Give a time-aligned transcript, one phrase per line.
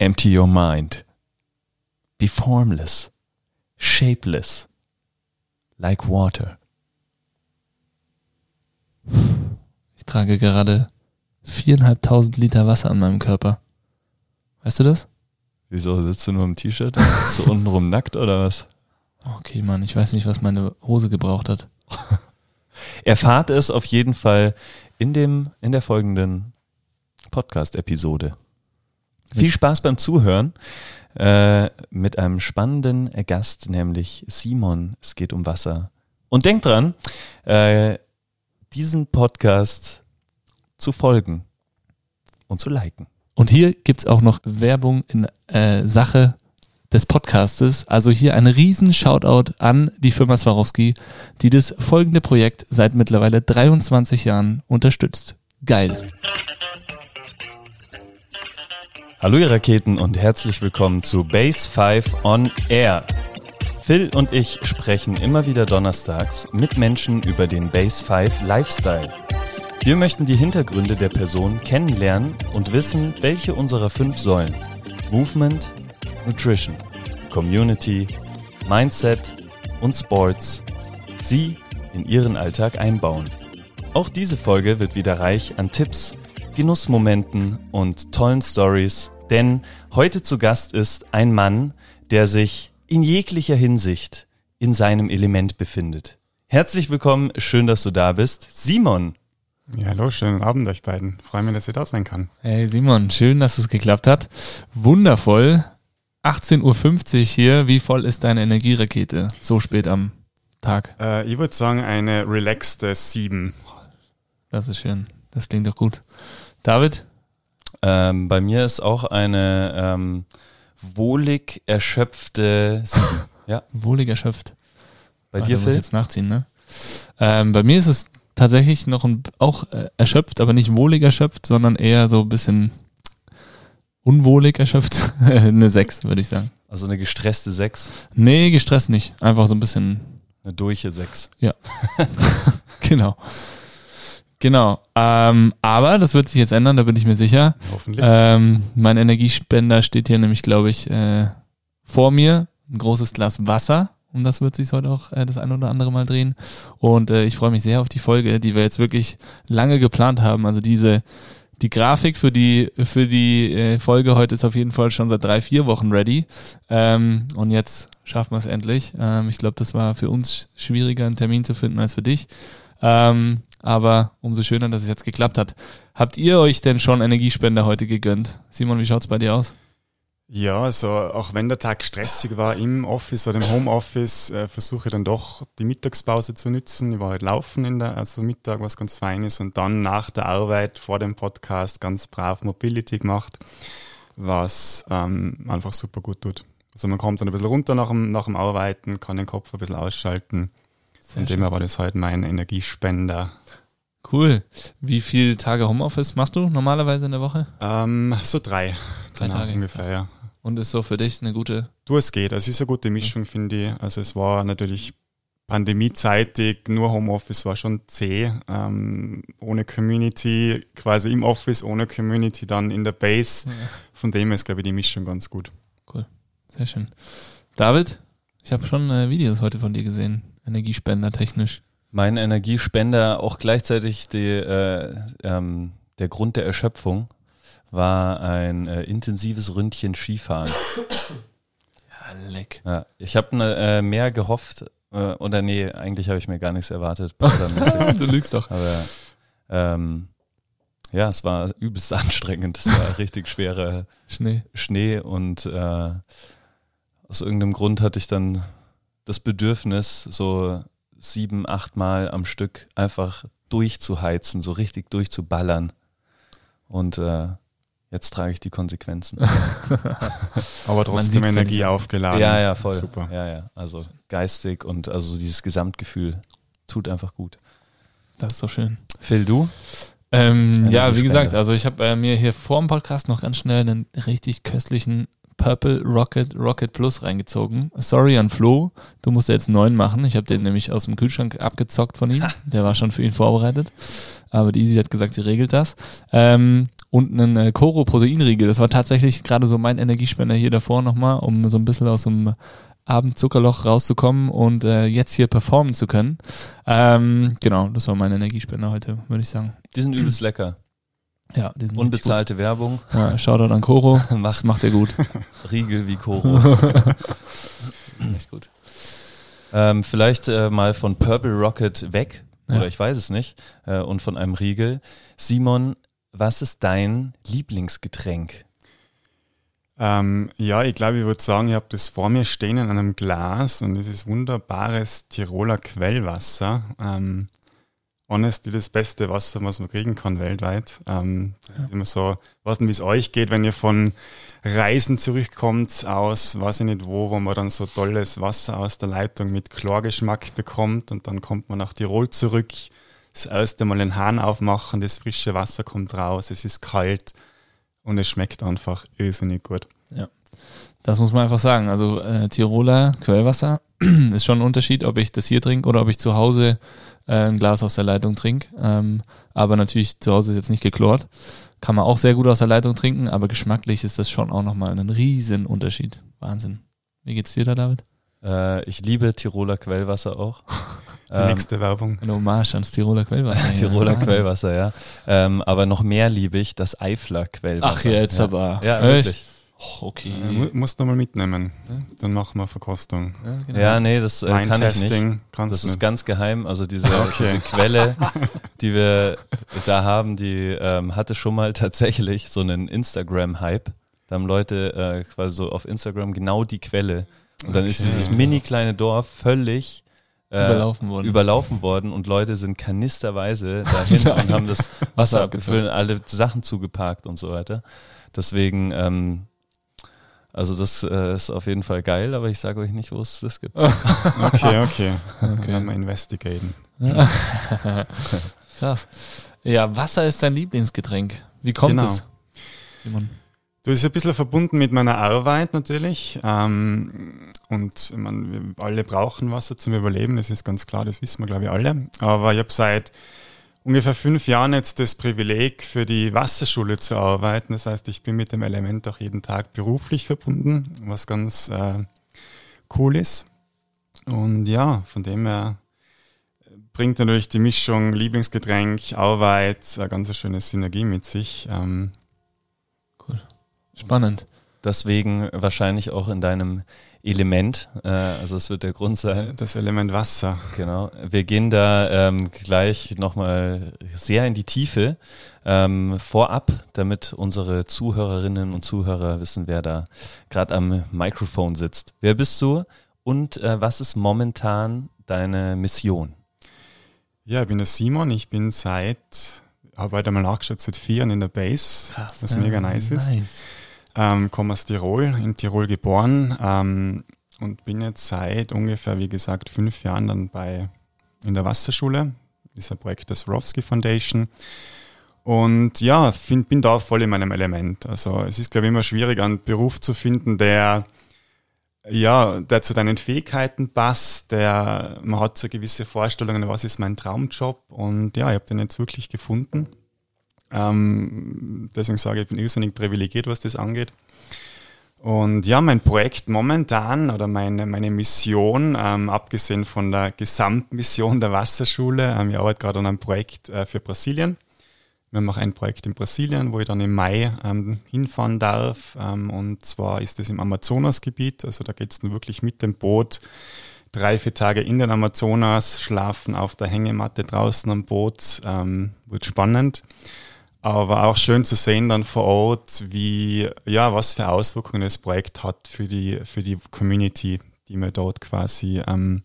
[0.00, 1.04] Empty your mind.
[2.16, 3.10] Be formless,
[3.76, 4.66] shapeless,
[5.76, 6.56] like water.
[9.94, 10.88] Ich trage gerade
[11.42, 13.60] viereinhalbtausend Liter Wasser an meinem Körper.
[14.62, 15.06] Weißt du das?
[15.68, 16.94] Wieso sitzt du nur im T-Shirt?
[16.94, 18.68] Bist du untenrum nackt oder was?
[19.36, 21.68] Okay, Mann, ich weiß nicht, was meine Hose gebraucht hat.
[23.04, 24.54] Erfahrt es auf jeden Fall
[24.96, 26.54] in, dem, in der folgenden
[27.30, 28.32] Podcast-Episode.
[29.34, 30.52] Viel Spaß beim Zuhören
[31.14, 34.96] äh, mit einem spannenden Gast, nämlich Simon.
[35.00, 35.90] Es geht um Wasser.
[36.28, 36.94] Und denkt dran,
[37.44, 37.98] äh,
[38.72, 40.02] diesen Podcast
[40.78, 41.44] zu folgen
[42.46, 43.06] und zu liken.
[43.34, 46.36] Und hier gibt's auch noch Werbung in äh, Sache
[46.92, 47.86] des Podcastes.
[47.88, 50.94] Also hier ein riesen Shoutout an die Firma Swarovski,
[51.42, 55.36] die das folgende Projekt seit mittlerweile 23 Jahren unterstützt.
[55.64, 56.10] Geil.
[59.22, 63.04] Hallo ihr Raketen und herzlich willkommen zu Base 5 on Air.
[63.82, 69.12] Phil und ich sprechen immer wieder donnerstags mit Menschen über den Base 5 Lifestyle.
[69.84, 74.54] Wir möchten die Hintergründe der Person kennenlernen und wissen, welche unserer fünf Säulen
[75.10, 75.70] Movement,
[76.26, 76.74] Nutrition,
[77.28, 78.06] Community,
[78.70, 79.20] Mindset
[79.82, 80.62] und Sports
[81.20, 81.58] sie
[81.92, 83.28] in ihren Alltag einbauen.
[83.92, 86.14] Auch diese Folge wird wieder reich an Tipps,
[86.54, 89.62] Genussmomenten und tollen Stories, denn
[89.92, 91.74] heute zu Gast ist ein Mann,
[92.10, 94.26] der sich in jeglicher Hinsicht
[94.58, 96.18] in seinem Element befindet.
[96.48, 99.14] Herzlich willkommen, schön, dass du da bist, Simon.
[99.76, 101.18] Ja, hallo, schönen Abend euch beiden.
[101.22, 102.28] Freue mich, dass ihr da sein kann.
[102.40, 104.28] Hey Simon, schön, dass es geklappt hat.
[104.74, 105.64] Wundervoll.
[106.24, 107.66] 18.50 Uhr hier.
[107.68, 110.10] Wie voll ist deine Energierakete so spät am
[110.60, 110.94] Tag?
[111.00, 113.54] Äh, ich würde sagen, eine relaxte 7.
[114.50, 115.06] Das ist schön.
[115.30, 116.02] Das klingt doch gut.
[116.62, 117.06] David?
[117.82, 120.24] Ähm, bei mir ist auch eine ähm,
[120.82, 122.84] wohlig erschöpfte.
[123.46, 123.64] Ja.
[123.72, 124.54] Wohlig erschöpft.
[125.32, 125.74] Bei dir, ich Phil?
[125.74, 126.46] jetzt nachziehen, ne?
[127.18, 131.46] Ähm, bei mir ist es tatsächlich noch ein, auch äh, erschöpft, aber nicht wohlig erschöpft,
[131.46, 132.70] sondern eher so ein bisschen
[134.04, 135.14] unwohlig erschöpft.
[135.20, 136.52] eine 6, würde ich sagen.
[136.68, 139.20] Also eine gestresste Sechs, Nee, gestresst nicht.
[139.20, 140.00] Einfach so ein bisschen,
[140.44, 141.28] eine durche Sechs.
[142.80, 143.16] genau.
[144.40, 144.80] Genau.
[144.94, 147.54] Ähm, aber das wird sich jetzt ändern, da bin ich mir sicher.
[147.72, 148.04] Hoffentlich.
[148.08, 151.26] Ähm, mein Energiespender steht hier nämlich, glaube ich, äh,
[151.84, 152.48] vor mir.
[152.72, 153.90] Ein großes Glas Wasser.
[154.12, 156.34] Um das wird sich heute auch äh, das ein oder andere Mal drehen.
[156.78, 160.20] Und äh, ich freue mich sehr auf die Folge, die wir jetzt wirklich lange geplant
[160.22, 160.46] haben.
[160.46, 161.02] Also diese,
[161.60, 165.22] die Grafik für die, für die äh, Folge heute ist auf jeden Fall schon seit
[165.22, 166.24] drei, vier Wochen ready.
[166.70, 168.94] Ähm, und jetzt schaffen wir es endlich.
[168.98, 172.26] Ähm, ich glaube, das war für uns schwieriger, einen Termin zu finden als für dich.
[172.82, 175.54] Ähm, aber umso schöner, dass es jetzt geklappt hat.
[175.94, 178.40] Habt ihr euch denn schon Energiespender heute gegönnt?
[178.50, 179.54] Simon, wie schaut's bei dir aus?
[180.32, 184.88] ja, also auch wenn der Tag stressig war im Office oder im Homeoffice, äh, versuche
[184.88, 186.92] ich dann doch die Mittagspause zu nutzen.
[186.92, 189.40] Ich war halt laufen in der, also Mittag, was ganz fein ist.
[189.40, 193.40] Und dann nach der Arbeit vor dem Podcast ganz brav Mobility gemacht,
[194.14, 196.44] was ähm, einfach super gut tut.
[196.74, 199.52] Also man kommt dann ein bisschen runter nach dem, nach dem Arbeiten, kann den Kopf
[199.52, 200.52] ein bisschen ausschalten.
[201.02, 203.32] Von dem her war das heute mein Energiespender.
[204.12, 204.42] Cool.
[204.80, 207.46] Wie viele Tage Homeoffice machst du normalerweise in der Woche?
[207.60, 208.76] Ähm, so drei.
[209.14, 209.90] Drei genau, Tage, ungefähr, krass.
[209.90, 210.08] ja.
[210.42, 211.68] Und ist so für dich eine gute.
[211.84, 212.32] Du, es geht.
[212.32, 213.82] Es ist eine gute Mischung, finde ich.
[213.82, 214.94] Also es war natürlich
[215.46, 218.32] pandemiezeitig, nur Homeoffice war schon zäh.
[218.48, 223.50] Ähm, ohne Community, quasi im Office, ohne Community, dann in der Base.
[223.92, 225.52] Von dem her ist, glaube ich, die Mischung ganz gut.
[226.56, 226.88] Sehr schön.
[227.56, 228.00] David,
[228.42, 230.22] ich habe schon äh, Videos heute von dir gesehen.
[230.46, 231.62] Energiespender technisch.
[231.92, 237.08] Mein Energiespender, auch gleichzeitig die, äh, ähm, der Grund der Erschöpfung,
[237.70, 240.50] war ein äh, intensives Ründchen Skifahren.
[241.88, 242.62] Ja, leck.
[242.64, 246.52] Ja, ich habe ne, äh, mehr gehofft, äh, oder nee, eigentlich habe ich mir gar
[246.52, 247.14] nichts erwartet.
[247.98, 248.50] Du lügst doch.
[248.50, 248.84] Aber
[249.48, 250.08] ähm,
[250.92, 252.58] ja, es war übelst anstrengend.
[252.58, 254.42] Es war richtig schwerer Schnee.
[254.54, 255.92] Schnee und äh,
[257.08, 258.44] aus irgendeinem Grund hatte ich dann
[259.04, 260.62] das Bedürfnis, so
[261.00, 265.72] sieben, acht Mal am Stück einfach durchzuheizen, so richtig durchzuballern.
[266.68, 267.28] Und äh,
[267.90, 269.18] jetzt trage ich die Konsequenzen.
[270.66, 272.20] Aber trotzdem Energie aufgeladen.
[272.20, 272.74] ja, ja, voll.
[272.74, 273.08] Super.
[273.10, 273.50] Ja, ja.
[273.54, 276.20] Also geistig und also dieses Gesamtgefühl
[276.66, 277.38] tut einfach gut.
[278.18, 278.78] Das ist doch schön.
[279.00, 279.48] Phil, du?
[280.12, 281.02] Ähm, ja, wie Energiespender.
[281.02, 284.42] gesagt, also ich habe äh, mir hier vor dem Podcast noch ganz schnell einen richtig
[284.42, 285.08] köstlichen
[285.40, 287.70] Purple Rocket Rocket Plus reingezogen.
[287.76, 290.04] Sorry an Flo, du musst jetzt einen neuen machen.
[290.04, 292.22] Ich habe den nämlich aus dem Kühlschrank abgezockt von ihm.
[292.44, 293.72] Der war schon für ihn vorbereitet.
[294.28, 295.76] Aber die Easy hat gesagt, sie regelt das.
[296.12, 298.48] Ähm, und einen äh, Koro Proteinriegel.
[298.48, 302.02] Das war tatsächlich gerade so mein Energiespender hier davor nochmal, um so ein bisschen aus
[302.02, 302.34] dem
[302.84, 306.18] Abendzuckerloch rauszukommen und äh, jetzt hier performen zu können.
[306.66, 309.54] Ähm, genau, das war mein Energiespender heute, würde ich sagen.
[309.74, 310.58] Die sind übelst lecker.
[311.36, 312.80] Ja, die sind Unbezahlte Werbung.
[312.92, 314.00] Ja, Shoutout an Koro.
[314.16, 314.90] Macht, macht er gut.
[315.50, 316.38] Riegel wie Koro.
[318.16, 318.50] Echt gut.
[319.52, 322.56] Ähm, vielleicht äh, mal von Purple Rocket weg, Ja.
[322.56, 324.80] oder ich weiß es nicht, äh, und von einem Riegel.
[325.16, 325.76] Simon,
[326.12, 328.44] was ist dein Lieblingsgetränk?
[329.78, 332.94] Ähm, ja, ich glaube, ich würde sagen, ich habe das vor mir stehen in einem
[332.96, 336.62] Glas und es ist wunderbares Tiroler Quellwasser.
[336.78, 337.28] Ähm,
[338.10, 340.80] honestly das beste Wasser, was man kriegen kann weltweit.
[340.86, 341.34] Ähm,
[341.64, 343.92] ist immer so, weiß nicht, wie es euch geht, wenn ihr von
[344.44, 348.88] Reisen zurückkommt aus, weiß ich nicht wo, wo man dann so tolles Wasser aus der
[348.88, 352.52] Leitung mit Chlorgeschmack bekommt und dann kommt man nach Tirol zurück,
[353.12, 357.14] das erste Mal den Hahn aufmachen, das frische Wasser kommt raus, es ist kalt
[357.82, 359.66] und es schmeckt einfach irrsinnig gut.
[360.82, 361.68] Das muss man einfach sagen.
[361.68, 363.60] Also äh, Tiroler Quellwasser
[364.14, 366.58] ist schon ein Unterschied, ob ich das hier trinke oder ob ich zu Hause
[367.06, 368.48] äh, ein Glas aus der Leitung trinke.
[368.60, 369.02] Ähm,
[369.34, 371.08] aber natürlich zu Hause ist jetzt nicht geklort.
[371.60, 374.42] Kann man auch sehr gut aus der Leitung trinken, aber geschmacklich ist das schon auch
[374.42, 376.02] nochmal ein riesen Unterschied.
[376.18, 376.60] Wahnsinn.
[377.04, 377.84] Wie geht's dir da, David?
[378.22, 380.42] Äh, ich liebe Tiroler Quellwasser auch.
[381.10, 381.98] Die Ähm, nächste Werbung.
[382.00, 383.52] Eine Hommage ans Tiroler Quellwasser.
[383.58, 383.98] Tiroler Ja.
[383.98, 384.72] Quellwasser, ja.
[385.08, 387.78] Ähm, aber noch mehr liebe ich das Eifler Quellwasser.
[387.80, 388.24] Ach, jetzt ja.
[388.24, 388.60] aber.
[388.62, 389.06] Ja, Echt?
[389.06, 389.24] wirklich.
[389.62, 390.10] Oh, okay.
[390.28, 391.52] Äh, mu- musst du mal mitnehmen.
[391.68, 391.74] Ja.
[392.00, 393.14] Dann machen wir Verkostung.
[393.24, 393.58] Ja, genau.
[393.58, 395.18] Ja, nee, das äh, kann ich nicht.
[395.32, 395.80] Kannst Das ist nicht.
[395.80, 396.46] ganz geheim.
[396.46, 397.12] Also diese, Okay.
[397.20, 397.96] diese Quelle,
[398.62, 399.18] die wir
[399.66, 403.70] da haben, die ähm, hatte schon mal tatsächlich so einen Instagram-Hype.
[404.06, 407.06] Da haben Leute äh, quasi so auf Instagram genau die Quelle.
[407.46, 407.90] Und dann ist Okay.
[407.90, 409.84] dieses mini kleine Dorf völlig
[410.30, 411.06] äh, Überlaufen worden.
[411.06, 415.66] überlaufen worden und Leute sind kanisterweise dahin und haben das Wasser abgefüllt.
[415.66, 417.62] abgefüllt, alle Sachen zugeparkt und so weiter.
[418.16, 419.26] Deswegen, ähm,
[420.32, 423.20] also das äh, ist auf jeden Fall geil, aber ich sage euch nicht, wo es
[423.20, 423.56] das gibt.
[424.22, 424.92] Okay, okay.
[425.20, 425.48] Dann Okay.
[425.48, 426.54] werden wir investigaten.
[428.58, 428.88] Krass.
[429.42, 431.14] Ja, Wasser ist dein Lieblingsgetränk.
[431.42, 431.84] Wie kommt Genau.
[431.84, 432.06] es?
[432.82, 433.08] Simon?
[433.62, 436.18] Du ist ein bisschen verbunden mit meiner Arbeit natürlich.
[436.24, 441.02] Ähm, und ich meine, wir alle brauchen Wasser zum Überleben, das ist ganz klar, das
[441.02, 441.88] wissen wir, glaube ich, alle.
[442.00, 442.92] Aber ich habe seit
[443.64, 447.52] ungefähr fünf Jahren jetzt das Privileg, für die Wasserschule zu arbeiten.
[447.52, 451.84] Das heißt, ich bin mit dem Element auch jeden Tag beruflich verbunden, was ganz äh,
[452.76, 453.26] cool ist.
[454.06, 455.58] Und ja, von dem her
[456.72, 461.48] bringt natürlich die Mischung Lieblingsgetränk, Arbeit, eine ganz schöne Synergie mit sich.
[461.50, 461.92] Ähm,
[463.74, 464.26] Spannend.
[464.62, 466.62] Deswegen wahrscheinlich auch in deinem
[467.02, 467.68] Element.
[467.82, 469.34] Äh, also es wird der Grund sein.
[469.36, 470.38] das Element Wasser.
[470.56, 470.90] Genau.
[471.08, 474.96] Wir gehen da ähm, gleich nochmal sehr in die Tiefe.
[475.44, 479.86] Ähm, vorab, damit unsere Zuhörerinnen und Zuhörer wissen, wer da
[480.28, 481.94] gerade am Mikrofon sitzt.
[482.00, 482.64] Wer bist du
[483.02, 486.14] und äh, was ist momentan deine Mission?
[487.24, 488.10] Ja, ich bin der Simon.
[488.10, 488.98] Ich bin seit,
[489.76, 492.22] habe heute mal nachgeschaut, seit vier Jahren in der Base, Krass.
[492.22, 493.08] was mega nice ist.
[493.96, 497.04] Ähm, komme aus Tirol, in Tirol geboren ähm,
[497.40, 500.68] und bin jetzt seit ungefähr, wie gesagt, fünf Jahren dann bei
[501.24, 502.12] in der Wasserschule,
[502.56, 504.28] dieser Projekt der Swarovski Foundation.
[505.22, 507.86] Und ja, find, bin da voll in meinem Element.
[507.86, 510.84] Also es ist, glaube ich, immer schwierig, einen Beruf zu finden, der
[511.88, 516.96] ja, der zu deinen Fähigkeiten passt, der man hat so gewisse Vorstellungen, was ist mein
[516.96, 519.66] Traumjob und ja, ich habe den jetzt wirklich gefunden.
[520.50, 523.92] Ähm, deswegen sage ich, ich bin irrsinnig privilegiert, was das angeht.
[525.02, 531.32] Und ja, mein Projekt momentan oder meine, meine Mission, ähm, abgesehen von der Gesamtmission der
[531.32, 534.36] Wasserschule, ähm, ich arbeite gerade an einem Projekt äh, für Brasilien.
[535.10, 538.96] Wir auch ein Projekt in Brasilien, wo ich dann im Mai ähm, hinfahren darf.
[539.00, 541.44] Ähm, und zwar ist es im Amazonasgebiet.
[541.44, 543.20] Also da geht es dann wirklich mit dem Boot
[543.90, 548.40] drei, vier Tage in den Amazonas, schlafen auf der Hängematte draußen am Boot.
[548.44, 549.82] Ähm, wird spannend.
[550.62, 555.42] Aber auch schön zu sehen dann vor Ort, wie, ja, was für Auswirkungen das Projekt
[555.42, 557.38] hat für die, für die Community,
[557.68, 559.22] die wir dort quasi ähm,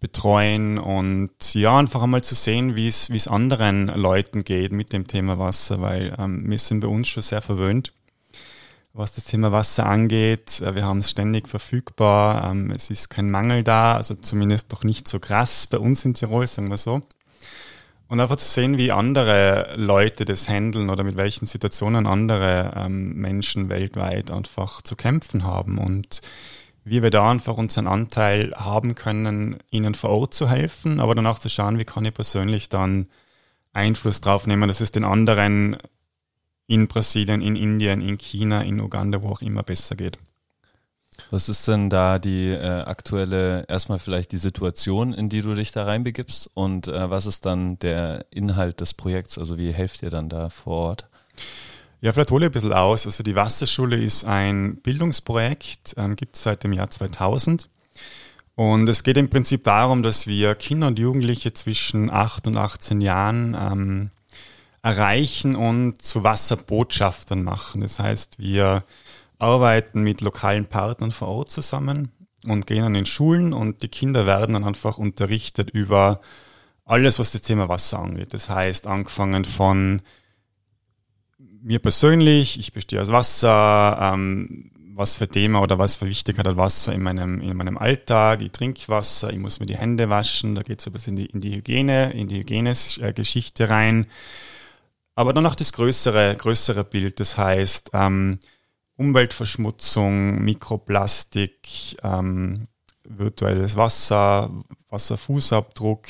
[0.00, 4.92] betreuen und ja, einfach einmal zu sehen, wie es, wie es anderen Leuten geht mit
[4.92, 7.92] dem Thema Wasser, weil ähm, wir sind bei uns schon sehr verwöhnt,
[8.92, 10.60] was das Thema Wasser angeht.
[10.60, 14.82] Äh, Wir haben es ständig verfügbar, ähm, es ist kein Mangel da, also zumindest noch
[14.82, 17.02] nicht so krass bei uns in Tirol, sagen wir so.
[18.08, 23.14] Und einfach zu sehen, wie andere Leute das handeln oder mit welchen Situationen andere ähm,
[23.14, 26.20] Menschen weltweit einfach zu kämpfen haben und
[26.84, 31.40] wie wir da einfach unseren Anteil haben können, ihnen vor Ort zu helfen, aber danach
[31.40, 33.08] zu schauen, wie kann ich persönlich dann
[33.72, 35.76] Einfluss drauf nehmen, dass es den anderen
[36.68, 40.18] in Brasilien, in Indien, in China, in Uganda, wo auch immer besser geht.
[41.30, 45.72] Was ist denn da die äh, aktuelle, erstmal vielleicht die Situation, in die du dich
[45.72, 49.36] da reinbegibst und äh, was ist dann der Inhalt des Projekts?
[49.36, 51.06] Also wie helft ihr dann da vor Ort?
[52.00, 53.06] Ja, vielleicht hole ich ein bisschen aus.
[53.06, 57.68] Also die Wasserschule ist ein Bildungsprojekt, ähm, gibt es seit dem Jahr 2000.
[58.54, 63.00] Und es geht im Prinzip darum, dass wir Kinder und Jugendliche zwischen 8 und 18
[63.00, 64.10] Jahren ähm,
[64.82, 67.80] erreichen und zu Wasserbotschaftern machen.
[67.80, 68.84] Das heißt, wir
[69.38, 72.10] arbeiten mit lokalen Partnern vor Ort zusammen
[72.44, 76.20] und gehen an den Schulen und die Kinder werden dann einfach unterrichtet über
[76.84, 78.32] alles, was das Thema Wasser angeht.
[78.32, 80.02] Das heißt, angefangen von
[81.38, 86.56] mir persönlich, ich bestehe aus Wasser, ähm, was für Thema oder was für Wichtigkeit hat
[86.56, 90.54] Wasser in meinem, in meinem Alltag, ich trinke Wasser, ich muss mir die Hände waschen,
[90.54, 94.06] da geht es ein bisschen in die, in die Hygiene, in die Hygienesgeschichte rein.
[95.14, 98.38] Aber dann noch das größere, größere Bild, das heißt, ähm,
[98.96, 102.68] Umweltverschmutzung, Mikroplastik, ähm,
[103.04, 104.50] virtuelles Wasser,
[104.90, 106.06] Wasserfußabdruck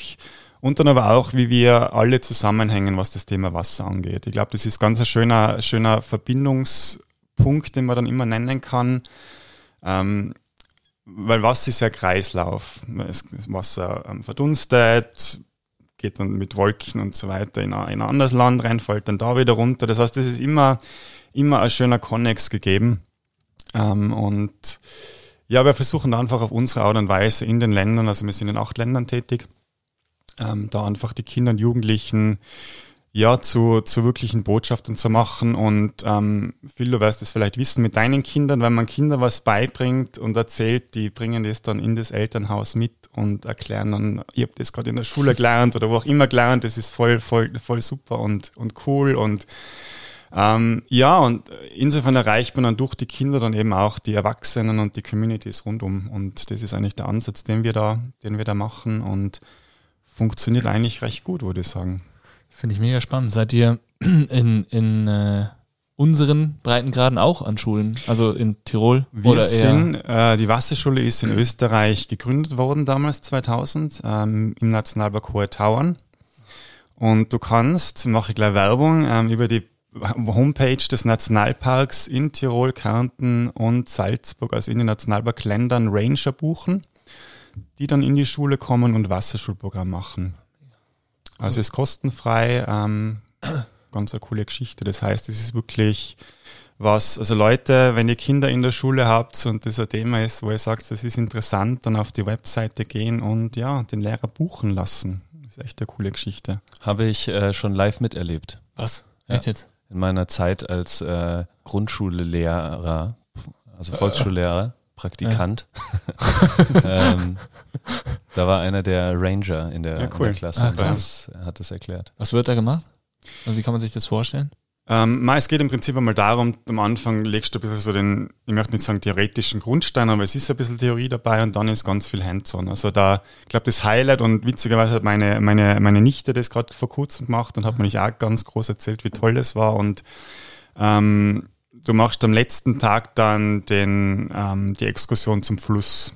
[0.61, 4.25] und dann aber auch, wie wir alle zusammenhängen, was das Thema Wasser angeht.
[4.25, 9.03] Ich glaube, das ist ganz ein schöner, schöner Verbindungspunkt, den man dann immer nennen kann.
[9.83, 10.33] Ähm,
[11.05, 12.81] weil Wasser ist ja Kreislauf.
[12.87, 15.39] Das Wasser ähm, verdunstet,
[15.97, 19.07] geht dann mit Wolken und so weiter in ein, in ein anderes Land rein, fällt
[19.07, 19.87] dann da wieder runter.
[19.87, 20.79] Das heißt, es ist immer
[21.33, 23.01] immer ein schöner Connex gegeben.
[23.73, 24.79] Ähm, und
[25.47, 28.49] ja, wir versuchen einfach auf unsere Art und Weise in den Ländern, also wir sind
[28.49, 29.47] in acht Ländern tätig,
[30.39, 32.39] ähm, da einfach die Kinder und Jugendlichen
[33.17, 35.55] ja, zu, zu wirklichen Botschaftern zu machen.
[35.55, 39.41] Und ähm, Phil, du wirst es vielleicht wissen mit deinen Kindern, wenn man Kinder was
[39.41, 44.45] beibringt und erzählt, die bringen das dann in das Elternhaus mit und erklären dann, ihr
[44.45, 47.19] habt das gerade in der Schule gelernt oder wo auch immer gelernt, das ist voll,
[47.19, 49.47] voll, voll super und, und cool und
[50.33, 54.79] ähm, ja, und insofern erreicht man dann durch die Kinder dann eben auch die Erwachsenen
[54.79, 56.09] und die Communities rundum.
[56.09, 59.41] Und das ist eigentlich der Ansatz, den wir da, den wir da machen und
[60.03, 62.01] funktioniert eigentlich recht gut, würde ich sagen.
[62.49, 63.31] Finde ich mega spannend.
[63.31, 65.45] Seid ihr in, in äh,
[65.95, 69.05] unseren Breitengraden auch an Schulen, also in Tirol?
[69.11, 74.71] Wir oder sind, äh, die Wasserschule ist in Österreich gegründet worden damals 2000 ähm, im
[74.71, 75.97] Nationalpark Hohe Tauern.
[76.95, 79.63] Und du kannst, mache ich gleich Werbung, ähm, über die
[80.01, 86.81] Homepage des Nationalparks in Tirol, Kärnten und Salzburg, also in den Nationalparkländern, Ranger buchen,
[87.79, 90.35] die dann in die Schule kommen und Wasserschulprogramm machen.
[91.39, 93.21] Also ist kostenfrei, ähm,
[93.91, 94.83] ganz eine coole Geschichte.
[94.83, 96.17] Das heißt, es ist wirklich
[96.79, 100.43] was, also Leute, wenn ihr Kinder in der Schule habt und das ein Thema ist,
[100.43, 104.27] wo ihr sagt, das ist interessant, dann auf die Webseite gehen und ja, den Lehrer
[104.27, 105.21] buchen lassen.
[105.43, 106.61] Das ist echt eine coole Geschichte.
[106.81, 108.61] Habe ich äh, schon live miterlebt.
[108.75, 109.05] Was?
[109.27, 109.51] Echt ja.
[109.51, 109.69] jetzt?
[109.89, 113.15] In meiner Zeit als äh, Grundschullehrer,
[113.77, 115.67] also Volksschullehrer, Praktikant.
[116.83, 117.37] ähm,
[118.35, 120.27] da war einer der Ranger in der, ja, cool.
[120.27, 122.13] in der Klasse Ach, und das, hat das erklärt.
[122.17, 122.85] Was wird da gemacht?
[123.45, 124.51] Und wie kann man sich das vorstellen?
[124.89, 128.29] Ähm, es geht im Prinzip einmal darum, am Anfang legst du ein bisschen so den,
[128.45, 131.67] ich möchte nicht sagen theoretischen Grundstein, aber es ist ein bisschen Theorie dabei und dann
[131.67, 132.69] ist ganz viel Hands-on.
[132.69, 136.73] Also da, ich glaube, das Highlight und witzigerweise hat meine, meine, meine Nichte das gerade
[136.73, 139.75] vor kurzem gemacht und hat mir nicht auch ganz groß erzählt, wie toll das war
[139.75, 140.03] und
[140.77, 146.13] ähm, du machst am letzten Tag dann den, ähm, die Exkursion zum Fluss.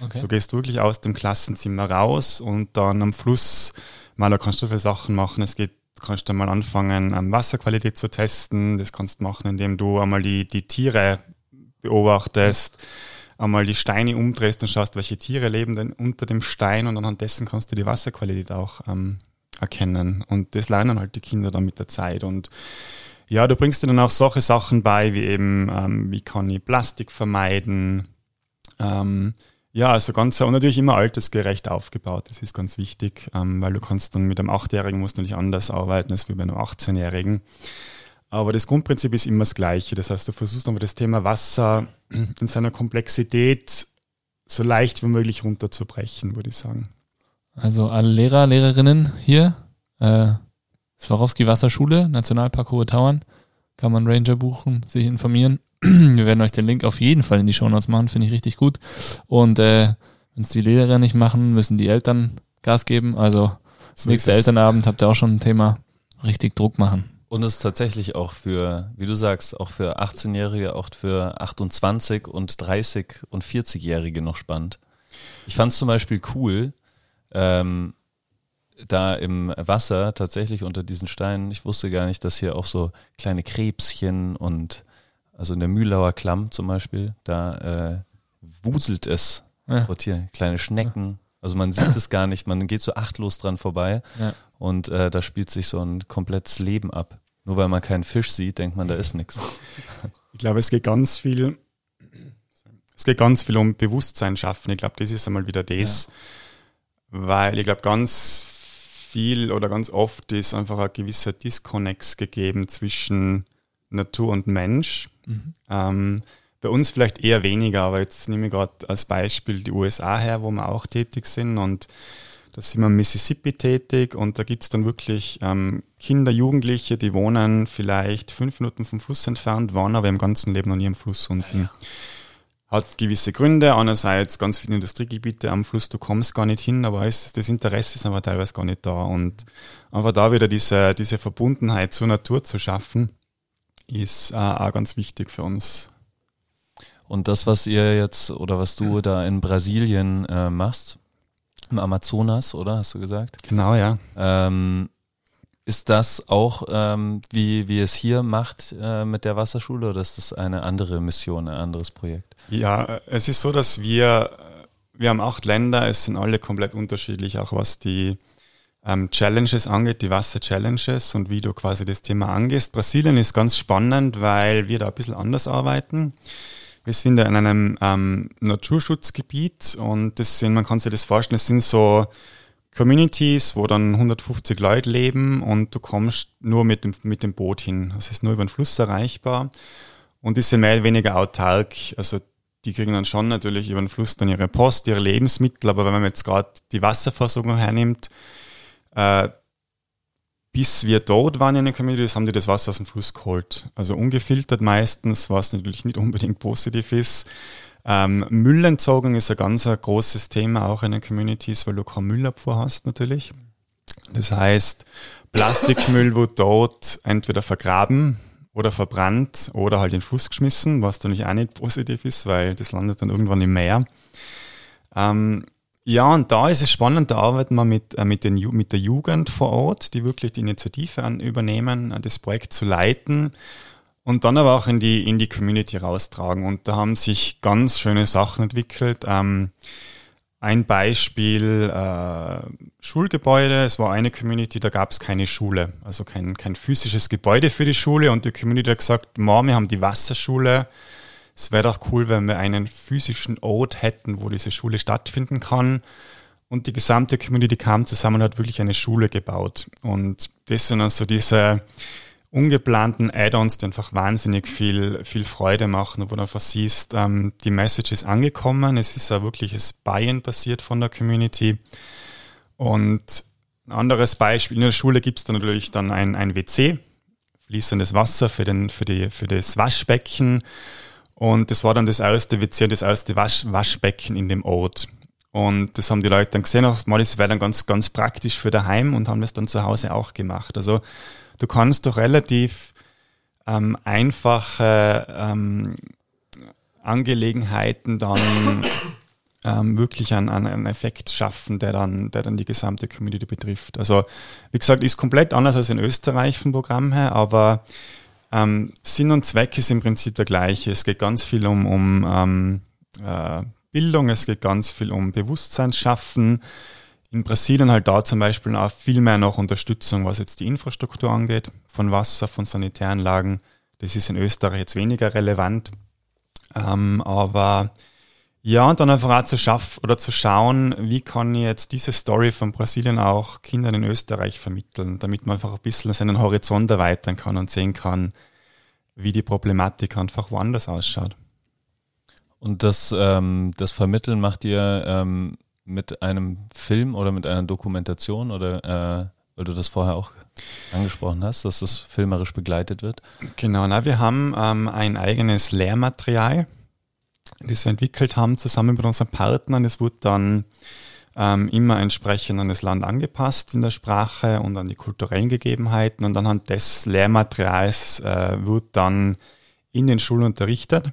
[0.00, 0.20] Okay.
[0.20, 3.72] Du gehst wirklich aus dem Klassenzimmer raus und dann am Fluss,
[4.14, 5.42] mal da kannst du viele Sachen machen.
[5.42, 8.78] Es geht Du kannst dann mal anfangen, ähm, Wasserqualität zu testen.
[8.78, 11.20] Das kannst du machen, indem du einmal die, die Tiere
[11.80, 12.78] beobachtest,
[13.38, 17.20] einmal die Steine umdrehst und schaust, welche Tiere leben denn unter dem Stein und anhand
[17.20, 19.18] dessen kannst du die Wasserqualität auch ähm,
[19.60, 20.24] erkennen.
[20.28, 22.24] Und das lernen halt die Kinder dann mit der Zeit.
[22.24, 22.50] Und
[23.28, 26.64] ja, du bringst dir dann auch solche Sachen bei, wie eben, ähm, wie kann ich
[26.64, 28.08] Plastik vermeiden,
[28.78, 29.34] ähm,
[29.76, 32.30] ja, also ganz und natürlich immer altersgerecht aufgebaut.
[32.30, 35.36] Das ist ganz wichtig, ähm, weil du kannst dann mit einem Achtjährigen musst du nicht
[35.36, 37.42] anders arbeiten als bei einem 18-Jährigen.
[38.30, 39.94] Aber das Grundprinzip ist immer das gleiche.
[39.94, 43.86] Das heißt, du versuchst aber das Thema Wasser in seiner Komplexität
[44.46, 46.88] so leicht wie möglich runterzubrechen, würde ich sagen.
[47.54, 49.56] Also alle Lehrer, Lehrerinnen hier,
[49.98, 50.32] äh,
[50.98, 53.26] Swarovski Wasserschule, Nationalpark Hohe Tauern,
[53.76, 55.60] kann man Ranger buchen, sich informieren.
[55.80, 58.32] Wir werden euch den Link auf jeden Fall in die Show Notes machen, finde ich
[58.32, 58.78] richtig gut.
[59.26, 59.94] Und äh,
[60.34, 63.16] wenn es die Lehrer nicht machen, müssen die Eltern Gas geben.
[63.16, 63.52] Also
[63.94, 65.78] So Nächster Elternabend habt ihr auch schon ein Thema.
[66.24, 67.10] Richtig Druck machen.
[67.28, 72.28] Und es ist tatsächlich auch für, wie du sagst, auch für 18-Jährige, auch für 28
[72.28, 74.78] und 30 und 40-Jährige noch spannend.
[75.46, 76.72] Ich fand es zum Beispiel cool,
[77.32, 77.94] ähm,
[78.88, 82.92] da im Wasser tatsächlich unter diesen Steinen, ich wusste gar nicht, dass hier auch so
[83.18, 84.84] kleine Krebschen und
[85.32, 88.04] also in der Mühlauer Klamm zum Beispiel, da
[88.42, 89.42] äh, wuselt es.
[89.68, 89.88] Ja.
[90.00, 91.18] Hier kleine Schnecken.
[91.40, 94.34] Also man sieht es gar nicht, man geht so achtlos dran vorbei ja.
[94.58, 97.18] und äh, da spielt sich so ein komplettes Leben ab.
[97.44, 99.38] Nur weil man keinen Fisch sieht, denkt man, da ist nichts.
[100.32, 101.56] Ich glaube, es geht ganz viel,
[102.94, 104.70] es geht ganz viel um Bewusstsein schaffen.
[104.70, 106.12] Ich glaube, das ist einmal wieder das, ja.
[107.26, 108.55] weil ich glaube, ganz
[109.16, 113.46] viel oder ganz oft ist einfach ein gewisser Disconnect gegeben zwischen
[113.88, 115.08] Natur und Mensch.
[115.24, 115.54] Mhm.
[115.70, 116.22] Ähm,
[116.60, 120.42] bei uns vielleicht eher weniger, aber jetzt nehme ich gerade als Beispiel die USA her,
[120.42, 121.88] wo wir auch tätig sind und
[122.52, 126.98] da sind wir in Mississippi tätig und da gibt es dann wirklich ähm, Kinder, Jugendliche,
[126.98, 130.86] die wohnen vielleicht fünf Minuten vom Fluss entfernt, waren aber im ganzen Leben noch nie
[130.86, 131.56] am Fluss unten.
[131.56, 131.70] Ja, ja.
[132.76, 137.06] Hat gewisse Gründe, einerseits ganz viele Industriegebiete am Fluss, du kommst gar nicht hin, aber
[137.06, 139.46] es, das Interesse ist aber teilweise gar nicht da und
[139.90, 143.10] einfach da wieder diese, diese Verbundenheit zur Natur zu schaffen,
[143.86, 145.90] ist äh, auch ganz wichtig für uns.
[147.08, 150.98] Und das, was ihr jetzt oder was du da in Brasilien äh, machst,
[151.70, 153.42] im Amazonas, oder hast du gesagt?
[153.42, 153.98] Genau, ja.
[154.16, 154.90] Ähm,
[155.66, 160.16] ist das auch, ähm, wie, wie es hier macht äh, mit der Wasserschule oder ist
[160.16, 162.36] das eine andere Mission, ein anderes Projekt?
[162.48, 164.30] Ja, es ist so, dass wir,
[164.94, 168.16] wir haben acht Länder, es sind alle komplett unterschiedlich, auch was die
[168.84, 172.72] ähm, Challenges angeht, die Wasser-Challenges und wie du quasi das Thema angehst.
[172.72, 176.14] Brasilien ist ganz spannend, weil wir da ein bisschen anders arbeiten.
[176.84, 181.48] Wir sind in einem ähm, Naturschutzgebiet und das sind, man kann sich das vorstellen, es
[181.48, 182.06] sind so
[182.76, 187.60] Communities, wo dann 150 Leute leben und du kommst nur mit dem, mit dem Boot
[187.60, 187.92] hin.
[187.94, 189.50] Das ist nur über den Fluss erreichbar
[190.20, 191.74] und sind mehr oder weniger autark.
[191.96, 192.20] Also
[192.64, 195.92] die kriegen dann schon natürlich über den Fluss dann ihre Post, ihre Lebensmittel, aber wenn
[195.92, 198.10] man jetzt gerade die Wasserversorgung hernimmt,
[198.94, 199.28] äh,
[200.52, 203.68] bis wir dort waren in den Communities, haben die das Wasser aus dem Fluss geholt.
[203.74, 207.28] Also ungefiltert meistens, was natürlich nicht unbedingt positiv ist.
[207.88, 212.06] Ähm, Müllentsorgung ist ein ganz ein großes Thema auch in den Communities, weil du keine
[212.06, 213.32] Müllabfuhr hast natürlich.
[214.12, 214.84] Das heißt,
[215.30, 218.18] Plastikmüll wird dort entweder vergraben
[218.52, 222.54] oder verbrannt oder halt in den Fluss geschmissen, was natürlich auch nicht positiv ist, weil
[222.54, 223.84] das landet dann irgendwann im Meer.
[224.96, 225.44] Ähm,
[225.84, 228.80] ja, und da ist es spannend, da arbeiten wir mit, äh, mit, den, mit der
[228.80, 233.30] Jugend vor Ort, die wirklich die Initiative an, übernehmen, äh, das Projekt zu leiten
[234.06, 236.46] und dann aber auch in die, in die Community raustragen.
[236.46, 239.04] Und da haben sich ganz schöne Sachen entwickelt.
[239.06, 239.50] Ähm,
[240.40, 242.40] ein Beispiel, äh,
[242.80, 243.64] Schulgebäude.
[243.64, 247.66] Es war eine Community, da gab es keine Schule, also kein, kein physisches Gebäude für
[247.66, 248.10] die Schule.
[248.10, 250.68] Und die Community hat gesagt, Mom, wir haben die Wasserschule
[251.36, 255.82] es wäre doch cool, wenn wir einen physischen Ort hätten, wo diese Schule stattfinden kann.
[256.48, 259.66] Und die gesamte Community kam zusammen und hat wirklich eine Schule gebaut.
[259.82, 261.62] Und das sind also diese
[262.36, 267.50] ungeplanten Add-ons, die einfach wahnsinnig viel, viel Freude machen, wo du einfach siehst, ähm, die
[267.50, 271.56] Message ist angekommen, es ist ein wirkliches Buy-in passiert von der Community.
[272.58, 273.24] Und
[273.66, 276.78] ein anderes Beispiel, in der Schule gibt es dann natürlich dann ein, ein WC,
[277.46, 280.42] fließendes Wasser für, den, für, die, für das Waschbecken
[281.14, 284.88] und das war dann das erste WC, das erste Wasch, Waschbecken in dem Ort.
[285.32, 288.94] Und das haben die Leute dann gesehen, das wäre dann ganz, ganz praktisch für daheim
[288.94, 290.58] und haben das dann zu Hause auch gemacht.
[290.58, 290.82] Also
[291.38, 292.74] du kannst doch relativ
[293.46, 295.76] ähm, einfache ähm,
[296.82, 298.64] Angelegenheiten dann
[299.44, 303.78] ähm, wirklich einen, einen Effekt schaffen, der dann, der dann die gesamte Community betrifft.
[303.78, 304.04] Also
[304.52, 307.64] wie gesagt, ist komplett anders als in Österreich vom Programm her, aber
[308.32, 310.72] ähm, Sinn und Zweck ist im Prinzip der gleiche.
[310.72, 312.60] Es geht ganz viel um, um ähm,
[313.04, 316.42] äh, Bildung, es geht ganz viel um Bewusstsein schaffen.
[317.10, 321.10] In Brasilien halt da zum Beispiel auch viel mehr noch Unterstützung, was jetzt die Infrastruktur
[321.10, 323.40] angeht, von Wasser, von Sanitäranlagen.
[323.78, 325.70] Das ist in Österreich jetzt weniger relevant.
[326.54, 327.72] Ähm, aber
[328.42, 331.92] ja, und dann einfach auch zu schaffen oder zu schauen, wie kann ich jetzt diese
[331.92, 336.70] Story von Brasilien auch Kindern in Österreich vermitteln, damit man einfach ein bisschen seinen Horizont
[336.70, 338.12] erweitern kann und sehen kann,
[338.94, 341.16] wie die Problematik einfach woanders ausschaut.
[342.38, 348.30] Und das, ähm, das Vermitteln macht ihr ähm, mit einem Film oder mit einer Dokumentation
[348.30, 350.12] oder äh, weil du das vorher auch
[350.72, 353.02] angesprochen hast, dass das filmerisch begleitet wird?
[353.36, 356.46] Genau, na, wir haben ähm, ein eigenes Lehrmaterial
[357.40, 359.64] das wir entwickelt haben, zusammen mit unseren Partnern.
[359.64, 360.44] Es wurde dann
[361.16, 366.04] ähm, immer entsprechend an das Land angepasst in der Sprache und an die kulturellen Gegebenheiten.
[366.04, 369.16] Und anhand des Lehrmaterials äh, wird dann
[369.72, 370.92] in den Schulen unterrichtet.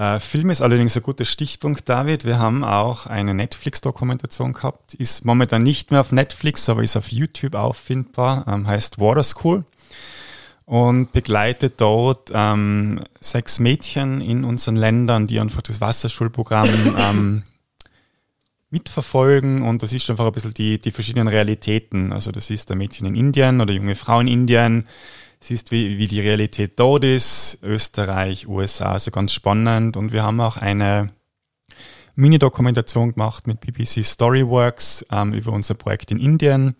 [0.00, 2.24] Äh, Film ist allerdings ein guter Stichpunkt, David.
[2.24, 4.94] Wir haben auch eine Netflix-Dokumentation gehabt.
[4.94, 8.46] Ist momentan nicht mehr auf Netflix, aber ist auf YouTube auffindbar.
[8.48, 9.62] Ähm, heißt Water School
[10.64, 17.42] und begleitet dort ähm, sechs Mädchen in unseren Ländern, die einfach das Wasserschulprogramm ähm,
[18.70, 22.14] mitverfolgen und das ist einfach ein bisschen die, die verschiedenen Realitäten.
[22.14, 24.86] Also das ist ein Mädchen in Indien oder junge Frau in Indien,
[25.42, 29.96] siehst, wie, wie die Realität dort ist, Österreich, USA, also ganz spannend.
[29.96, 31.10] Und wir haben auch eine
[32.14, 36.76] Mini-Dokumentation gemacht mit BBC Storyworks ähm, über unser Projekt in Indien,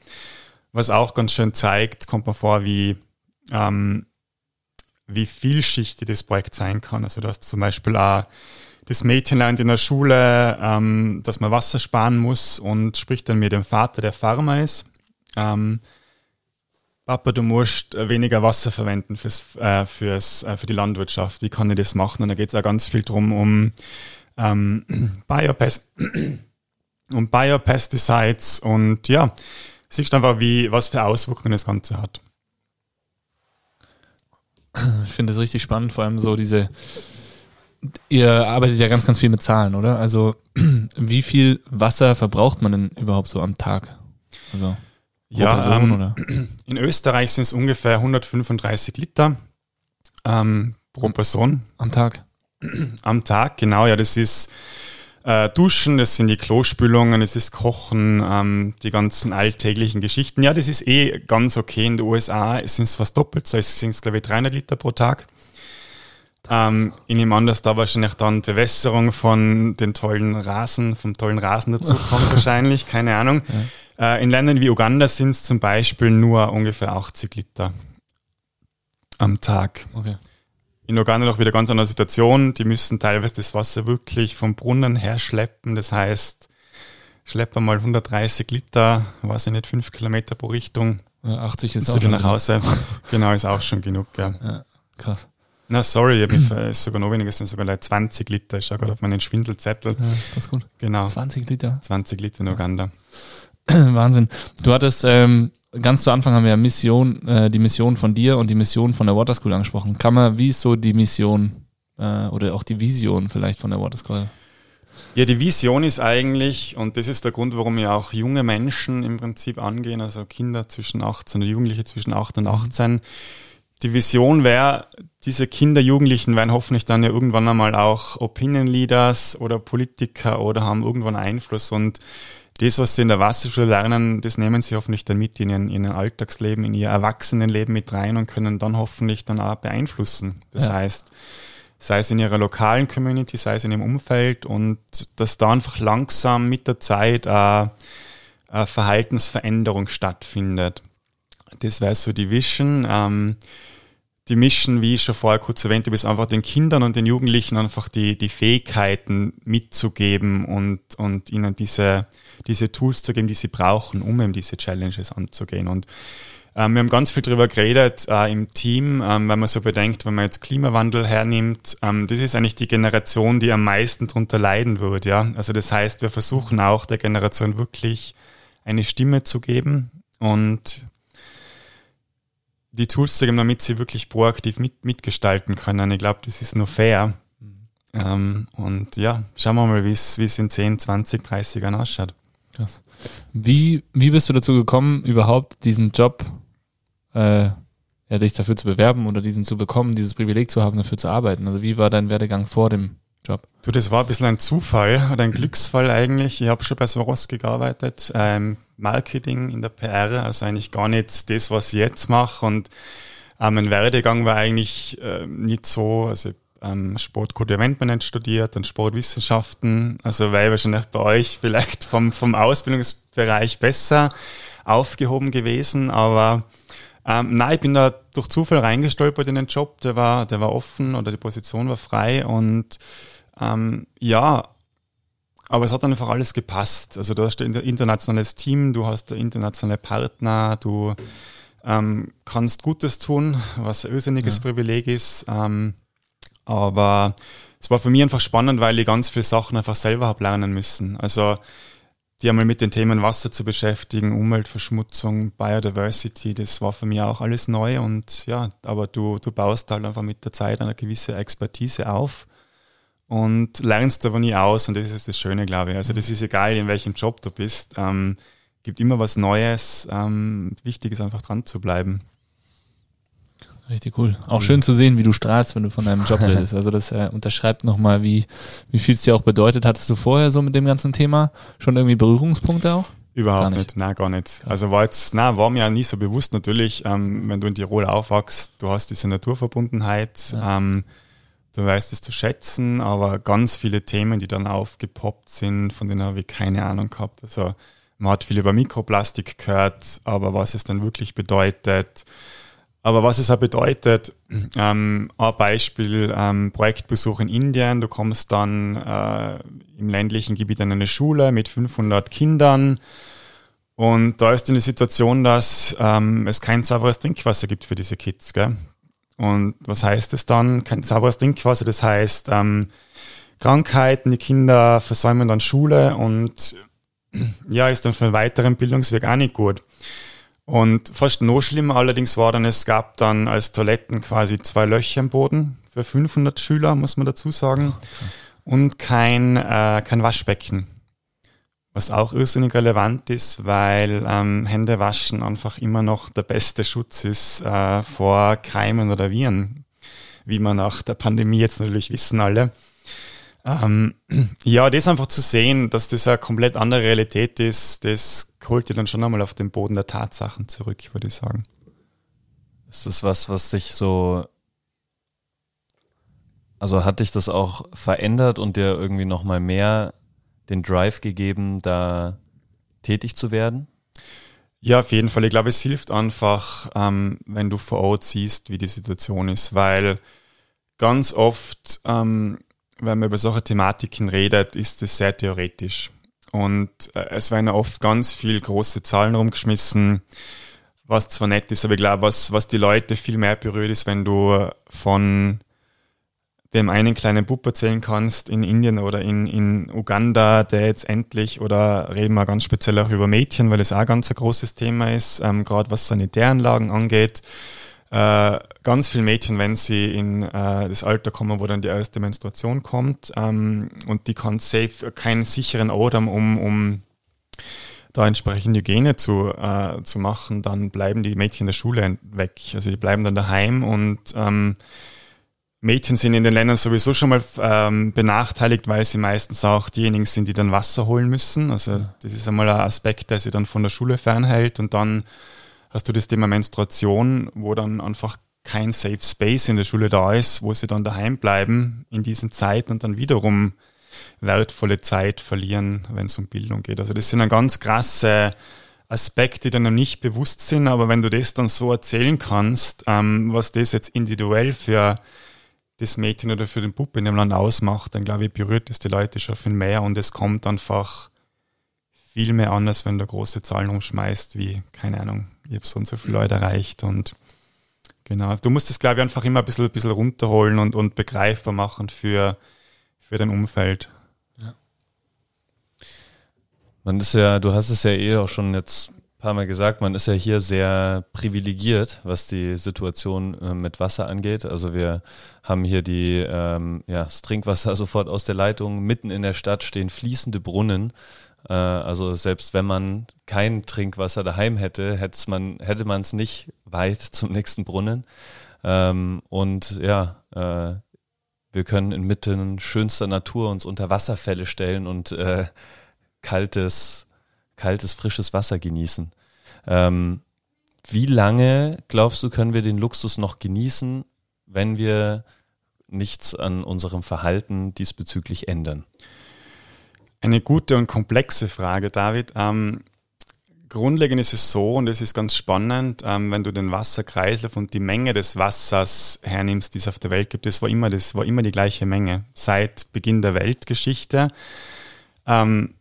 [0.73, 2.97] was auch ganz schön zeigt, kommt man vor, wie,
[3.51, 4.07] ähm,
[5.07, 7.05] wie vielschichtig das Projekt sein kann.
[7.05, 8.25] Also du hast zum Beispiel auch
[8.87, 13.39] das Mädchen lernt in der Schule, ähm, dass man Wasser sparen muss und spricht dann
[13.39, 14.85] mit dem Vater, der Farmer ist.
[15.37, 15.81] Ähm,
[17.11, 21.43] Papa, du musst weniger Wasser verwenden fürs, äh, fürs, äh, für die Landwirtschaft.
[21.43, 22.23] Wie kann ich das machen?
[22.23, 23.73] Und da geht es auch ganz viel drum um
[24.37, 24.87] ähm,
[25.27, 25.91] Biopest
[27.13, 29.35] um Biopesticides und ja,
[29.89, 32.21] siehst einfach, wie, was für Auswirkungen das Ganze hat.
[35.05, 36.71] Ich finde das richtig spannend, vor allem so diese,
[38.09, 39.99] ihr arbeitet ja ganz, ganz viel mit Zahlen, oder?
[39.99, 40.37] Also
[40.97, 43.99] wie viel Wasser verbraucht man denn überhaupt so am Tag?
[44.53, 44.77] Also
[45.31, 46.15] ja, Person, ähm, oder?
[46.67, 49.37] in Österreich sind es ungefähr 135 Liter
[50.25, 51.63] ähm, pro Person.
[51.79, 52.25] Am Tag?
[53.03, 54.51] Am Tag, genau, ja, das ist
[55.25, 60.43] äh, Duschen, das sind die Klospülungen, es ist Kochen, ähm, die ganzen alltäglichen Geschichten.
[60.43, 61.87] Ja, das ist eh ganz okay.
[61.87, 64.91] In den USA sind es fast doppelt so, es sind glaube ich 300 Liter pro
[64.91, 65.27] Tag.
[66.49, 71.39] Ähm, ich nehme an, dass da wahrscheinlich dann Bewässerung von den tollen Rasen, vom tollen
[71.39, 73.43] Rasen dazu kommt wahrscheinlich, keine Ahnung.
[73.47, 73.55] Ja.
[74.01, 77.75] Äh, in Ländern wie Uganda sind es zum Beispiel nur ungefähr 80 Liter
[79.19, 79.87] am Tag.
[79.93, 80.17] Okay.
[80.87, 82.55] In Uganda noch wieder ganz andere Situation.
[82.55, 85.75] Die müssen teilweise das Wasser wirklich vom Brunnen her schleppen.
[85.75, 86.49] Das heißt,
[87.25, 91.01] schleppen mal 130 Liter, weiß ich nicht, 5 Kilometer pro Richtung.
[91.23, 92.61] Ja, 80 ist auch schon nach Hause.
[93.11, 94.35] genau, ist auch schon genug, ja.
[94.43, 94.65] ja
[94.97, 95.29] krass.
[95.69, 98.59] Na, sorry, ich ist sogar noch weniger, es sind sogar 20 Liter.
[98.59, 99.93] Ich schaue gerade auf meinen Schwindelzettel.
[99.93, 100.67] Ja, das ist gut.
[100.79, 101.07] Genau.
[101.07, 101.79] 20 Liter?
[101.83, 102.91] 20 Liter in Uganda.
[103.95, 104.29] Wahnsinn.
[104.63, 108.39] Du hattest ähm, ganz zu Anfang haben wir ja Mission, äh, die Mission von dir
[108.39, 109.99] und die Mission von der Water School angesprochen.
[109.99, 111.53] Kann man, wie ist so die Mission
[111.99, 114.27] äh, oder auch die Vision vielleicht von der Water School?
[115.15, 119.03] Ja, die Vision ist eigentlich, und das ist der Grund, warum wir auch junge Menschen
[119.03, 122.93] im Prinzip angehen, also Kinder zwischen 18 oder Jugendliche zwischen 8 und 18.
[122.93, 123.01] Mhm.
[123.83, 124.89] Die Vision wäre,
[125.25, 130.63] diese Kinder, Jugendlichen werden hoffentlich dann ja irgendwann einmal auch Opinion Leaders oder Politiker oder
[130.63, 131.99] haben irgendwann Einfluss und
[132.61, 135.71] das, was sie in der Wasserschule lernen, das nehmen sie hoffentlich dann mit in ihren,
[135.71, 140.43] in ihren Alltagsleben, in ihr Erwachsenenleben mit rein und können dann hoffentlich dann auch beeinflussen.
[140.51, 140.75] Das ja.
[140.75, 141.11] heißt,
[141.79, 144.79] sei es in ihrer lokalen Community, sei es in ihrem Umfeld und
[145.17, 147.71] dass da einfach langsam mit der Zeit eine,
[148.49, 150.83] eine Verhaltensveränderung stattfindet.
[151.61, 152.87] Das wäre so die Vision.
[152.87, 153.37] Ähm,
[154.29, 157.07] die Mission, wie ich schon vorher kurz erwähnt habe, ist einfach den Kindern und den
[157.07, 162.07] Jugendlichen einfach die, die Fähigkeiten mitzugeben und, und ihnen diese,
[162.47, 165.69] diese Tools zu geben, die sie brauchen, um eben diese Challenges anzugehen.
[165.69, 165.87] Und
[166.57, 170.05] ähm, wir haben ganz viel darüber geredet äh, im Team, ähm, wenn man so bedenkt,
[170.05, 174.39] wenn man jetzt Klimawandel hernimmt, ähm, das ist eigentlich die Generation, die am meisten darunter
[174.39, 175.05] leiden wird.
[175.05, 175.31] Ja?
[175.37, 178.15] Also das heißt, wir versuchen auch der Generation wirklich
[178.65, 180.87] eine Stimme zu geben und
[182.73, 185.91] die Tools zu geben, damit sie wirklich proaktiv mit, mitgestalten können.
[185.93, 187.15] Ich glaube, das ist nur fair.
[187.41, 187.69] Mhm.
[187.95, 192.15] Ähm, und ja, schauen wir mal, wie es in 10, 20, 30 Jahren ausschaut.
[192.61, 192.83] Krass.
[193.33, 196.23] Wie, wie bist du dazu gekommen, überhaupt diesen Job,
[197.15, 200.99] äh, ja, dich dafür zu bewerben oder diesen zu bekommen, dieses Privileg zu haben, dafür
[200.99, 201.49] zu arbeiten?
[201.49, 202.97] Also wie war dein Werdegang vor dem
[203.27, 203.47] Job?
[203.63, 206.43] Du, das war ein bisschen ein Zufall oder ein Glücksfall eigentlich.
[206.43, 211.31] Ich habe schon bei Swarovski gearbeitet, ähm, Marketing in der PR, also eigentlich gar nicht
[211.31, 212.45] das, was ich jetzt mache.
[212.45, 212.69] Und
[213.41, 219.99] ähm, mein Werdegang war eigentlich äh, nicht so, also ähm, Sportcode Eventmanagement studiert und Sportwissenschaften.
[220.03, 224.13] Also weil wahrscheinlich bei euch vielleicht vom, vom Ausbildungsbereich besser
[224.65, 226.45] aufgehoben gewesen, aber
[227.07, 230.53] ähm, nein, ich bin da durch Zufall reingestolpert in den Job, der war, der war
[230.53, 232.79] offen oder die Position war frei und
[233.41, 234.49] ähm, ja,
[235.49, 236.97] aber es hat dann einfach alles gepasst.
[236.97, 240.95] Also du hast ein internationales Team, du hast internationale Partner, du
[241.65, 244.43] ähm, kannst Gutes tun, was ein irrsinniges ja.
[244.43, 245.25] Privileg ist.
[245.27, 245.75] Ähm,
[246.51, 247.15] aber
[247.61, 250.53] es war für mich einfach spannend, weil ich ganz viele Sachen einfach selber habe lernen
[250.53, 250.97] müssen.
[250.97, 251.39] Also
[252.23, 257.21] die einmal mit den Themen Wasser zu beschäftigen, Umweltverschmutzung, Biodiversity, das war für mich auch
[257.23, 261.15] alles neu und ja, aber du, du baust halt einfach mit der Zeit eine gewisse
[261.15, 262.27] Expertise auf
[263.09, 265.77] und lernst aber nie aus und das ist das Schöne, glaube ich.
[265.77, 268.17] Also das ist egal, in welchem Job du bist, ähm,
[268.63, 269.89] gibt immer was Neues.
[269.91, 272.03] Ähm, wichtig ist einfach dran zu bleiben.
[273.71, 274.17] Richtig cool.
[274.27, 276.55] Auch schön zu sehen, wie du strahlst, wenn du von deinem Job redest.
[276.55, 278.27] Also das äh, unterschreibt nochmal, wie,
[278.71, 279.65] wie viel es dir auch bedeutet.
[279.65, 281.31] Hattest du vorher so mit dem ganzen Thema
[281.61, 282.89] schon irgendwie Berührungspunkte auch?
[283.15, 283.77] Überhaupt gar nicht.
[283.77, 284.43] nein, gar nicht.
[284.45, 287.55] Also war jetzt, nein, war mir ja nie so bewusst natürlich, ähm, wenn du in
[287.55, 290.57] Tirol aufwachst, du hast diese Naturverbundenheit, ja.
[290.57, 290.85] ähm,
[291.55, 296.03] du weißt es zu schätzen, aber ganz viele Themen, die dann aufgepoppt sind, von denen
[296.03, 297.23] habe ich keine Ahnung gehabt.
[297.23, 297.55] Also
[297.99, 302.05] man hat viel über Mikroplastik gehört, aber was es dann wirklich bedeutet,
[302.83, 304.13] aber was es auch bedeutet,
[304.57, 309.39] ähm, ein Beispiel, ähm, Projektbesuch in Indien, du kommst dann äh,
[309.79, 312.81] im ländlichen Gebiet an eine Schule mit 500 Kindern
[313.81, 318.35] und da ist eine Situation, dass ähm, es kein sauberes Trinkwasser gibt für diese Kids.
[318.35, 318.55] Gell?
[319.17, 320.65] Und was heißt es dann?
[320.65, 322.69] Kein sauberes Trinkwasser, das heißt ähm,
[323.39, 326.57] Krankheiten, die Kinder versäumen dann Schule und
[327.49, 329.65] ja, ist dann für einen weiteren Bildungsweg auch nicht gut.
[330.51, 334.99] Und fast noch schlimmer allerdings war dann, es gab dann als Toiletten quasi zwei Löcher
[334.99, 337.87] im Boden für 500 Schüler, muss man dazu sagen, okay.
[338.43, 340.67] und kein, äh, kein Waschbecken.
[341.73, 347.05] Was auch irrsinnig relevant ist, weil ähm, Hände waschen einfach immer noch der beste Schutz
[347.05, 349.65] ist äh, vor Keimen oder Viren,
[350.25, 352.51] wie man nach der Pandemie jetzt natürlich wissen alle.
[353.45, 353.95] Ähm,
[354.45, 358.75] ja, das einfach zu sehen, dass das eine komplett andere Realität ist, das holt dir
[358.75, 361.45] dann schon einmal auf den Boden der Tatsachen zurück, würde ich sagen.
[362.69, 364.27] Ist das was, was dich so,
[366.59, 369.95] also hat dich das auch verändert und dir irgendwie nochmal mehr
[370.49, 372.19] den Drive gegeben, da
[372.83, 373.67] tätig zu werden?
[374.61, 375.25] Ja, auf jeden Fall.
[375.25, 379.55] Ich glaube, es hilft einfach, ähm, wenn du vor Ort siehst, wie die Situation ist,
[379.55, 379.99] weil
[380.77, 382.39] ganz oft ähm,
[382.81, 385.91] wenn man über solche Thematiken redet, ist es sehr theoretisch.
[386.33, 390.03] Und äh, es werden oft ganz viel große Zahlen rumgeschmissen,
[390.85, 393.87] was zwar nett ist, aber ich glaube, was, was die Leute viel mehr berührt, ist,
[393.87, 395.41] wenn du von
[396.53, 401.41] dem einen kleinen Bub erzählen kannst in Indien oder in, in Uganda, der jetzt endlich,
[401.41, 404.93] oder reden wir ganz speziell auch über Mädchen, weil es auch ganz ein großes Thema
[404.93, 407.23] ist, ähm, gerade was Sanitäranlagen angeht,
[407.91, 411.99] äh, ganz viele Mädchen, wenn sie in äh, das Alter kommen, wo dann die erste
[411.99, 416.83] Menstruation kommt ähm, und die kann safe keinen sicheren Ort haben, um, um
[417.93, 422.41] da entsprechend Hygiene zu, äh, zu machen, dann bleiben die Mädchen der Schule weg.
[422.55, 424.55] Also die bleiben dann daheim und ähm,
[425.61, 430.07] Mädchen sind in den Ländern sowieso schon mal ähm, benachteiligt, weil sie meistens auch diejenigen
[430.07, 431.51] sind, die dann Wasser holen müssen.
[431.51, 435.03] Also das ist einmal ein Aspekt, der sie dann von der Schule fernhält und dann
[435.71, 440.13] hast du das Thema Menstruation, wo dann einfach kein Safe Space in der Schule da
[440.13, 443.53] ist, wo sie dann daheim bleiben in diesen Zeiten und dann wiederum
[444.21, 446.81] wertvolle Zeit verlieren, wenn es um Bildung geht.
[446.81, 448.33] Also das sind dann ganz krasse
[448.89, 453.33] Aspekte, die dann nicht bewusst sind, aber wenn du das dann so erzählen kannst, ähm,
[453.33, 454.97] was das jetzt individuell für
[455.79, 458.79] das Mädchen oder für den Puppe in dem Land ausmacht, dann glaube ich, berührt es
[458.79, 461.10] die Leute schon viel mehr und es kommt einfach
[462.13, 465.79] viel mehr an, als wenn du große Zahlen umschmeißt, wie, keine Ahnung, ich habe so
[465.79, 467.15] und so viele Leute erreicht und
[468.05, 468.35] genau.
[468.37, 471.53] Du musst es, glaube ich, einfach immer ein bisschen, ein bisschen runterholen und, und begreifbar
[471.53, 472.37] machen für,
[472.99, 473.91] für dein Umfeld.
[474.39, 474.55] Ja.
[476.83, 479.81] Man ist ja, du hast es ja eh auch schon jetzt ein paar Mal gesagt,
[479.81, 484.45] man ist ja hier sehr privilegiert, was die Situation äh, mit Wasser angeht.
[484.45, 485.03] Also wir
[485.45, 488.81] haben hier die, ähm, ja, das Trinkwasser sofort aus der Leitung.
[488.81, 490.93] Mitten in der Stadt stehen fließende Brunnen.
[491.49, 496.53] Äh, also selbst wenn man kein Trinkwasser daheim hätte, hätte man hätte man es nicht
[496.65, 498.07] weit zum nächsten Brunnen.
[498.63, 500.75] Ähm, und ja, äh,
[501.53, 505.47] wir können inmitten schönster Natur uns unter Wasserfälle stellen und äh,
[506.23, 507.07] kaltes,
[507.57, 509.11] kaltes, frisches Wasser genießen.
[509.67, 510.23] Ähm,
[510.89, 514.05] wie lange, glaubst du, können wir den Luxus noch genießen,
[514.47, 515.25] wenn wir
[515.89, 518.85] nichts an unserem Verhalten diesbezüglich ändern?
[520.23, 522.33] Eine gute und komplexe Frage, David.
[522.37, 522.83] Ähm,
[523.71, 527.73] grundlegend ist es so, und es ist ganz spannend, ähm, wenn du den Wasserkreislauf und
[527.73, 531.15] die Menge des Wassers hernimmst, die es auf der Welt gibt, das war immer, das
[531.15, 534.29] war immer die gleiche Menge seit Beginn der Weltgeschichte.
[535.27, 535.75] Ähm,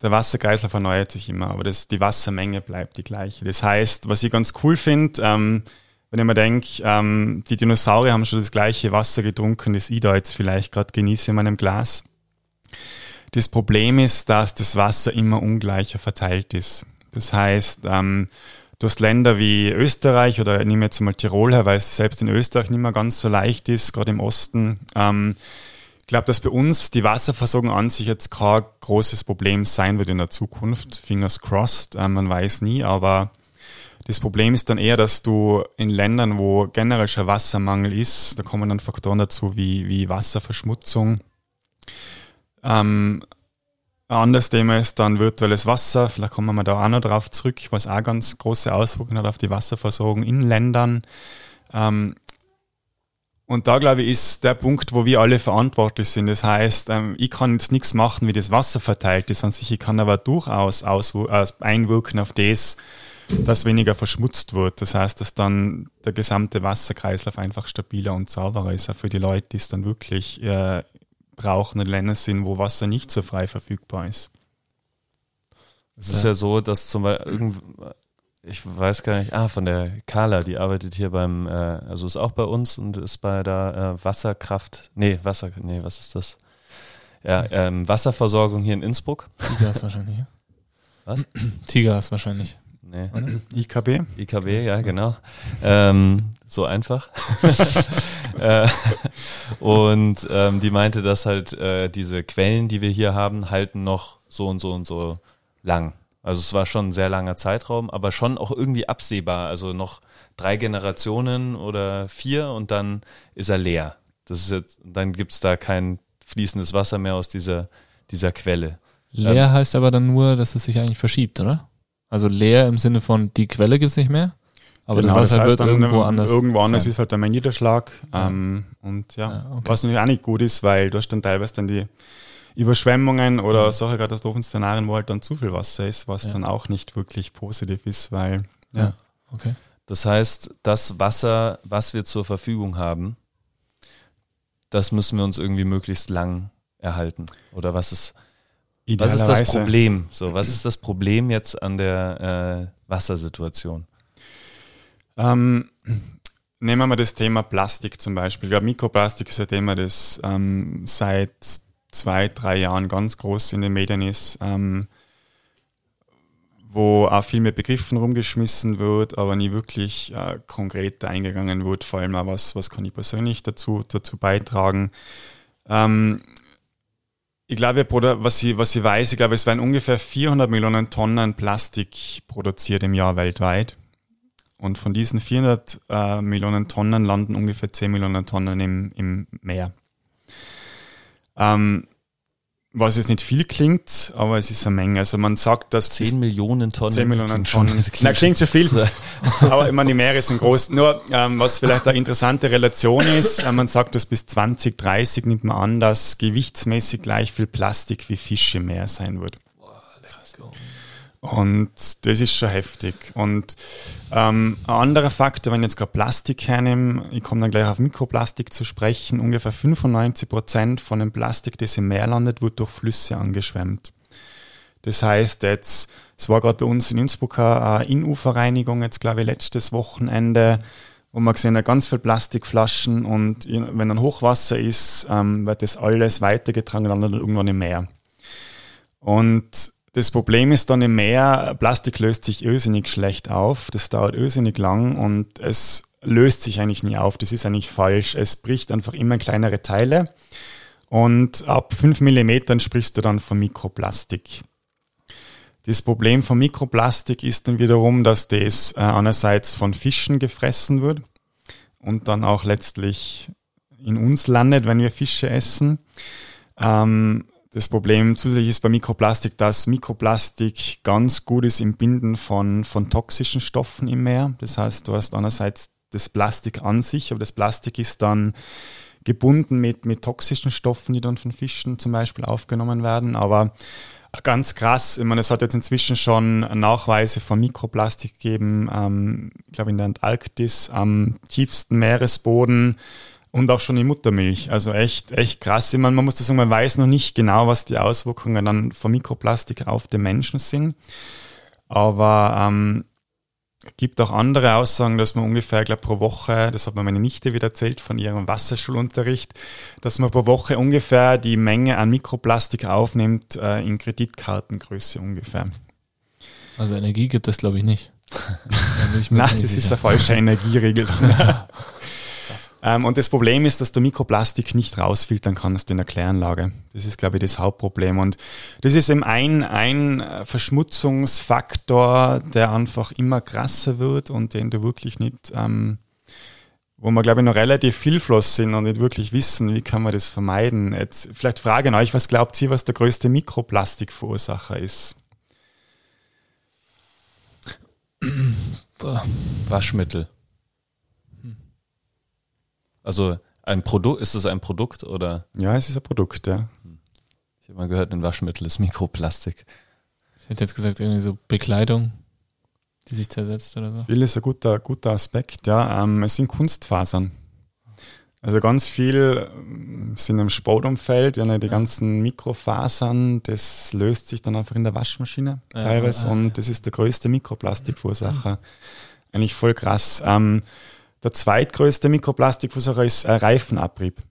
[0.00, 3.44] der Wasserkreislauf erneuert sich immer, aber das, die Wassermenge bleibt die gleiche.
[3.44, 5.64] Das heißt, was ich ganz cool finde, ähm,
[6.10, 9.98] wenn ich mir denke, ähm, die Dinosaurier haben schon das gleiche Wasser getrunken, das ich
[9.98, 12.04] da jetzt vielleicht gerade genieße in meinem Glas
[13.34, 16.86] Das Problem ist, dass das Wasser immer ungleicher verteilt ist.
[17.10, 18.28] Das heißt, ähm,
[18.78, 22.22] du hast Länder wie Österreich oder ich nehme jetzt mal Tirol her, weil es selbst
[22.22, 24.78] in Österreich nicht mehr ganz so leicht ist, gerade im Osten.
[24.94, 25.34] Ähm,
[25.98, 30.10] ich glaube, dass bei uns die Wasserversorgung an sich jetzt kein großes Problem sein wird
[30.10, 31.02] in der Zukunft.
[31.04, 33.32] Fingers crossed, äh, man weiß nie, aber
[34.06, 38.44] das Problem ist dann eher, dass du in Ländern, wo generell schon Wassermangel ist, da
[38.44, 41.18] kommen dann Faktoren dazu wie, wie Wasserverschmutzung.
[42.64, 43.22] Ähm,
[44.08, 46.08] ein anderes Thema ist dann virtuelles Wasser.
[46.08, 49.38] Vielleicht kommen wir da auch noch drauf zurück, was auch ganz große Auswirkungen hat auf
[49.38, 51.02] die Wasserversorgung in Ländern.
[51.72, 52.14] Ähm,
[53.46, 56.26] und da, glaube ich, ist der Punkt, wo wir alle verantwortlich sind.
[56.26, 59.70] Das heißt, ähm, ich kann jetzt nichts machen, wie das Wasser verteilt ist an sich.
[59.70, 62.76] Ich kann aber durchaus einwirken auf das,
[63.28, 64.80] dass weniger verschmutzt wird.
[64.80, 69.18] Das heißt, dass dann der gesamte Wasserkreislauf einfach stabiler und sauberer ist, auch für die
[69.18, 70.82] Leute, die es dann wirklich äh,
[71.36, 74.30] brauchen in Ländern sind, wo Wasser nicht so frei verfügbar ist.
[75.96, 77.52] Es ist ja so, dass zum Beispiel
[78.46, 82.16] ich weiß gar nicht, ah, von der Carla, die arbeitet hier beim, äh, also ist
[82.16, 86.36] auch bei uns und ist bei der äh, Wasserkraft, nee, Wasser, nee, was ist das?
[87.22, 89.30] Ja, ähm, Wasserversorgung hier in Innsbruck.
[89.38, 90.18] Tigas wahrscheinlich.
[91.06, 91.24] Was?
[91.66, 92.58] Tigas wahrscheinlich.
[92.82, 93.10] Nee.
[93.54, 94.02] IKB?
[94.18, 95.16] IKB, ja, genau.
[95.62, 97.08] Ähm, so einfach.
[98.38, 98.68] äh,
[99.60, 104.18] und ähm, die meinte, dass halt äh, diese Quellen, die wir hier haben, halten noch
[104.28, 105.18] so und so und so
[105.62, 105.94] lang.
[106.22, 109.48] Also es war schon ein sehr langer Zeitraum, aber schon auch irgendwie absehbar.
[109.48, 110.00] Also noch
[110.36, 113.02] drei Generationen oder vier und dann
[113.34, 113.96] ist er leer.
[114.24, 117.68] Das ist jetzt, dann gibt es da kein fließendes Wasser mehr aus dieser,
[118.10, 118.78] dieser Quelle.
[119.10, 121.68] Leer ähm, heißt aber dann nur, dass es sich eigentlich verschiebt, oder?
[122.08, 124.34] Also leer im Sinne von die Quelle gibt es nicht mehr,
[124.86, 126.30] aber genau, das Wasser das heißt wird irgendwo anders.
[126.30, 126.90] Irgendwo anders sein.
[126.90, 127.90] ist halt der Niederschlag.
[128.12, 128.28] Ja.
[128.28, 129.62] Ähm, und ja, ja okay.
[129.64, 131.86] was natürlich auch nicht gut ist, weil du hast dann teilweise dann die
[132.54, 133.72] Überschwemmungen oder mhm.
[133.72, 136.32] solche Katastrophenszenarien, wo halt dann zu viel Wasser ist, was ja.
[136.32, 138.42] dann auch nicht wirklich positiv ist, weil
[138.72, 138.82] ja.
[138.82, 138.94] ja.
[139.32, 139.54] Okay.
[139.86, 143.16] Das heißt, das Wasser, was wir zur Verfügung haben,
[144.70, 147.26] das müssen wir uns irgendwie möglichst lang erhalten.
[147.52, 148.14] Oder was ist,
[148.98, 150.06] was ist das Problem?
[150.10, 153.86] So, was ist das Problem jetzt an der äh, Wassersituation?
[155.16, 155.70] Ähm,
[156.60, 158.48] nehmen wir mal das Thema Plastik zum Beispiel.
[158.48, 163.62] Ich glaube, Mikroplastik ist ein Thema, das ähm, seit zwei, drei Jahren ganz groß in
[163.62, 164.88] den Medien ist, ähm,
[166.68, 172.00] wo auch viel mit Begriffen rumgeschmissen wird, aber nie wirklich äh, konkret eingegangen wird, vor
[172.00, 174.90] allem auch was, was kann ich persönlich dazu, dazu beitragen.
[175.68, 176.20] Ähm,
[177.46, 181.34] ich glaube, was ich, was ich weiß, ich glaube, es werden ungefähr 400 Millionen Tonnen
[181.34, 183.76] Plastik produziert im Jahr weltweit.
[184.64, 189.74] Und von diesen 400 äh, Millionen Tonnen landen ungefähr 10 Millionen Tonnen im, im Meer.
[191.36, 191.86] Ähm,
[192.72, 195.00] was jetzt nicht viel klingt, aber es ist eine Menge.
[195.00, 196.92] Also man sagt, dass 10 Millionen Tonnen.
[196.92, 197.72] 10 Millionen Tonnen.
[197.72, 198.70] Klingt, Na, klingt zu viel.
[199.42, 200.70] aber ich meine, die Meere sind groß.
[200.70, 205.44] Nur, ähm, was vielleicht eine interessante Relation ist, äh, man sagt, dass bis 2030 nimmt
[205.44, 209.36] man an, dass gewichtsmäßig gleich viel Plastik wie Fisch im Meer sein wird.
[211.24, 211.70] Und
[212.04, 212.94] das ist schon heftig.
[213.14, 213.56] Und
[214.12, 217.78] ähm, ein anderer Faktor, wenn ich jetzt gerade Plastik hernehme, ich komme dann gleich auf
[217.78, 222.68] Mikroplastik zu sprechen, ungefähr 95 Prozent von dem Plastik, das im Meer landet, wird durch
[222.68, 223.94] Flüsse angeschwemmt.
[224.82, 229.26] Das heißt jetzt, es war gerade bei uns in Innsbruck eine Innuferreinigung, jetzt glaube ich
[229.26, 230.58] letztes Wochenende,
[231.12, 235.78] wo man gesehen hat, ganz viele Plastikflaschen und wenn dann Hochwasser ist, ähm, wird das
[235.78, 237.88] alles weitergetragen und landet irgendwann im Meer.
[239.00, 244.16] Und das Problem ist dann im Meer, Plastik löst sich irrsinnig schlecht auf, das dauert
[244.16, 248.16] irrsinnig lang und es löst sich eigentlich nie auf, das ist eigentlich falsch.
[248.16, 250.12] Es bricht einfach immer kleinere Teile
[250.90, 254.42] und ab 5 mm sprichst du dann von Mikroplastik.
[255.64, 261.02] Das Problem von Mikroplastik ist dann wiederum, dass das äh, einerseits von Fischen gefressen wird
[261.78, 263.30] und dann auch letztlich
[263.78, 265.78] in uns landet, wenn wir Fische essen.
[266.58, 272.64] Ähm, das Problem zusätzlich ist bei Mikroplastik, dass Mikroplastik ganz gut ist im Binden von,
[272.64, 274.34] von toxischen Stoffen im Meer.
[274.38, 278.32] Das heißt, du hast einerseits das Plastik an sich, aber das Plastik ist dann
[279.04, 283.14] gebunden mit, mit toxischen Stoffen, die dann von Fischen zum Beispiel aufgenommen werden.
[283.14, 283.52] Aber
[284.24, 289.52] ganz krass, ich meine, es hat jetzt inzwischen schon Nachweise von Mikroplastik gegeben, ähm, ich
[289.52, 292.78] glaube in der Antarktis, am tiefsten Meeresboden
[293.34, 294.52] und auch schon die Muttermilch.
[294.52, 295.74] Also echt, echt krass.
[295.74, 298.70] Ich meine, man muss das sagen, man weiß noch nicht genau, was die Auswirkungen dann
[298.70, 300.76] von Mikroplastik auf den Menschen sind.
[301.66, 302.84] Aber ähm,
[303.76, 307.32] gibt auch andere Aussagen, dass man ungefähr, glaube pro Woche, das hat mir meine Nichte
[307.32, 309.34] wieder erzählt von ihrem Wasserschulunterricht,
[309.80, 315.50] dass man pro Woche ungefähr die Menge an Mikroplastik aufnimmt äh, in Kreditkartengröße ungefähr.
[316.56, 317.92] Also Energie gibt es, glaube ich, nicht.
[319.10, 319.58] Nein, das sicher.
[319.58, 320.86] ist eine falsche Energieregel.
[322.64, 326.50] ähm, und das Problem ist, dass du Mikroplastik nicht rausfiltern kannst in der Kläranlage.
[326.72, 327.98] Das ist, glaube ich, das Hauptproblem.
[327.98, 328.16] Und
[328.62, 334.98] das ist eben ein, ein Verschmutzungsfaktor, der einfach immer krasser wird und den du wirklich
[334.98, 335.76] nicht, ähm,
[336.78, 339.92] wo wir, glaube ich, noch relativ hilflos sind und nicht wirklich wissen, wie kann man
[339.92, 340.72] das vermeiden.
[340.72, 344.96] Jetzt vielleicht fragen euch, was glaubt ihr, was der größte Mikroplastikverursacher ist?
[349.48, 350.08] Waschmittel.
[352.84, 355.26] Also ein Produkt, ist es ein Produkt oder?
[355.36, 356.48] Ja, es ist ein Produkt, ja.
[357.40, 359.44] Ich habe mal gehört, ein Waschmittel ist Mikroplastik.
[360.20, 361.92] Ich hätte jetzt gesagt, irgendwie so Bekleidung,
[362.88, 363.82] die sich zersetzt oder so.
[363.84, 365.82] Viel ist ein guter, guter Aspekt, ja.
[365.82, 367.10] Ähm, es sind Kunstfasern.
[368.22, 374.36] Also ganz viel ähm, sind im Sportumfeld, ja, die ganzen Mikrofasern, das löst sich dann
[374.36, 376.12] einfach in der Waschmaschine ja, teilweise ja.
[376.12, 378.38] und das ist der größte Mikroplastikverursacher.
[379.12, 380.02] Eigentlich voll krass.
[380.04, 380.42] Ähm,
[381.04, 384.02] der zweitgrößte Mikroplastikverursacher ist äh, Reifenabrieb.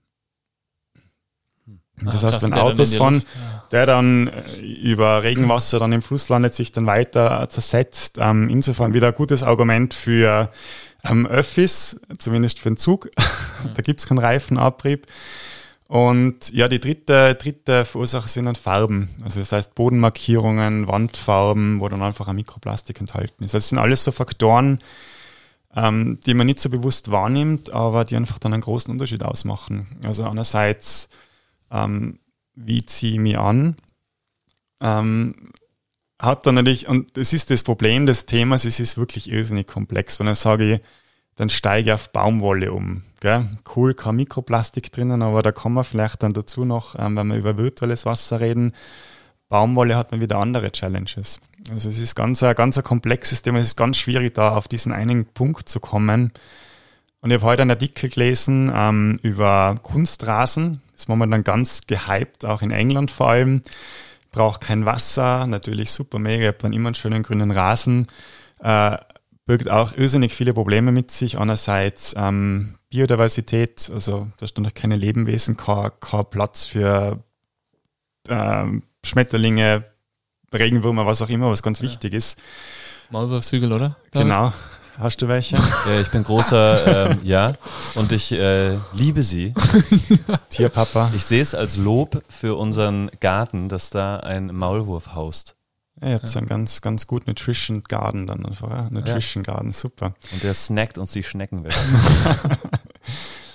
[2.02, 3.22] Das Ach, heißt, wenn Autos von,
[3.70, 8.18] der dann äh, über Regenwasser dann im Fluss landet, sich dann weiter zersetzt.
[8.20, 10.50] Ähm, insofern wieder ein gutes Argument für
[11.04, 13.10] ähm, Öffis, zumindest für den Zug.
[13.74, 15.06] da gibt es keinen Reifenabrieb.
[15.86, 19.10] Und ja, die dritte, dritte Verursacher sind dann Farben.
[19.22, 23.54] Also das heißt Bodenmarkierungen, Wandfarben, wo dann einfach ein Mikroplastik enthalten ist.
[23.54, 24.78] Also das sind alles so Faktoren,
[25.76, 29.88] ähm, die man nicht so bewusst wahrnimmt, aber die einfach dann einen großen Unterschied ausmachen.
[30.04, 31.08] Also einerseits,
[31.70, 32.20] ähm,
[32.54, 33.76] wie ziehe ich mich an?
[34.80, 35.52] Ähm,
[36.18, 40.20] hat dann natürlich, und das ist das Problem des Themas, es ist wirklich irrsinnig komplex.
[40.20, 40.80] Wenn ich sage,
[41.34, 43.02] dann steige ich auf Baumwolle um.
[43.20, 43.48] Gell?
[43.74, 47.36] Cool, kein Mikroplastik drinnen, aber da kommen wir vielleicht dann dazu noch, ähm, wenn wir
[47.36, 48.72] über virtuelles Wasser reden.
[49.48, 51.40] Baumwolle hat man wieder andere Challenges.
[51.70, 54.68] Also es ist ganz ein, ganz ein komplexes Thema, es ist ganz schwierig, da auf
[54.68, 56.32] diesen einen Punkt zu kommen.
[57.20, 60.82] Und ich habe heute einen Artikel gelesen ähm, über Kunstrasen.
[60.92, 63.62] Das ist momentan ganz gehypt, auch in England vor allem
[64.34, 68.08] braucht kein Wasser, natürlich super mega, ihr habt dann immer einen schönen grünen Rasen,
[68.58, 68.96] äh,
[69.46, 71.38] birgt auch irrsinnig viele Probleme mit sich.
[71.38, 77.22] Einerseits ähm, Biodiversität, also da stand noch keine Lebewesen, kein, kein Platz für
[78.28, 79.84] ähm, Schmetterlinge,
[80.54, 81.86] Regenwürmer, was auch immer, was ganz ja.
[81.86, 82.38] wichtig ist.
[83.10, 83.96] Maulwurfshügel, oder?
[84.10, 84.28] David?
[84.28, 84.52] Genau.
[84.96, 85.56] Hast du welche?
[85.56, 87.54] Ja, ich bin großer, ähm, ja,
[87.96, 89.52] und ich äh, liebe sie.
[90.50, 91.10] Tierpapa.
[91.16, 95.56] Ich sehe es als Lob für unseren Garten, dass da ein Maulwurf haust.
[96.00, 98.70] Ja, ihr habt so einen ganz, ganz gut Nutrition Garden dann einfach.
[98.70, 98.88] Ja?
[98.90, 99.54] Nutrition ja.
[99.54, 100.14] Garden, super.
[100.32, 101.74] Und der snackt uns die Schnecken weg.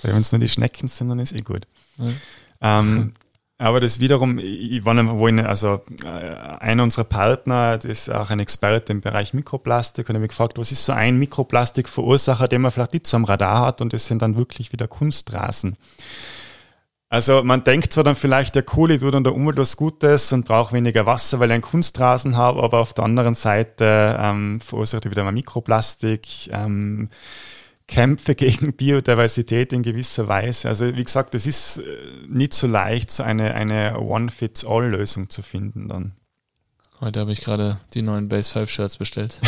[0.01, 1.67] Wenn es nur die Schnecken sind, dann ist eh gut.
[1.97, 2.79] Ja.
[2.79, 3.13] Ähm,
[3.61, 8.39] aber das wiederum, ich war wohin, also äh, einer unserer Partner, das ist auch ein
[8.39, 12.71] Experte im Bereich Mikroplastik und habe mich gefragt, was ist so ein Mikroplastikverursacher, den man
[12.71, 15.75] vielleicht nicht so am Radar hat und das sind dann wirklich wieder Kunstrasen.
[17.09, 20.45] Also man denkt zwar dann vielleicht, der Kohle tut an der Umwelt was Gutes und
[20.45, 25.03] braucht weniger Wasser, weil ich einen Kunstrasen habe, aber auf der anderen Seite ähm, verursacht
[25.03, 26.49] er wieder mal Mikroplastik.
[26.53, 27.09] Ähm,
[27.89, 30.69] Kämpfe gegen Biodiversität in gewisser Weise.
[30.69, 31.81] Also wie gesagt, es ist äh,
[32.27, 36.13] nicht so leicht, so eine, eine One-Fits-All-Lösung zu finden dann.
[37.01, 39.39] Heute habe ich gerade die neuen Base 5 Shirts bestellt.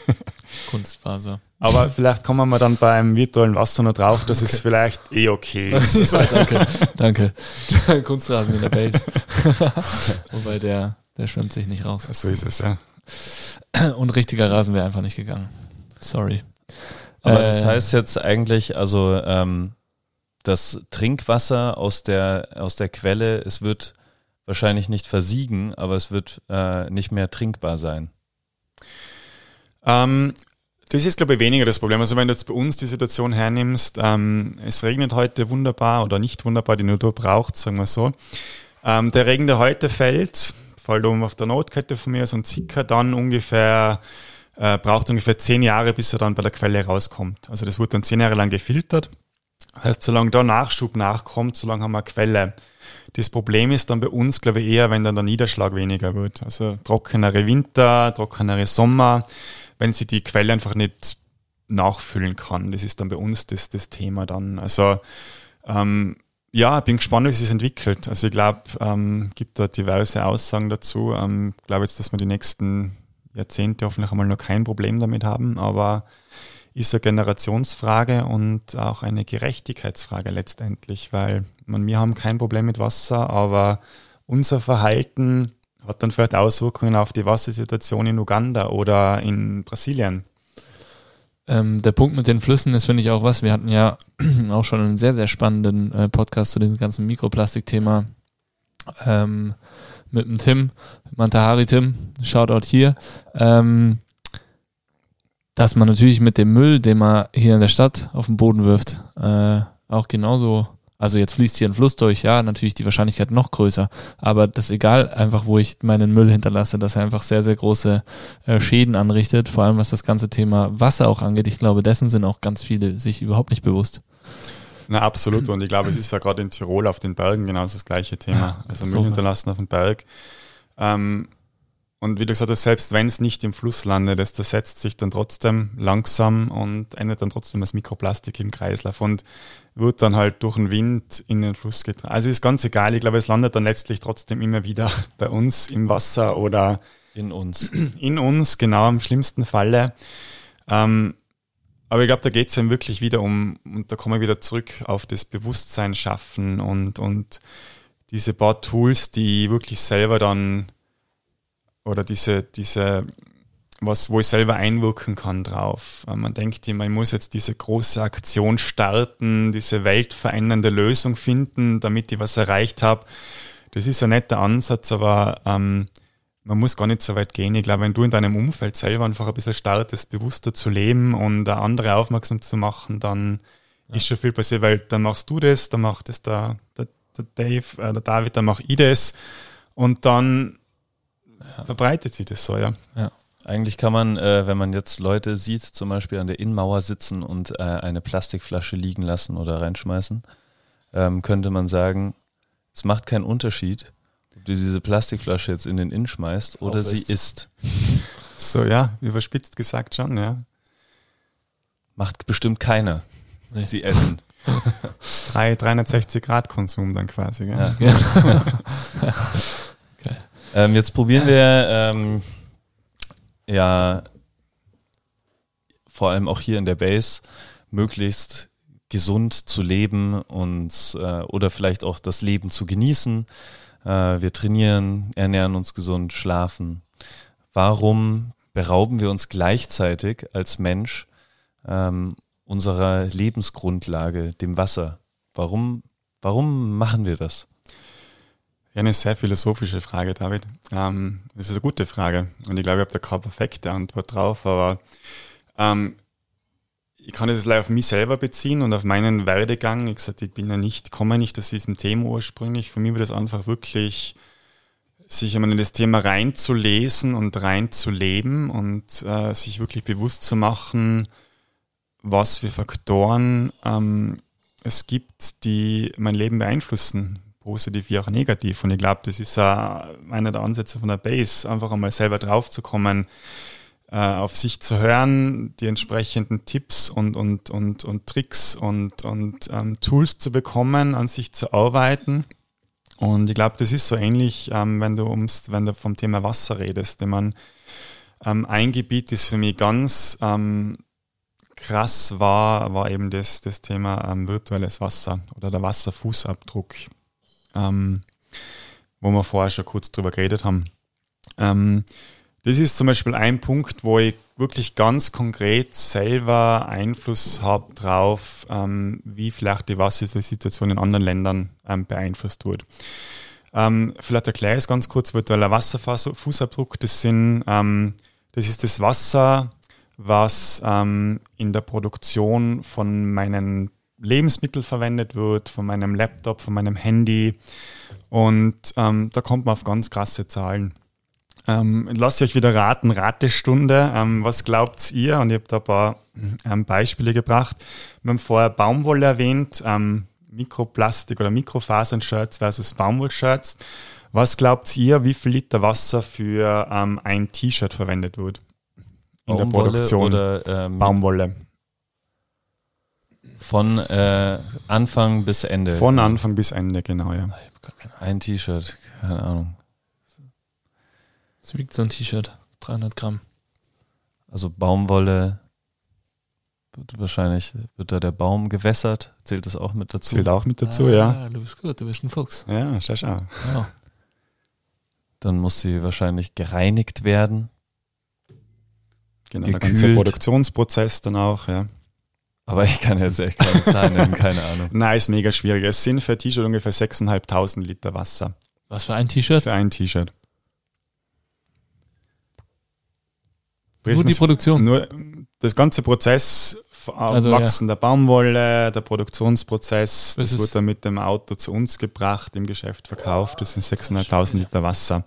[0.70, 1.40] Kunstfaser.
[1.58, 4.52] Aber vielleicht kommen wir dann beim virtuellen Wasser noch drauf, dass okay.
[4.52, 6.12] es vielleicht eh okay ist.
[6.12, 6.66] ja, danke,
[6.96, 7.34] danke.
[8.04, 9.00] Kunstrasen in der Base.
[10.32, 12.08] Wobei der, der schwimmt sich nicht raus.
[12.12, 12.78] So ist es, ja.
[13.94, 15.48] Und richtiger Rasen wäre einfach nicht gegangen.
[15.98, 16.42] Sorry.
[17.22, 19.72] Aber äh, das heißt jetzt eigentlich, also ähm,
[20.42, 23.94] das Trinkwasser aus der, aus der Quelle, es wird
[24.46, 28.10] wahrscheinlich nicht versiegen, aber es wird äh, nicht mehr trinkbar sein.
[29.84, 30.34] Ähm,
[30.88, 32.00] das ist, glaube ich, weniger das Problem.
[32.00, 36.18] Also wenn du jetzt bei uns die Situation hernimmst, ähm, es regnet heute wunderbar oder
[36.18, 38.12] nicht wunderbar, die Natur braucht, sagen wir so.
[38.84, 42.44] Ähm, der Regen, der heute fällt, fällt oben auf der Notkette von mir so ein
[42.44, 44.00] Zicker, dann ungefähr
[44.56, 47.48] äh, braucht ungefähr zehn Jahre, bis er dann bei der Quelle rauskommt.
[47.50, 49.10] Also das wird dann zehn Jahre lang gefiltert.
[49.74, 52.54] Das heißt, solange da Nachschub nachkommt, solange haben wir eine Quelle.
[53.14, 56.42] Das Problem ist dann bei uns, glaube ich, eher, wenn dann der Niederschlag weniger wird.
[56.42, 59.24] Also trockenere Winter, trockenere Sommer,
[59.78, 61.16] wenn sie die Quelle einfach nicht
[61.68, 62.70] nachfüllen kann.
[62.70, 64.58] Das ist dann bei uns das, das Thema dann.
[64.58, 65.00] Also
[65.66, 66.16] ähm,
[66.52, 68.08] ja, bin gespannt, wie sich das entwickelt.
[68.08, 71.14] Also ich glaube, ähm, gibt da diverse Aussagen dazu.
[71.14, 72.96] Ähm, ich glaube jetzt, dass wir die nächsten
[73.34, 76.04] Jahrzehnte hoffentlich einmal noch kein Problem damit haben, aber
[76.74, 82.78] ist eine Generationsfrage und auch eine Gerechtigkeitsfrage letztendlich, weil man, wir haben kein Problem mit
[82.78, 83.80] Wasser, aber
[84.26, 85.52] unser Verhalten
[85.86, 90.24] hat dann vielleicht Auswirkungen auf die Wassersituation in Uganda oder in Brasilien.
[91.48, 93.42] Ähm, der Punkt mit den Flüssen ist, finde ich, auch was.
[93.42, 93.98] Wir hatten ja
[94.50, 98.06] auch schon einen sehr, sehr spannenden äh, Podcast zu diesem ganzen Mikroplastik-Thema
[99.04, 99.54] ähm,
[100.12, 100.70] mit dem Tim,
[101.16, 102.94] Mantahari Tim, Shoutout hier.
[103.34, 103.98] Ähm,
[105.54, 108.64] dass man natürlich mit dem Müll, den man hier in der Stadt auf den Boden
[108.64, 110.66] wirft, äh, auch genauso,
[110.98, 114.66] also jetzt fließt hier ein Fluss durch, ja, natürlich die Wahrscheinlichkeit noch größer, aber das
[114.66, 118.02] ist egal, einfach wo ich meinen Müll hinterlasse, dass er einfach sehr, sehr große
[118.46, 121.46] äh, Schäden anrichtet, vor allem was das ganze Thema Wasser auch angeht.
[121.46, 124.00] Ich glaube, dessen sind auch ganz viele sich überhaupt nicht bewusst.
[124.92, 125.48] Na, absolut.
[125.48, 128.18] Und ich glaube, es ist ja gerade in Tirol auf den Bergen genau das gleiche
[128.18, 128.38] Thema.
[128.38, 130.04] Ja, also Müll hinterlassen auf dem Berg.
[130.76, 131.28] Ähm,
[131.98, 134.98] und wie du gesagt hast, selbst wenn es nicht im Fluss landet, das setzt sich
[134.98, 139.24] dann trotzdem langsam und endet dann trotzdem als Mikroplastik im Kreislauf und
[139.74, 142.12] wird dann halt durch den Wind in den Fluss getragen.
[142.12, 145.68] Also ist ganz egal, ich glaube, es landet dann letztlich trotzdem immer wieder bei uns
[145.68, 146.80] im Wasser oder
[147.14, 147.70] in uns.
[147.98, 149.94] In uns, genau, im schlimmsten Falle.
[150.68, 151.14] Ähm,
[151.92, 154.40] aber ich glaube, da geht es dann wirklich wieder um, und da kommen wir wieder
[154.40, 157.38] zurück auf das Bewusstsein schaffen und, und
[158.10, 160.72] diese paar Tools, die wirklich selber dann
[161.84, 163.06] oder diese, diese,
[163.82, 166.06] was, wo ich selber einwirken kann drauf.
[166.06, 172.10] Man denkt immer, ich muss jetzt diese große Aktion starten, diese weltverändernde Lösung finden, damit
[172.10, 173.04] ich was erreicht habe.
[173.72, 175.88] Das ist ein netter Ansatz, aber ähm,
[176.44, 177.54] man muss gar nicht so weit gehen.
[177.54, 181.14] Ich glaube, wenn du in deinem Umfeld selber einfach ein bisschen startest, bewusster zu leben
[181.14, 183.40] und andere aufmerksam zu machen, dann
[183.88, 183.96] ja.
[183.96, 187.26] ist schon viel passiert, weil dann machst du das, dann macht es der, der, der
[187.34, 189.12] Dave, äh, der David, dann mach ich das
[189.74, 190.58] und dann
[191.40, 191.64] ja.
[191.64, 192.72] verbreitet sich das so, ja.
[192.96, 193.12] ja.
[193.44, 197.24] Eigentlich kann man, äh, wenn man jetzt Leute sieht, zum Beispiel an der Innenmauer sitzen
[197.24, 200.22] und äh, eine Plastikflasche liegen lassen oder reinschmeißen,
[200.92, 202.14] ähm, könnte man sagen,
[202.72, 203.92] es macht keinen Unterschied,
[204.44, 207.48] du diese Plastikflasche jetzt in den Inn schmeißt oder sie isst.
[208.36, 210.42] So, ja, überspitzt gesagt schon, ja.
[211.94, 213.02] Macht bestimmt keiner.
[213.50, 213.66] Nee.
[213.66, 214.20] Sie essen.
[214.44, 214.54] Das
[215.24, 217.76] ist 360 Grad Konsum dann quasi, gell?
[217.78, 217.94] Ja.
[219.02, 219.14] ja.
[220.54, 222.22] Ähm, jetzt probieren wir ähm,
[223.48, 224.02] ja
[225.86, 227.22] vor allem auch hier in der Base
[227.70, 228.50] möglichst
[228.90, 233.26] gesund zu leben und äh, oder vielleicht auch das Leben zu genießen.
[233.84, 236.82] Äh, wir trainieren, ernähren uns gesund, schlafen.
[237.52, 241.06] Warum berauben wir uns gleichzeitig als Mensch
[241.66, 244.98] ähm, unserer Lebensgrundlage, dem Wasser?
[245.34, 245.82] Warum,
[246.20, 247.48] warum machen wir das?
[248.74, 250.46] Ja, eine sehr philosophische Frage, David.
[250.70, 254.14] Ähm, das ist eine gute Frage und ich glaube, ich habe da keine perfekte Antwort
[254.14, 254.80] drauf, aber
[255.58, 255.96] ähm,
[257.04, 259.88] ich kann das leider auf mich selber beziehen und auf meinen Werdegang.
[259.88, 262.70] Ich gesagt, ich bin ja nicht, komme nicht aus diesem Thema ursprünglich.
[262.70, 264.14] Für mich war das einfach wirklich,
[265.08, 271.08] sich in das Thema reinzulesen und reinzuleben und äh, sich wirklich bewusst zu machen,
[272.02, 274.18] was für Faktoren ähm,
[274.62, 278.62] es gibt, die mein Leben beeinflussen positiv wie auch negativ.
[278.62, 282.20] Und ich glaube, das ist auch einer der Ansätze von der Base, einfach einmal selber
[282.20, 283.61] drauf zu kommen, äh,
[283.96, 289.78] auf sich zu hören, die entsprechenden Tipps und, und, und, und Tricks und, und ähm,
[289.80, 292.24] Tools zu bekommen, an sich zu arbeiten.
[292.96, 296.22] Und ich glaube, das ist so ähnlich, ähm, wenn du ums, wenn du vom Thema
[296.22, 297.00] Wasser redest.
[297.00, 297.34] Denn man,
[298.24, 300.76] ähm, ein Gebiet ist für mich ganz ähm,
[301.56, 306.74] krass war, war eben das, das Thema ähm, virtuelles Wasser oder der Wasserfußabdruck
[307.54, 308.02] ähm,
[309.00, 310.64] wo wir vorher schon kurz drüber geredet haben.
[312.44, 318.46] Das ist zum Beispiel ein Punkt, wo ich wirklich ganz konkret selber Einfluss habe drauf,
[318.50, 322.64] ähm, wie vielleicht die Wassersituation in anderen Ländern ähm, beeinflusst wird.
[323.54, 327.94] Ähm, vielleicht erkläre ich es ganz kurz, virtueller Wasserfußabdruck, das sind, ähm,
[328.32, 329.50] das ist das Wasser,
[329.96, 336.74] was ähm, in der Produktion von meinen Lebensmittel verwendet wird, von meinem Laptop, von meinem
[336.74, 337.38] Handy.
[338.08, 340.74] Und ähm, da kommt man auf ganz krasse Zahlen.
[341.48, 343.92] Ähm, lasst euch wieder raten, Ratestunde.
[343.94, 345.18] Ähm, was glaubt ihr?
[345.18, 345.96] Und ich habe da ein paar
[346.44, 347.56] ähm, Beispiele gebracht.
[348.02, 353.56] Wir haben vorher Baumwolle erwähnt, ähm, Mikroplastik oder Mikrofasern-Shirts versus Baumwollshirts.
[354.12, 358.40] Was glaubt ihr, wie viel Liter Wasser für ähm, ein T-Shirt verwendet wird?
[359.26, 360.02] In Baumwolle der Produktion.
[360.02, 361.34] Oder, ähm, Baumwolle.
[363.38, 364.38] Von äh,
[364.68, 365.76] Anfang bis Ende.
[365.76, 367.26] Von Anfang bis Ende, genau, ja.
[368.00, 369.54] Ein T-Shirt, keine Ahnung.
[371.52, 372.38] Was wiegt so ein T-Shirt?
[372.60, 373.20] 300 Gramm.
[374.30, 375.40] Also Baumwolle
[376.74, 379.12] wird wahrscheinlich, wird da der Baum gewässert?
[379.24, 380.16] Zählt das auch mit dazu?
[380.16, 381.28] Zählt auch mit dazu, ah, ja.
[381.28, 382.46] Du bist gut, du bist ein Fuchs.
[382.48, 383.18] Ja, schau, schau.
[383.52, 383.68] Ja.
[385.20, 387.50] Dann muss sie wahrscheinlich gereinigt werden.
[389.28, 389.74] Genau, der Gekühlt.
[389.74, 391.66] ganze Produktionsprozess dann auch, ja.
[392.46, 394.70] Aber ich kann jetzt echt keine Zahlen nennen, keine Ahnung.
[394.72, 395.64] Nein, ist mega schwierig.
[395.64, 398.34] Es sind für ein T-Shirt ungefähr 6.500 Liter Wasser.
[398.68, 399.42] Was für ein T-Shirt?
[399.42, 400.10] Für ein T-Shirt.
[403.84, 404.62] Nur die Produktion.
[404.64, 404.88] Nur
[405.40, 410.84] das ganze Prozess, f- Also, Wachsen der Baumwolle, der Produktionsprozess, Das das, wird dann mit
[410.84, 413.40] dem Auto zu uns gebracht, im Geschäft verkauft.
[413.40, 415.04] Das sind 6.500 Liter Wasser.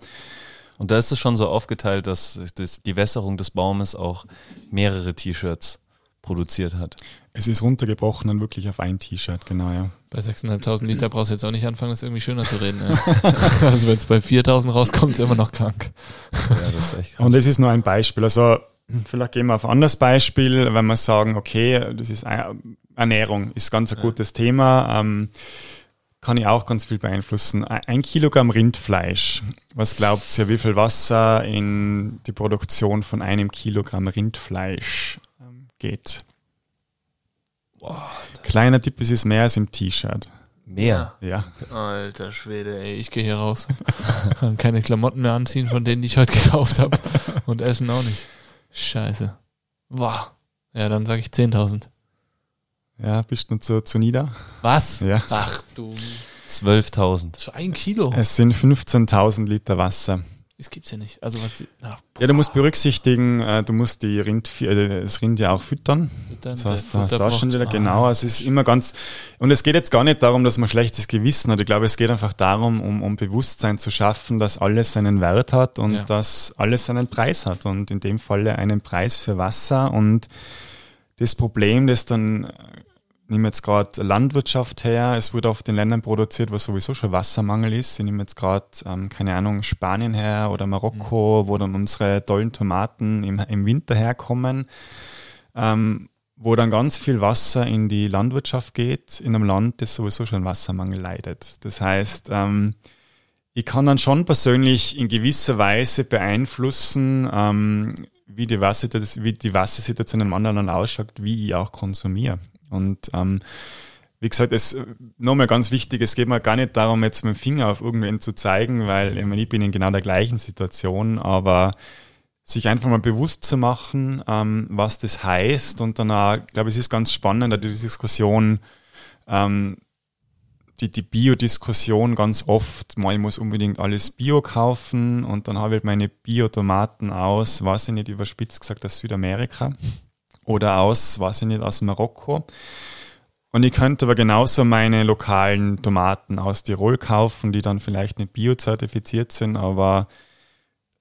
[0.78, 4.26] Und da ist es schon so aufgeteilt, dass das, die Wässerung des Baumes auch
[4.70, 5.78] mehrere T-Shirts
[6.26, 6.96] produziert hat.
[7.32, 9.90] Es ist runtergebrochen dann wirklich auf ein T-Shirt, genau, ja.
[10.10, 12.80] Bei 6.500 Liter brauchst du jetzt auch nicht anfangen, das irgendwie schöner zu reden.
[12.82, 13.32] ey.
[13.66, 15.90] also wenn es bei 4.000 rauskommt, ist immer noch krank.
[16.32, 17.26] Ja, das ist echt krass.
[17.26, 18.24] Und das ist nur ein Beispiel.
[18.24, 18.58] Also
[19.06, 23.52] vielleicht gehen wir auf ein anderes Beispiel, wenn wir sagen, okay, das ist ein- Ernährung,
[23.52, 25.28] ist ganz ein gutes Thema, ähm,
[26.22, 27.62] kann ich auch ganz viel beeinflussen.
[27.64, 29.42] Ein ein Kilogramm Rindfleisch,
[29.74, 35.20] was glaubt ihr, wie viel Wasser in die Produktion von einem Kilogramm Rindfleisch
[35.78, 36.24] geht?
[38.42, 40.30] Kleiner Tipp, es ist mehr als im T-Shirt.
[40.64, 41.14] Mehr.
[41.20, 41.44] Ja.
[41.72, 43.68] Alter Schwede, ey, ich gehe hier raus.
[44.40, 46.98] Kann keine Klamotten mehr anziehen von denen, die ich heute gekauft habe.
[47.46, 48.24] Und essen auch nicht.
[48.72, 49.36] Scheiße.
[49.88, 50.32] Wow.
[50.74, 51.88] Ja, dann sage ich 10.000.
[52.98, 54.32] Ja, bist du zu, zu nieder?
[54.62, 55.00] Was?
[55.00, 55.22] Ja.
[55.30, 55.94] Ach du.
[56.48, 57.32] 12.000.
[57.32, 58.12] Das war ein Kilo.
[58.16, 60.22] Es sind 15.000 Liter Wasser.
[60.58, 61.22] Das gibt's ja nicht.
[61.22, 65.20] Also was die, ach, Ja, du musst berücksichtigen, äh, du musst die Rind, äh, das
[65.20, 66.10] Rind ja auch füttern.
[66.40, 67.70] dann Das heißt, du hast da schon wieder, ah.
[67.70, 68.94] genau, es ist immer ganz,
[69.38, 71.60] und es geht jetzt gar nicht darum, dass man schlechtes Gewissen hat.
[71.60, 75.52] Ich glaube, es geht einfach darum, um, um Bewusstsein zu schaffen, dass alles seinen Wert
[75.52, 76.04] hat und Ja.
[76.04, 80.26] dass alles seinen Preis hat und in dem Falle einen Preis für Wasser und
[81.18, 82.50] das Problem, das dann,
[83.28, 87.72] wir jetzt gerade Landwirtschaft her, es wird oft in Ländern produziert, wo sowieso schon Wassermangel
[87.72, 87.98] ist.
[87.98, 92.52] Ich nehme jetzt gerade, ähm, keine Ahnung, Spanien her oder Marokko, wo dann unsere tollen
[92.52, 94.66] Tomaten im, im Winter herkommen,
[95.56, 100.24] ähm, wo dann ganz viel Wasser in die Landwirtschaft geht, in einem Land, das sowieso
[100.24, 101.64] schon Wassermangel leidet.
[101.64, 102.74] Das heißt, ähm,
[103.54, 107.94] ich kann dann schon persönlich in gewisser Weise beeinflussen, ähm,
[108.26, 112.38] wie, die wie die Wassersituation im anderen Land ausschaut, wie ich auch konsumiere.
[112.70, 113.40] Und ähm,
[114.20, 114.76] wie gesagt, es
[115.18, 118.20] nochmal ganz wichtig, es geht mir gar nicht darum, jetzt mit dem Finger auf irgendwen
[118.20, 121.72] zu zeigen, weil ich, meine, ich bin in genau der gleichen Situation, aber
[122.42, 125.80] sich einfach mal bewusst zu machen, ähm, was das heißt.
[125.80, 128.60] Und dann auch, ich glaube, es ist ganz spannend, die Diskussion,
[129.26, 129.76] ähm,
[130.80, 135.76] die, die Bio-Diskussion ganz oft, ich muss unbedingt alles Bio kaufen und dann habe ich
[135.76, 139.72] halt meine Bio-Tomaten aus, weiß ich nicht, überspitzt gesagt, aus Südamerika
[140.46, 142.46] oder aus, weiß ich nicht, aus Marokko.
[143.52, 148.32] Und ich könnte aber genauso meine lokalen Tomaten aus Tirol kaufen, die dann vielleicht nicht
[148.32, 150.08] biozertifiziert sind, aber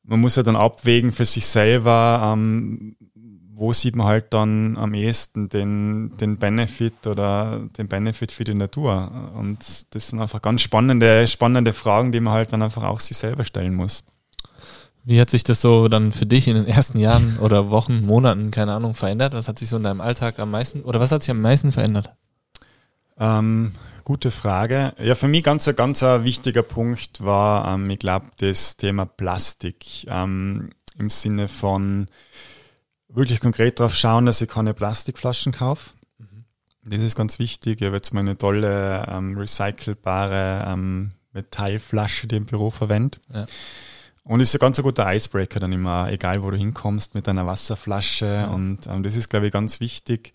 [0.03, 2.95] man muss ja dann abwägen für sich selber, ähm,
[3.53, 8.53] wo sieht man halt dann am ehesten den, den Benefit oder den Benefit für die
[8.53, 9.31] Natur.
[9.35, 9.59] Und
[9.95, 13.45] das sind einfach ganz spannende, spannende Fragen, die man halt dann einfach auch sich selber
[13.45, 14.03] stellen muss.
[15.05, 18.51] Wie hat sich das so dann für dich in den ersten Jahren oder Wochen, Monaten,
[18.51, 19.33] keine Ahnung, verändert?
[19.33, 21.71] Was hat sich so in deinem Alltag am meisten oder was hat sich am meisten
[21.71, 22.11] verändert?
[23.17, 24.93] Ähm, gute Frage.
[24.99, 29.05] Ja, für mich ganz, ein- ganz ein wichtiger Punkt war, ähm, ich glaube, das Thema
[29.05, 32.07] Plastik ähm, im Sinne von
[33.07, 35.91] wirklich konkret darauf schauen, dass ich keine Plastikflaschen kaufe.
[36.83, 37.81] Das ist ganz wichtig.
[37.81, 43.17] Ich habe jetzt meine tolle ähm, recycelbare ähm, Metallflasche, die ich im Büro verwende.
[43.33, 43.45] Ja.
[44.27, 47.45] Und ist ein ganz ein guter Icebreaker dann immer, egal wo du hinkommst mit einer
[47.45, 48.47] Wasserflasche.
[48.51, 50.33] Und ähm, das ist, glaube ich, ganz wichtig.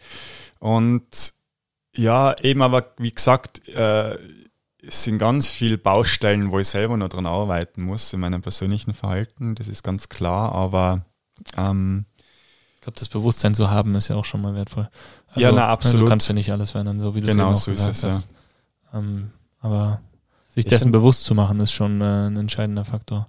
[0.60, 1.32] Und
[1.96, 4.16] ja, eben, aber wie gesagt, äh,
[4.82, 8.94] es sind ganz viele Baustellen, wo ich selber noch dran arbeiten muss in meinem persönlichen
[8.94, 9.56] Verhalten.
[9.56, 11.04] Das ist ganz klar, aber
[11.56, 12.06] ähm,
[12.76, 14.88] Ich glaube, das Bewusstsein zu haben, ist ja auch schon mal wertvoll.
[15.28, 16.06] Also, Ja, na, ne, absolut.
[16.06, 17.78] Du kannst ja nicht alles verändern, so wie du es Genau, eben auch so ist
[17.78, 18.08] gesagt es, ja.
[18.10, 18.28] hast.
[18.94, 20.00] Ähm, aber
[20.50, 23.28] sich Ich dessen bewusst zu machen, ist schon äh, ein entscheidender Faktor.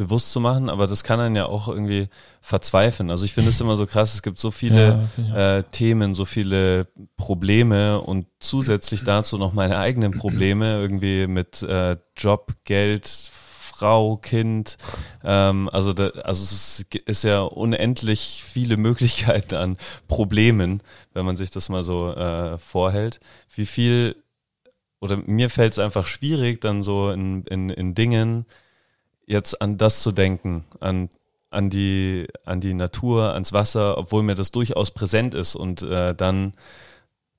[0.00, 2.08] Bewusst zu machen, aber das kann einen ja auch irgendwie
[2.40, 3.10] verzweifeln.
[3.10, 6.24] Also ich finde es immer so krass, es gibt so viele Ja, äh, Themen, so
[6.24, 6.86] viele
[7.18, 14.78] Probleme und zusätzlich dazu noch meine eigenen Probleme, irgendwie mit äh, Job, Geld, Frau, Kind.
[15.22, 19.76] Ähm, also, da, also es ist, ist ja unendlich viele Möglichkeiten an
[20.08, 20.82] Problemen,
[21.12, 23.20] wenn man sich das mal so äh, vorhält.
[23.54, 24.16] Wie viel,
[24.98, 28.46] oder mir fällt es einfach schwierig, dann so in, in, in Dingen
[29.30, 31.08] jetzt an das zu denken, an
[31.50, 36.14] an die, an die Natur, ans Wasser, obwohl mir das durchaus präsent ist und äh,
[36.14, 36.54] dann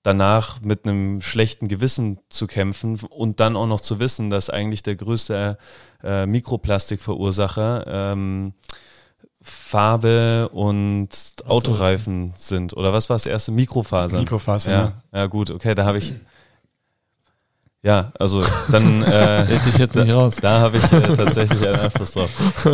[0.03, 4.83] danach mit einem schlechten Gewissen zu kämpfen und dann auch noch zu wissen, dass eigentlich
[4.83, 5.57] der größte
[6.03, 8.53] äh, Mikroplastikverursacher ähm,
[9.41, 11.09] Farbe und
[11.45, 12.75] Autoreifen sind.
[12.75, 13.51] Oder was war das erste?
[13.51, 14.19] Mikrofaser.
[14.19, 14.93] Mikrofaser, ja.
[15.13, 16.13] Ja, gut, okay, da habe ich.
[17.83, 20.37] Ja, also dann äh, Hätte ich jetzt nicht raus.
[20.39, 22.29] da habe ich äh, tatsächlich einen Einfluss drauf.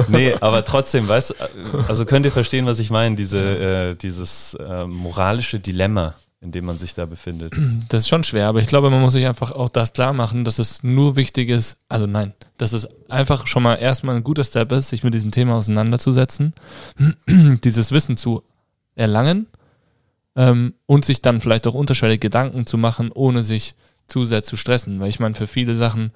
[0.09, 4.55] Nee, aber trotzdem, weißt du, also könnt ihr verstehen, was ich meine, diese, äh, dieses
[4.55, 7.53] äh, moralische Dilemma, in dem man sich da befindet.
[7.87, 10.43] Das ist schon schwer, aber ich glaube, man muss sich einfach auch das klar machen,
[10.43, 14.43] dass es nur wichtig ist, also nein, dass es einfach schon mal erstmal ein guter
[14.43, 16.53] Step ist, sich mit diesem Thema auseinanderzusetzen,
[17.27, 18.43] dieses Wissen zu
[18.95, 19.47] erlangen
[20.35, 23.75] ähm, und sich dann vielleicht auch unterschwellig Gedanken zu machen, ohne sich
[24.07, 24.99] zu sehr zu stressen.
[24.99, 26.11] Weil ich meine, für viele Sachen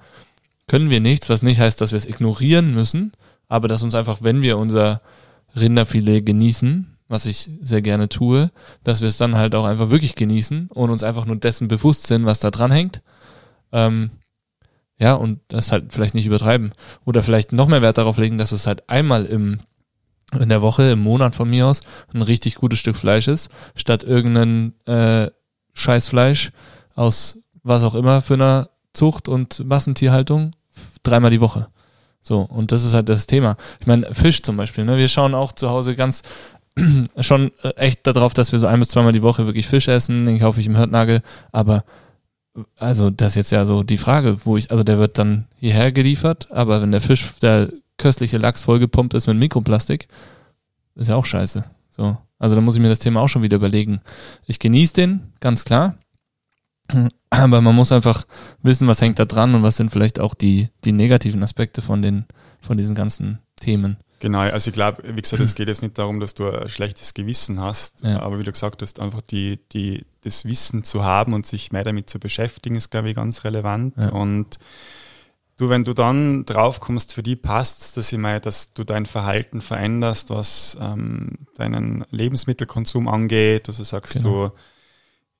[0.68, 3.12] können wir nichts, was nicht heißt, dass wir es ignorieren müssen,
[3.48, 5.02] aber dass uns einfach, wenn wir unser
[5.54, 8.50] Rinderfilet genießen, was ich sehr gerne tue,
[8.84, 12.06] dass wir es dann halt auch einfach wirklich genießen und uns einfach nur dessen bewusst
[12.06, 13.02] sind, was da dran hängt.
[13.70, 14.10] Ähm,
[14.98, 16.72] ja, und das halt vielleicht nicht übertreiben.
[17.04, 19.60] Oder vielleicht noch mehr Wert darauf legen, dass es halt einmal im,
[20.38, 21.80] in der Woche, im Monat von mir aus,
[22.14, 25.30] ein richtig gutes Stück Fleisch ist, statt irgendein äh,
[25.74, 26.52] Scheißfleisch
[26.94, 30.52] aus was auch immer für einer Zucht und Massentierhaltung
[31.02, 31.68] dreimal die Woche.
[32.20, 33.56] So, und das ist halt das Thema.
[33.80, 34.96] Ich meine, Fisch zum Beispiel, ne?
[34.96, 36.22] Wir schauen auch zu Hause ganz
[37.18, 40.26] schon äh, echt darauf, dass wir so ein bis zweimal die Woche wirklich Fisch essen.
[40.26, 41.22] Den kaufe ich im Hörtnagel.
[41.50, 41.84] Aber
[42.76, 45.92] also das ist jetzt ja so die Frage, wo ich, also der wird dann hierher
[45.92, 50.06] geliefert, aber wenn der Fisch, der köstliche Lachs vollgepumpt ist mit Mikroplastik,
[50.94, 51.64] ist ja auch scheiße.
[51.90, 52.16] So.
[52.38, 54.00] Also da muss ich mir das Thema auch schon wieder überlegen.
[54.46, 55.96] Ich genieße den, ganz klar.
[57.30, 58.24] Aber man muss einfach
[58.62, 62.02] wissen, was hängt da dran und was sind vielleicht auch die, die negativen Aspekte von
[62.02, 62.26] den,
[62.60, 63.96] von diesen ganzen Themen.
[64.20, 67.12] Genau, also ich glaube, wie gesagt, es geht jetzt nicht darum, dass du ein schlechtes
[67.14, 68.20] Gewissen hast, Ja.
[68.20, 71.82] aber wie du gesagt hast, einfach die, die, das Wissen zu haben und sich mehr
[71.84, 73.94] damit zu beschäftigen, ist, glaube ich, ganz relevant.
[73.96, 74.10] Ja.
[74.10, 74.60] Und
[75.56, 79.06] du, wenn du dann drauf kommst, für die passt dass ich meine, dass du dein
[79.06, 84.48] Verhalten veränderst, was ähm, deinen Lebensmittelkonsum angeht, du sagst, Genau.
[84.48, 84.52] du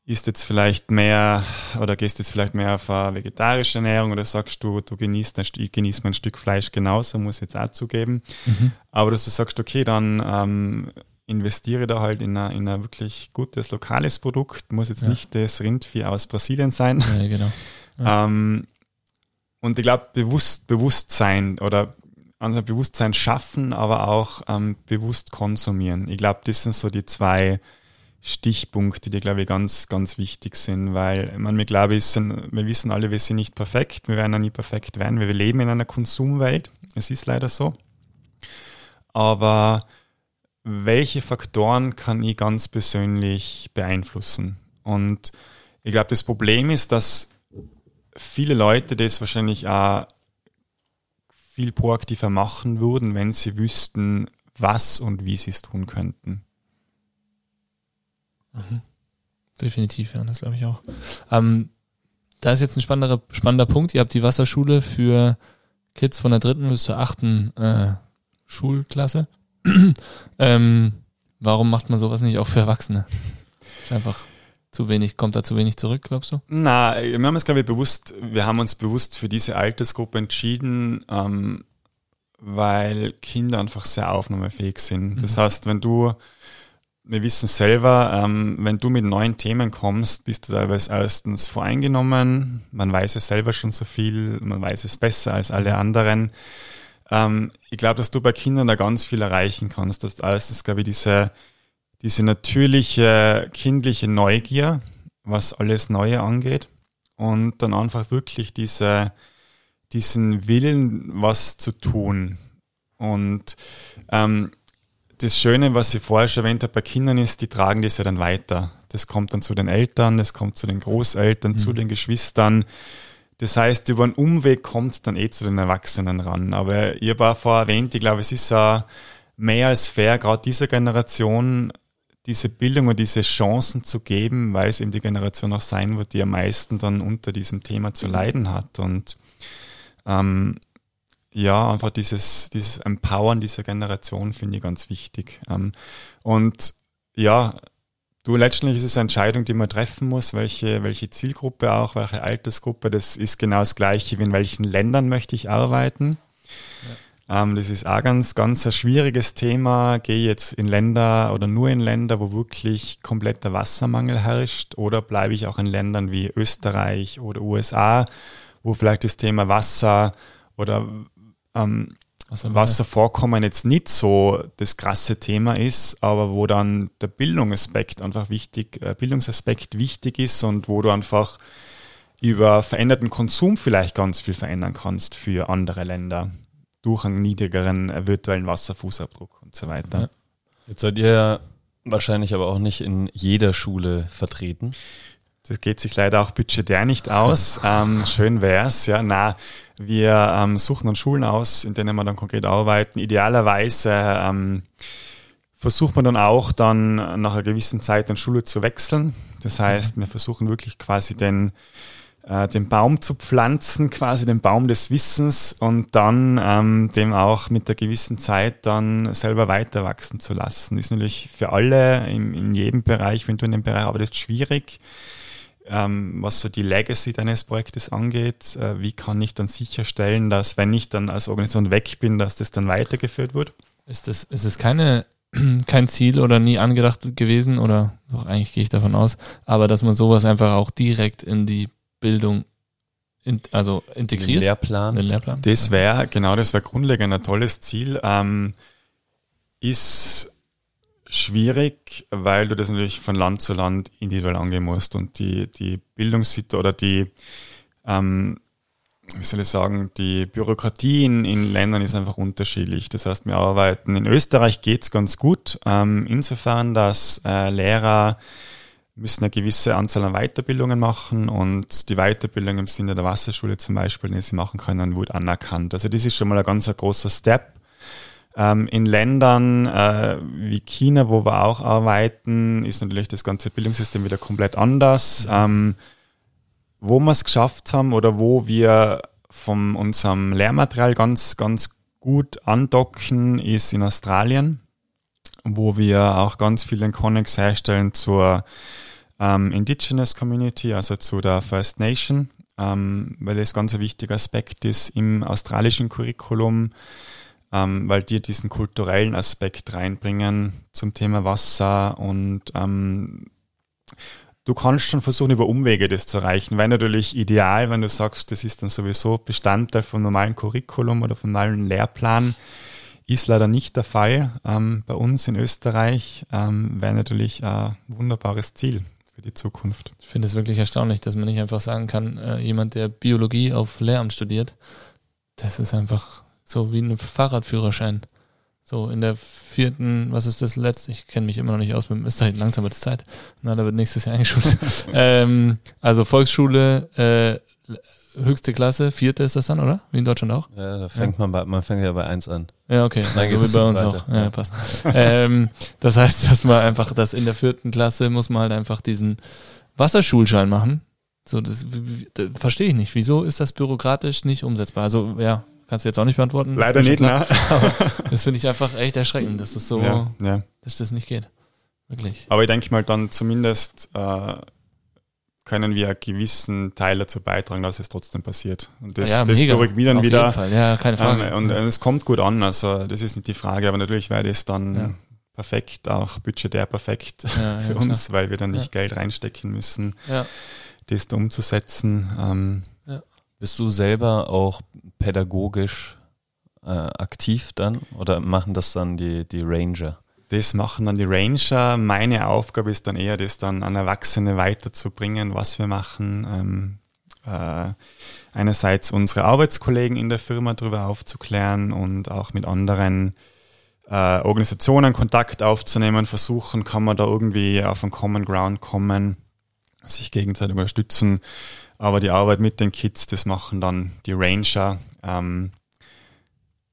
[0.04, 1.44] isst jetzt vielleicht mehr
[1.80, 5.44] oder gehst jetzt vielleicht mehr auf eine vegetarische Ernährung oder sagst du, du genießt ein,
[5.44, 8.22] Stück- ich genieße mein Stück Fleisch genauso, muss ich jetzt auch zugeben.
[8.90, 10.90] Aber dass du sagst, okay, dann ähm,
[11.26, 15.08] investiere da halt in ein, in ein wirklich gutes lokales Produkt, muss jetzt Ja.
[15.08, 17.02] nicht das Rindvieh aus Brasilien sein.
[17.18, 17.52] Ja, genau.
[17.98, 18.24] Ja.
[18.24, 18.66] Ähm,
[19.60, 21.94] und ich glaube, bewusst, Bewusstsein oder
[22.40, 26.08] also Bewusstsein schaffen, aber auch ähm, bewusst konsumieren.
[26.08, 27.60] Ich glaube, das sind so die zwei
[28.24, 32.92] Stichpunkte, die, glaube ich, ganz, ganz wichtig sind, weil meine, wir, glaube ich, wir wissen
[32.92, 35.84] alle, wir sind nicht perfekt, wir werden auch nie perfekt werden, wir leben in einer
[35.84, 37.74] Konsumwelt, es ist leider so.
[39.12, 39.86] Aber
[40.62, 44.56] welche Faktoren kann ich ganz persönlich beeinflussen?
[44.84, 45.32] Und
[45.82, 47.28] ich glaube, das Problem ist, dass
[48.16, 50.06] viele Leute das wahrscheinlich auch
[51.50, 56.44] viel proaktiver machen würden, wenn sie wüssten, was und wie sie es tun könnten.
[59.60, 60.82] Definitiv, ja, das glaube ich auch.
[61.30, 61.70] Ähm,
[62.40, 63.94] da ist jetzt ein spannender, spannender Punkt.
[63.94, 65.36] Ihr habt die Wasserschule für
[65.94, 67.94] Kids von der dritten bis zur achten äh,
[68.46, 69.28] Schulklasse.
[70.38, 70.92] ähm,
[71.38, 73.06] warum macht man sowas nicht auch für Erwachsene?
[73.90, 74.24] Einfach
[74.72, 76.40] zu wenig, kommt da zu wenig zurück, glaubst du?
[76.48, 81.04] Na, wir haben uns, glaube ich, bewusst, wir haben uns bewusst für diese Altersgruppe entschieden,
[81.08, 81.64] ähm,
[82.38, 85.22] weil Kinder einfach sehr aufnahmefähig sind.
[85.22, 86.14] Das heißt, wenn du,
[87.04, 92.62] wir wissen selber, ähm, wenn du mit neuen Themen kommst, bist du teilweise erstens voreingenommen,
[92.70, 96.30] man weiß es selber schon so viel, man weiß es besser als alle anderen.
[97.10, 100.04] Ähm, ich glaube, dass du bei Kindern da ganz viel erreichen kannst.
[100.04, 101.32] Das erstens, glaube ich, diese,
[102.02, 104.80] diese natürliche kindliche Neugier,
[105.24, 106.68] was alles Neue angeht.
[107.16, 109.12] Und dann einfach wirklich diese,
[109.92, 112.38] diesen Willen, was zu tun.
[112.96, 113.56] Und
[114.10, 114.52] ähm,
[115.22, 118.04] das Schöne, was ich vorher schon erwähnt habe, bei Kindern ist, die tragen das ja
[118.04, 118.72] dann weiter.
[118.88, 122.64] Das kommt dann zu den Eltern, das kommt zu den Großeltern, zu den Geschwistern.
[123.38, 126.54] Das heißt, über einen Umweg kommt dann eh zu den Erwachsenen ran.
[126.54, 128.86] Aber ihr war vorher erwähnt, ich glaube, es ist ja
[129.36, 131.72] mehr als fair, gerade dieser Generation
[132.26, 136.12] diese Bildung und diese Chancen zu geben, weil es eben die Generation auch sein wird,
[136.12, 138.78] die am meisten dann unter diesem Thema zu leiden hat.
[138.78, 139.16] Und
[140.06, 140.58] ähm,
[141.32, 145.40] ja, einfach dieses, dieses Empowern dieser Generation finde ich ganz wichtig.
[145.48, 145.72] Ähm,
[146.22, 146.74] und
[147.14, 147.54] ja,
[148.24, 152.22] du letztendlich ist es eine Entscheidung, die man treffen muss, welche, welche Zielgruppe auch, welche
[152.22, 152.90] Altersgruppe.
[152.90, 156.18] Das ist genau das Gleiche, wie in welchen Ländern möchte ich arbeiten.
[157.28, 159.98] Ähm, das ist auch ganz, ganz ein schwieriges Thema.
[159.98, 165.32] Gehe jetzt in Länder oder nur in Länder, wo wirklich kompletter Wassermangel herrscht oder bleibe
[165.32, 168.06] ich auch in Ländern wie Österreich oder USA,
[168.62, 170.12] wo vielleicht das Thema Wasser
[170.56, 170.86] oder
[171.54, 171.96] ähm,
[172.30, 178.80] Wasservorkommen jetzt nicht so das krasse Thema ist, aber wo dann der Bildungsaspekt einfach wichtig,
[178.80, 181.38] äh, Bildungsaspekt wichtig ist und wo du einfach
[182.20, 186.30] über veränderten Konsum vielleicht ganz viel verändern kannst für andere Länder
[186.80, 190.00] durch einen niedrigeren äh, virtuellen Wasserfußabdruck und so weiter.
[190.00, 190.08] Ja.
[190.68, 191.40] Jetzt seid ihr
[191.84, 194.72] wahrscheinlich aber auch nicht in jeder Schule vertreten.
[195.48, 197.60] Das geht sich leider auch budgetär nicht aus.
[197.64, 199.02] ähm, schön wär's, ja.
[199.02, 199.34] Na,
[199.76, 202.98] wir ähm, suchen dann Schulen aus, in denen wir dann konkret arbeiten.
[202.98, 204.62] Idealerweise ähm,
[205.56, 209.14] versucht man dann auch dann nach einer gewissen Zeit eine Schule zu wechseln.
[209.42, 211.52] Das heißt, wir versuchen wirklich quasi den
[212.24, 217.50] äh, den Baum zu pflanzen, quasi den Baum des Wissens und dann ähm, dem auch
[217.50, 220.78] mit der gewissen Zeit dann selber weiter wachsen zu lassen.
[220.78, 224.78] Ist natürlich für alle in, in jedem Bereich, wenn du in dem Bereich arbeitest, schwierig.
[225.66, 230.56] Ähm, was so die Legacy deines Projektes angeht, äh, wie kann ich dann sicherstellen, dass
[230.56, 233.52] wenn ich dann als Organisation weg bin, dass das dann weitergeführt wird?
[233.86, 235.06] Ist das, ist es keine
[235.66, 239.82] kein Ziel oder nie angedacht gewesen oder doch eigentlich gehe ich davon aus, aber dass
[239.82, 241.68] man sowas einfach auch direkt in die
[242.00, 242.44] Bildung
[243.24, 244.40] in, also integriert?
[244.40, 244.96] Den Lehrplan.
[244.96, 245.40] Den Lehrplan.
[245.42, 248.00] Das wäre, genau, das wäre grundlegend ein tolles Ziel.
[248.02, 248.54] Ähm,
[249.60, 250.31] ist
[251.12, 255.78] schwierig, weil du das natürlich von Land zu Land individuell angehen musst und die, die
[255.94, 257.12] Bildungssituation oder die,
[257.86, 258.40] ähm,
[259.14, 262.88] wie soll ich sagen, die Bürokratie in, Ländern ist einfach unterschiedlich.
[262.88, 268.16] Das heißt, wir arbeiten, in Österreich geht es ganz gut, ähm, insofern, dass äh, Lehrer
[268.94, 273.74] müssen eine gewisse Anzahl an Weiterbildungen machen und die Weiterbildung im Sinne der Wasserschule zum
[273.74, 275.74] Beispiel, die sie machen können, wird anerkannt.
[275.74, 277.52] Also das ist schon mal ein ganz großer Step.
[278.36, 284.04] Ähm, in Ländern äh, wie China, wo wir auch arbeiten, ist natürlich das ganze Bildungssystem
[284.04, 285.26] wieder komplett anders.
[285.26, 285.32] Mhm.
[285.32, 285.74] Ähm,
[286.80, 291.70] wo wir es geschafft haben oder wo wir von unserem Lehrmaterial ganz, ganz
[292.00, 294.60] gut andocken, ist in Australien,
[295.44, 298.44] wo wir auch ganz viel den Connex herstellen zur
[299.20, 304.64] ähm, Indigenous Community, also zu der First Nation, ähm, weil das ganz ein wichtiger Aspekt
[304.64, 306.72] ist im australischen Curriculum,
[307.52, 313.26] ähm, weil die diesen kulturellen Aspekt reinbringen zum Thema Wasser und ähm,
[314.44, 318.30] du kannst schon versuchen, über Umwege das zu erreichen, weil natürlich ideal, wenn du sagst,
[318.30, 322.34] das ist dann sowieso Bestandteil vom normalen Curriculum oder vom normalen Lehrplan,
[323.06, 328.54] ist leider nicht der Fall ähm, bei uns in Österreich, ähm, wäre natürlich ein wunderbares
[328.54, 328.82] Ziel
[329.14, 329.92] für die Zukunft.
[330.00, 333.52] Ich finde es wirklich erstaunlich, dass man nicht einfach sagen kann, äh, jemand, der Biologie
[333.52, 334.54] auf Lehramt studiert,
[335.36, 336.22] das ist einfach
[336.52, 338.02] so wie ein Fahrradführerschein.
[338.64, 340.92] So in der vierten, was ist das letzte?
[340.92, 343.04] Ich kenne mich immer noch nicht aus, ist halt langsam wird Zeit.
[343.42, 344.56] Na, da wird nächstes Jahr eingeschult.
[344.92, 347.40] ähm, also Volksschule, äh,
[348.22, 349.80] höchste Klasse, vierte ist das dann, oder?
[349.90, 350.48] Wie in Deutschland auch?
[350.56, 351.18] Ja, da fängt ja.
[351.18, 352.46] man bei, man fängt ja bei eins an.
[352.68, 353.02] Ja, okay.
[353.14, 353.88] Dann so wie bei uns weiter.
[353.88, 354.08] auch.
[354.08, 354.54] Ja, passt.
[354.94, 355.48] ähm,
[355.80, 359.16] das heißt, dass man einfach, dass in der vierten Klasse muss man halt einfach diesen
[359.76, 360.82] Wasserschulschein machen.
[361.26, 361.66] So, das,
[362.14, 362.94] das verstehe ich nicht.
[362.94, 364.84] Wieso ist das bürokratisch nicht umsetzbar?
[364.84, 366.54] Also, ja, kannst du jetzt auch nicht beantworten.
[366.54, 367.26] Leider nicht, ne?
[368.10, 370.42] das finde ich einfach echt erschreckend, dass das so, ja, ja.
[370.60, 371.30] dass das nicht geht.
[371.88, 372.26] Wirklich.
[372.28, 374.34] Aber ich denke mal dann zumindest äh,
[375.44, 378.68] können wir einen gewissen Teil dazu beitragen, dass es trotzdem passiert.
[378.82, 380.24] Und das, ja, das beruhigt mich dann Auf wieder.
[380.24, 380.52] Jeden Fall.
[380.52, 381.22] Ja, keine Frage.
[381.22, 384.10] Ähm, und, und, es kommt gut an, also das ist nicht die Frage, aber natürlich
[384.10, 384.98] wäre das dann
[385.32, 387.22] perfekt, auch budgetär perfekt
[387.60, 388.20] für uns, klar.
[388.20, 389.94] weil wir dann nicht Geld reinstecken müssen,
[390.88, 392.10] das da umzusetzen.
[392.20, 392.62] Ähm,
[393.42, 394.60] Bist du selber auch
[395.00, 395.98] pädagogisch
[396.64, 399.98] äh, aktiv dann oder machen das dann die, die Ranger?
[400.28, 401.76] Das machen dann die Ranger.
[401.76, 406.24] Meine Aufgabe ist dann eher, das dann an Erwachsene weiterzubringen, was wir machen.
[406.30, 406.78] Ähm,
[407.26, 407.74] äh,
[408.32, 413.16] einerseits unsere Arbeitskollegen in der Firma darüber aufzuklären und auch mit anderen
[413.88, 419.16] äh, Organisationen Kontakt aufzunehmen, versuchen, kann man da irgendwie auf einen Common Ground kommen,
[419.82, 421.18] sich gegenseitig unterstützen.
[421.82, 424.78] Aber die Arbeit mit den Kids, das machen dann die Ranger.
[425.02, 425.50] Ähm,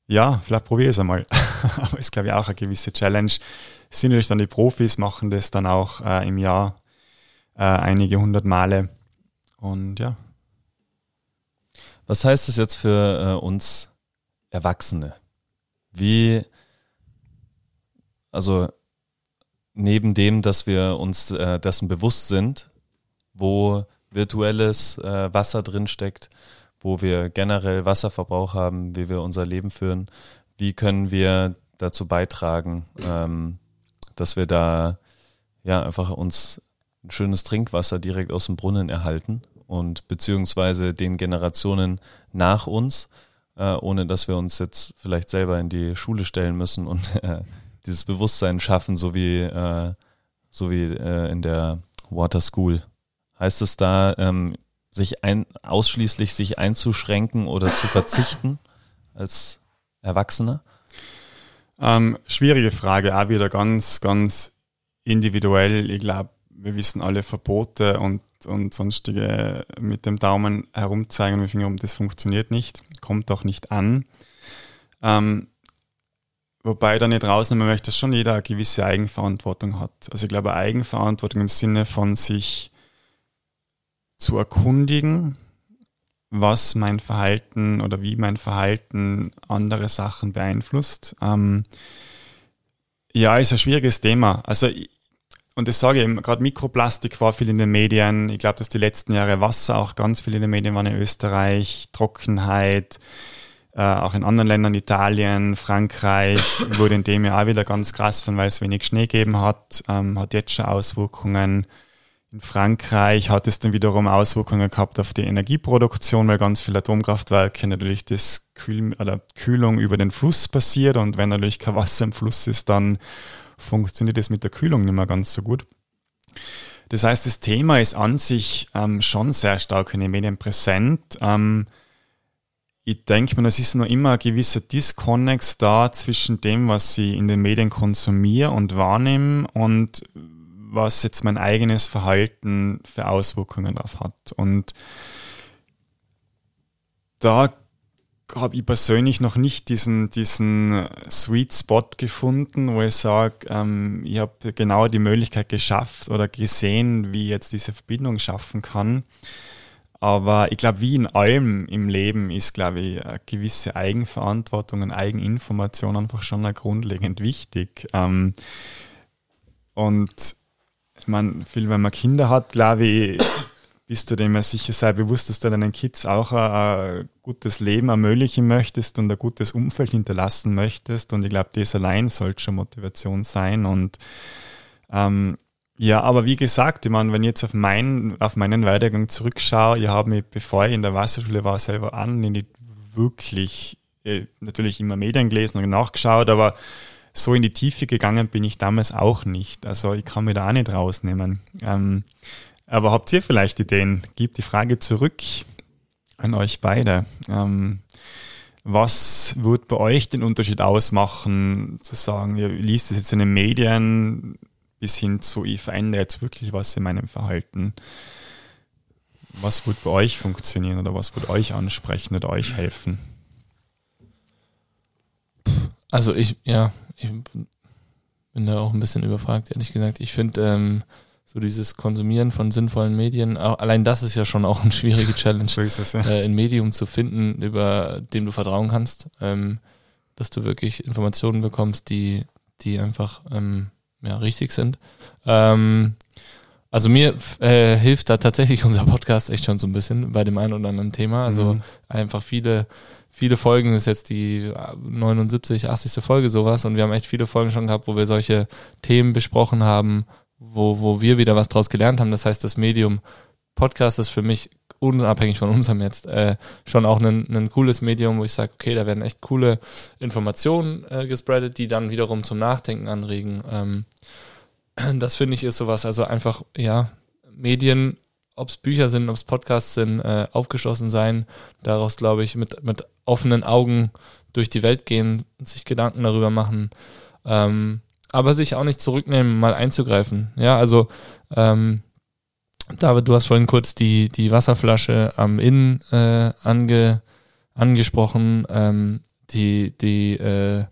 [0.06, 1.26] ja, vielleicht probiere ich es einmal.
[1.78, 3.32] Aber ist, glaube ich, auch eine gewisse Challenge.
[3.90, 6.80] Sind natürlich dann die Profis, machen das dann auch äh, im Jahr
[7.56, 8.90] äh, einige hundert Male.
[9.58, 10.16] Und ja.
[12.06, 13.90] Was heißt das jetzt für äh, uns
[14.52, 15.16] Erwachsene?
[15.92, 16.44] Wie,
[18.30, 18.68] also
[19.74, 22.70] neben dem, dass wir uns äh, dessen bewusst sind,
[23.34, 26.30] wo virtuelles äh, Wasser drin steckt,
[26.80, 30.10] wo wir generell Wasserverbrauch haben, wie wir unser Leben führen.
[30.58, 33.60] wie können wir dazu beitragen, ähm,
[34.16, 35.00] dass wir da
[35.64, 36.62] ja einfach uns
[37.04, 42.02] ein schönes Trinkwasser direkt aus dem Brunnen erhalten und beziehungsweise den Generationen
[42.34, 43.08] nach uns,
[43.56, 47.42] äh, ohne dass wir uns jetzt vielleicht selber in die Schule stellen müssen und äh,
[47.86, 49.94] dieses Bewusstsein schaffen, so wie, äh,
[50.50, 51.80] so wie äh, in der
[52.10, 52.82] Water School.
[53.40, 54.56] Heißt es da, ähm,
[54.92, 58.60] sich ein, ausschließlich sich einzuschränken oder zu verzichten
[59.14, 59.62] als
[60.02, 60.64] Erwachsener?
[61.80, 64.58] Ähm, schwierige Frage, auch wieder ganz, ganz
[65.04, 65.90] individuell.
[65.90, 71.50] Ich glaube, wir wissen alle Verbote und, und sonstige mit dem Daumen herumzeigen und wir
[71.50, 74.04] finden, das funktioniert nicht, kommt auch nicht an.
[75.02, 75.48] Ähm,
[76.64, 80.10] wobei ich da nicht rausnehmen möchte, dass schon jeder eine gewisse Eigenverantwortung hat.
[80.12, 82.72] Also ich glaube, Eigenverantwortung im Sinne von sich
[84.20, 85.38] zu erkundigen,
[86.30, 91.16] was mein Verhalten oder wie mein Verhalten andere Sachen beeinflusst.
[91.22, 91.64] Ähm,
[93.14, 94.44] ja, ist ein schwieriges Thema.
[94.46, 94.70] Also,
[95.56, 98.30] und das sage ich eben, gerade Mikroplastik war viel in den Medien.
[98.30, 100.96] Ich glaube, dass die letzten Jahre Wasser auch ganz viel in den Medien waren in
[100.96, 103.00] Österreich, Trockenheit,
[103.74, 106.42] äh, auch in anderen Ländern, Italien, Frankreich,
[106.78, 109.84] wurde in dem Jahr auch wieder ganz krass von, weil es wenig Schnee gegeben hat,
[109.88, 111.66] ähm, hat jetzt schon Auswirkungen.
[112.32, 117.66] In Frankreich hat es dann wiederum Auswirkungen gehabt auf die Energieproduktion, weil ganz viele Atomkraftwerke
[117.66, 122.12] natürlich das Kühl oder Kühlung über den Fluss passiert und wenn natürlich kein Wasser im
[122.12, 123.00] Fluss ist, dann
[123.58, 125.66] funktioniert das mit der Kühlung nicht mehr ganz so gut.
[126.90, 131.18] Das heißt, das Thema ist an sich ähm, schon sehr stark in den Medien präsent.
[131.22, 131.66] Ähm,
[132.84, 137.16] ich denke mir, es ist noch immer ein gewisser Disconnect da zwischen dem, was ich
[137.16, 140.04] in den Medien konsumiere und wahrnehme und
[140.72, 144.32] was jetzt mein eigenes Verhalten für Auswirkungen darauf hat.
[144.36, 144.74] Und
[147.20, 147.54] da
[148.36, 154.20] habe ich persönlich noch nicht diesen, diesen Sweet Spot gefunden, wo ich sage, ähm, ich
[154.20, 159.04] habe genau die Möglichkeit geschafft oder gesehen, wie ich jetzt diese Verbindung schaffen kann.
[160.00, 164.92] Aber ich glaube, wie in allem im Leben ist, glaube ich, eine gewisse Eigenverantwortung und
[164.92, 167.88] Eigeninformation einfach schon grundlegend wichtig.
[167.94, 168.34] Ähm,
[169.74, 170.36] und
[171.10, 173.22] meine, viel, wenn man Kinder hat, glaube ich,
[173.90, 177.60] bist du dem ja sicher sehr bewusst, dass du deinen Kids auch ein, ein, gutes
[177.60, 181.12] Leben ermöglichen möchtest und ein gutes Umfeld hinterlassen möchtest.
[181.12, 183.66] Und ich glaube, das allein sollte schon Motivation sein.
[183.66, 183.98] Und
[184.92, 185.38] ähm,
[185.80, 189.80] ja, aber wie gesagt, ich meine, wenn ich jetzt auf, mein, auf meinen Werdegang zurückschaue,
[189.80, 192.48] ich habe mich, bevor ich in der Wasserschule war, selber an, nicht
[192.94, 196.54] wirklich, äh, natürlich immer Medien gelesen und nachgeschaut, aber
[197.14, 199.66] so in die Tiefe gegangen bin ich damals auch nicht.
[199.66, 201.40] Also ich kann mich da auch nicht rausnehmen.
[201.62, 202.04] Ähm,
[202.68, 204.04] aber habt ihr vielleicht Ideen?
[204.16, 205.22] Gebt die Frage zurück
[206.18, 207.06] an euch beide.
[207.28, 207.80] Ähm,
[208.64, 213.34] was wird bei euch den Unterschied ausmachen, zu sagen, ihr liest es jetzt in den
[213.34, 214.38] Medien
[214.80, 217.74] bis hin zu, ich verändere jetzt wirklich was in meinem Verhalten?
[219.42, 223.00] Was wird bei euch funktionieren oder was wird euch ansprechen oder euch helfen?
[225.92, 227.10] Also ich, ja, ich
[228.34, 230.00] bin da auch ein bisschen überfragt, ehrlich gesagt.
[230.00, 230.84] Ich finde ähm,
[231.26, 235.14] so dieses Konsumieren von sinnvollen Medien, auch, allein das ist ja schon auch eine schwierige
[235.14, 236.02] Challenge, so es, ja.
[236.02, 239.60] äh, ein Medium zu finden, über dem du vertrauen kannst, ähm,
[240.16, 242.26] dass du wirklich Informationen bekommst, die,
[242.62, 243.68] die einfach ähm,
[244.02, 244.80] ja, richtig sind.
[245.26, 245.96] Ähm,
[246.72, 250.38] also mir äh, hilft da tatsächlich unser Podcast echt schon so ein bisschen bei dem
[250.38, 251.26] einen oder anderen Thema.
[251.26, 251.62] Also mhm.
[251.88, 252.68] einfach viele
[253.10, 254.52] viele Folgen, ist jetzt die
[254.82, 256.04] 79, 80.
[256.04, 258.48] Folge sowas und wir haben echt viele Folgen schon gehabt, wo wir solche
[258.82, 260.06] Themen besprochen haben,
[260.38, 262.12] wo, wo wir wieder was draus gelernt haben.
[262.12, 263.02] Das heißt, das Medium
[263.56, 264.50] Podcast ist für mich
[264.80, 268.74] unabhängig von unserem jetzt äh, schon auch ein, ein cooles Medium, wo ich sage, okay,
[268.74, 269.60] da werden echt coole
[270.00, 273.44] Informationen äh, gespreadet, die dann wiederum zum Nachdenken anregen.
[273.52, 273.86] Ähm,
[275.00, 276.92] das finde ich ist sowas, also einfach, ja,
[277.36, 277.98] Medien
[278.40, 281.26] ob es Bücher sind, ob es Podcasts sind, äh, aufgeschlossen sein,
[281.62, 283.92] daraus, glaube ich, mit, mit offenen Augen
[284.34, 286.70] durch die Welt gehen, sich Gedanken darüber machen,
[287.26, 287.82] ähm,
[288.12, 290.32] aber sich auch nicht zurücknehmen, mal einzugreifen.
[290.36, 290.88] Ja, also
[291.36, 291.84] ähm,
[292.78, 297.02] David, du hast vorhin kurz die, die Wasserflasche am Inn äh, ange,
[297.56, 300.66] angesprochen, ähm, die, die äh,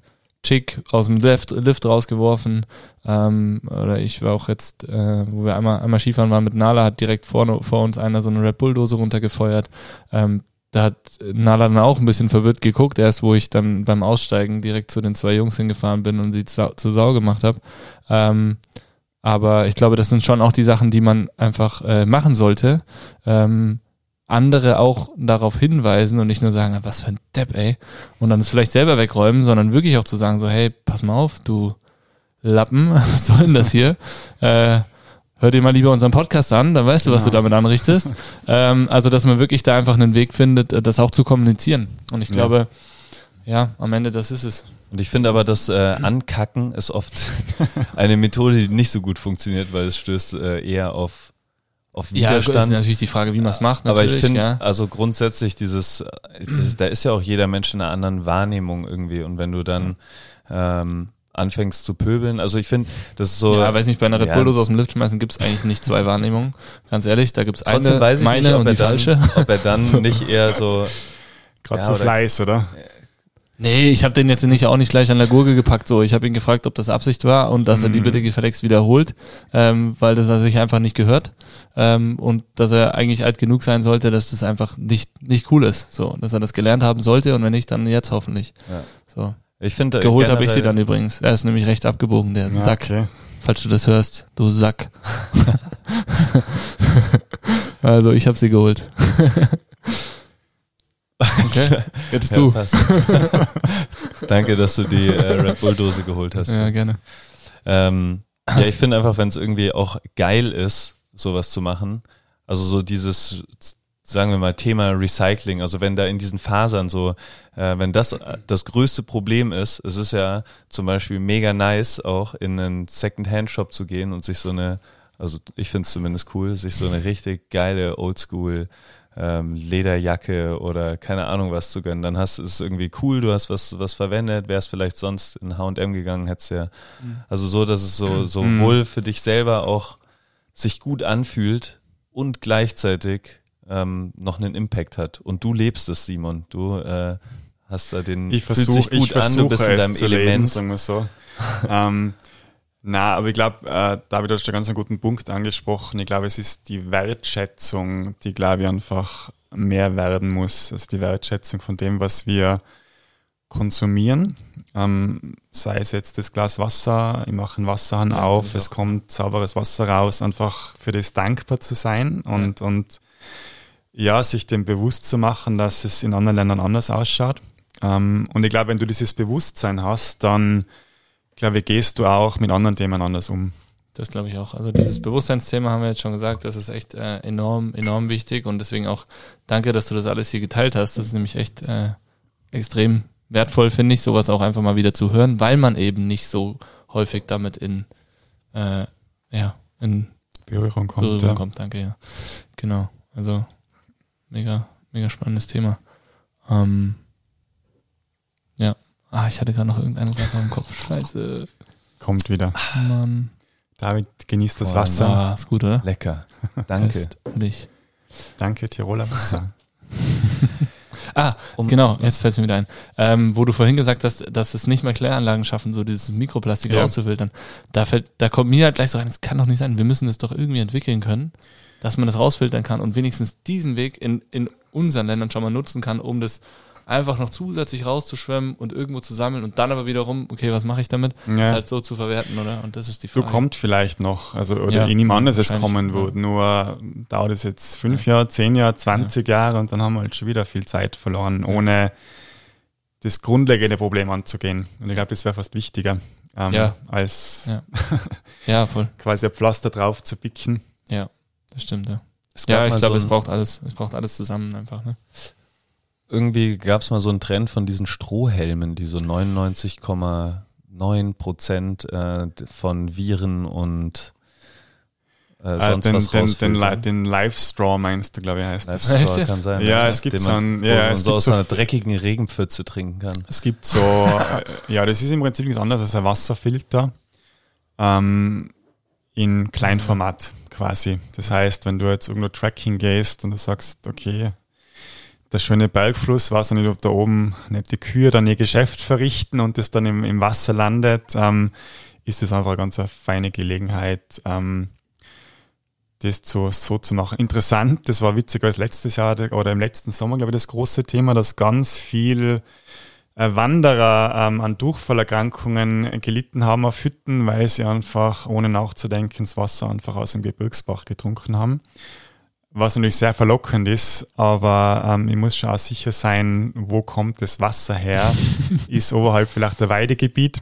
[0.48, 2.66] Chick aus dem Lift, Lift rausgeworfen.
[3.06, 6.86] Ähm, oder ich war auch jetzt, äh, wo wir einmal, einmal Skifahren waren mit Nala,
[6.86, 9.70] hat direkt vorne, vor uns einer so eine Red Bull-Dose runtergefeuert.
[10.14, 14.04] Ähm, da hat Nala dann auch ein bisschen verwirrt geguckt, erst wo ich dann beim
[14.04, 17.60] Aussteigen direkt zu den zwei Jungs hingefahren bin und sie zu, zu Sau gemacht habe.
[18.10, 18.58] Ähm,
[19.22, 22.84] aber ich glaube, das sind schon auch die Sachen, die man einfach äh, machen sollte.
[23.26, 23.82] Ähm,
[24.28, 27.78] andere auch darauf hinweisen und nicht nur sagen, was für ein Depp, ey.
[28.20, 31.16] Und dann es vielleicht selber wegräumen, sondern wirklich auch zu sagen, so, hey, pass mal
[31.16, 31.74] auf, du
[32.42, 33.96] Lappen, was soll denn das hier?
[34.42, 34.80] äh,
[35.40, 37.44] hör dir mal lieber unseren Podcast an, dann weißt du, was du genau.
[37.44, 38.12] damit anrichtest.
[38.48, 41.88] ähm, also, dass man wirklich da einfach einen Weg findet, äh, das auch zu kommunizieren.
[42.12, 42.68] Und ich glaube,
[43.46, 44.66] ja, ja am Ende, das ist es.
[44.92, 47.14] Und ich finde aber, das äh, Ankacken ist oft
[47.96, 51.34] eine Methode, die nicht so gut funktioniert, weil es stößt äh, eher auf
[51.98, 52.56] auf Widerstand.
[52.56, 53.88] Ja, ist natürlich die Frage, wie man es macht.
[53.88, 54.58] Aber ich finde, ja.
[54.60, 56.04] also grundsätzlich dieses,
[56.40, 59.24] dieses, da ist ja auch jeder Mensch in einer anderen Wahrnehmung irgendwie.
[59.24, 59.96] Und wenn du dann
[60.50, 63.60] ähm, anfängst zu pöbeln, also ich finde, das ist so.
[63.60, 65.84] Ja, weiß nicht, bei einer Red Bull aus dem Lift schmeißen gibt es eigentlich nicht
[65.84, 66.54] zwei Wahrnehmungen.
[66.92, 69.20] Ganz ehrlich, da gibt es eine, weiß ich meine nicht, und die dann, falsche.
[69.36, 70.86] Ob er dann nicht eher so.
[71.64, 72.68] Gerade ja, so Fleiß, oder?
[73.60, 75.88] Nee, ich habe den jetzt nicht auch nicht gleich an der Gurgel gepackt.
[75.88, 77.86] So, ich habe ihn gefragt, ob das Absicht war und dass mhm.
[77.86, 78.04] er die mhm.
[78.04, 79.16] bitte gefälligst wiederholt,
[79.52, 81.34] ähm, weil das er sich einfach nicht gehört
[81.76, 85.64] ähm, und dass er eigentlich alt genug sein sollte, dass das einfach nicht nicht cool
[85.64, 85.94] ist.
[85.94, 88.54] So, dass er das gelernt haben sollte und wenn nicht, dann jetzt hoffentlich.
[88.70, 88.84] Ja.
[89.08, 89.36] So.
[89.60, 91.22] Ich finde geholt habe ich sie dann übrigens.
[91.22, 92.84] Er ist nämlich recht abgebogen, der ja, Sack.
[92.84, 93.08] Okay.
[93.42, 94.92] Falls du das hörst, du Sack.
[97.82, 98.92] also ich habe sie geholt.
[101.20, 102.52] Okay, jetzt du.
[102.52, 102.66] Ja,
[104.28, 106.50] Danke, dass du die äh, Red Bull Dose geholt hast.
[106.50, 107.00] Ja, gerne.
[107.66, 112.04] Ähm, ja, ich finde einfach, wenn es irgendwie auch geil ist, sowas zu machen,
[112.46, 113.44] also so dieses,
[114.04, 117.16] sagen wir mal, Thema Recycling, also wenn da in diesen Fasern so,
[117.56, 118.16] äh, wenn das
[118.46, 123.74] das größte Problem ist, es ist ja zum Beispiel mega nice, auch in einen Second-Hand-Shop
[123.74, 124.80] zu gehen und sich so eine,
[125.18, 128.70] also ich finde es zumindest cool, sich so eine richtig geile Oldschool
[129.18, 132.04] ähm, Lederjacke oder keine Ahnung was zu gönnen.
[132.04, 135.94] Dann hast es irgendwie cool, du hast was, was verwendet, wärst vielleicht sonst in H&M
[135.94, 136.70] gegangen, hättest ja,
[137.02, 137.18] mhm.
[137.28, 138.62] also so, dass es so, so mhm.
[138.62, 139.98] wohl für dich selber auch
[140.54, 145.20] sich gut anfühlt und gleichzeitig ähm, noch einen Impact hat.
[145.20, 146.46] Und du lebst es, Simon.
[146.50, 147.18] Du äh,
[147.66, 150.12] hast da den, ich versuch, fühlt sich gut an, du bist in deinem Element.
[150.12, 151.08] Leben, sagen wir so.
[151.68, 152.14] ähm,
[152.90, 156.00] na, aber ich glaube, äh, David hat schon ganz einen guten Punkt angesprochen.
[156.00, 160.72] Ich glaube, es ist die Wertschätzung, die, glaube ich, einfach mehr werden muss.
[160.72, 162.62] Also die Wertschätzung von dem, was wir
[163.50, 164.38] konsumieren.
[164.74, 169.12] Ähm, sei es jetzt das Glas Wasser, ich mache einen Wasserhahn ja, auf, es kommt
[169.12, 172.68] sauberes Wasser raus, einfach für das dankbar zu sein und, ja.
[172.68, 173.02] und
[173.92, 177.42] ja, sich dem bewusst zu machen, dass es in anderen Ländern anders ausschaut.
[177.82, 180.66] Ähm, und ich glaube, wenn du dieses Bewusstsein hast, dann
[181.38, 183.54] glaube ich, gehst du auch mit anderen Themen anders um.
[183.94, 184.54] Das glaube ich auch.
[184.54, 188.46] Also dieses Bewusstseinsthema haben wir jetzt schon gesagt, das ist echt äh, enorm, enorm wichtig
[188.46, 189.06] und deswegen auch
[189.48, 190.98] danke, dass du das alles hier geteilt hast.
[190.98, 191.92] Das ist nämlich echt äh,
[192.52, 196.28] extrem wertvoll, finde ich, sowas auch einfach mal wieder zu hören, weil man eben nicht
[196.28, 196.58] so
[196.94, 197.86] häufig damit in,
[198.54, 198.86] äh,
[199.32, 200.08] ja, in
[200.46, 201.08] Berührung kommt.
[201.08, 201.34] Berührung ja.
[201.34, 201.98] kommt, danke, ja.
[202.56, 202.90] Genau.
[203.16, 203.46] Also
[204.30, 205.80] mega, mega spannendes Thema.
[206.50, 206.96] Ähm.
[209.12, 210.88] Ah, ich hatte gerade noch irgendeine Sache im Kopf.
[210.88, 211.48] Scheiße.
[212.00, 212.54] Kommt wieder.
[212.88, 213.30] Mann.
[213.78, 215.08] David genießt das Wasser.
[215.08, 215.82] Ah, ist gut, oder?
[215.84, 216.26] Lecker.
[216.68, 217.08] Danke.
[217.36, 217.70] Dich.
[218.38, 219.54] Danke, Tiroler Wasser.
[221.16, 222.68] ah, um, genau, jetzt fällt es mir wieder ein.
[222.98, 226.72] Ähm, wo du vorhin gesagt hast, dass es nicht mal Kläranlagen schaffen, so dieses Mikroplastik
[226.72, 226.82] ja.
[226.82, 227.30] rauszufiltern.
[227.72, 229.78] Da, fällt, da kommt mir halt gleich so rein, das kann doch nicht sein.
[229.78, 231.32] Wir müssen das doch irgendwie entwickeln können,
[231.82, 235.50] dass man das rausfiltern kann und wenigstens diesen Weg in, in unseren Ländern schon mal
[235.50, 236.42] nutzen kann, um das
[236.88, 240.80] einfach noch zusätzlich rauszuschwemmen und irgendwo zu sammeln und dann aber wiederum, okay, was mache
[240.80, 241.14] ich damit?
[241.28, 241.38] Ja.
[241.38, 242.64] Das halt so zu verwerten, oder?
[242.64, 243.26] Und das ist die Frage.
[243.26, 246.78] Du kommt vielleicht noch, also oder ja, ich nehme an, dass es kommen wird, nur
[247.10, 248.14] dauert es jetzt fünf ja.
[248.14, 249.36] Jahre, zehn Jahre, zwanzig ja.
[249.36, 251.92] Jahre und dann haben wir halt schon wieder viel Zeit verloren, ohne
[253.02, 254.68] das grundlegende Problem anzugehen.
[254.80, 256.00] Und ich glaube, das wäre fast wichtiger,
[256.38, 256.74] ähm, ja.
[256.88, 257.64] als ja.
[258.48, 258.88] ja, voll.
[258.98, 260.62] quasi ein Pflaster drauf zu picken.
[260.90, 261.10] Ja,
[261.52, 262.02] das stimmt, ja.
[262.48, 264.86] Ja, ich glaube, so es braucht alles, es braucht alles zusammen einfach.
[264.86, 264.96] Ne?
[266.10, 272.28] Irgendwie gab es mal so einen Trend von diesen Strohhelmen, die so 99,9 Prozent äh,
[272.46, 274.14] von Viren und
[275.44, 278.86] äh, ah, sonst den, was den, den, den Live-Straw meinst du, glaube ich, heißt das.
[278.86, 279.62] Straw kann sein.
[279.62, 282.66] Ja, ja es gibt so einen, ja, man es so aus so einer dreckigen Regenpfütze
[282.66, 283.24] trinken kann.
[283.28, 286.92] Es gibt so, äh, ja, das ist im Prinzip nichts anderes als ein Wasserfilter
[287.78, 288.50] ähm,
[289.14, 291.00] in Kleinformat quasi.
[291.16, 294.32] Das heißt, wenn du jetzt irgendwo Tracking gehst und du sagst, okay,
[295.32, 299.40] der schöne Bergfluss, weiß nicht, ob da oben nicht die Kühe dann ihr Geschäft verrichten
[299.40, 301.52] und das dann im, im Wasser landet, ähm,
[302.06, 304.70] ist das einfach eine ganz eine feine Gelegenheit, ähm,
[306.00, 307.18] das zu, so zu machen.
[307.18, 310.84] Interessant, das war witzig als letztes Jahr oder im letzten Sommer, glaube ich, das große
[310.84, 312.42] Thema, dass ganz viel
[313.16, 319.36] äh, Wanderer ähm, an Durchfallerkrankungen gelitten haben auf Hütten, weil sie einfach, ohne nachzudenken, das
[319.36, 321.62] Wasser einfach aus dem Gebirgsbach getrunken haben
[322.60, 327.22] was natürlich sehr verlockend ist, aber ähm, ich muss schon auch sicher sein, wo kommt
[327.22, 328.14] das Wasser her?
[328.68, 330.42] ist oberhalb vielleicht der Weidegebiet?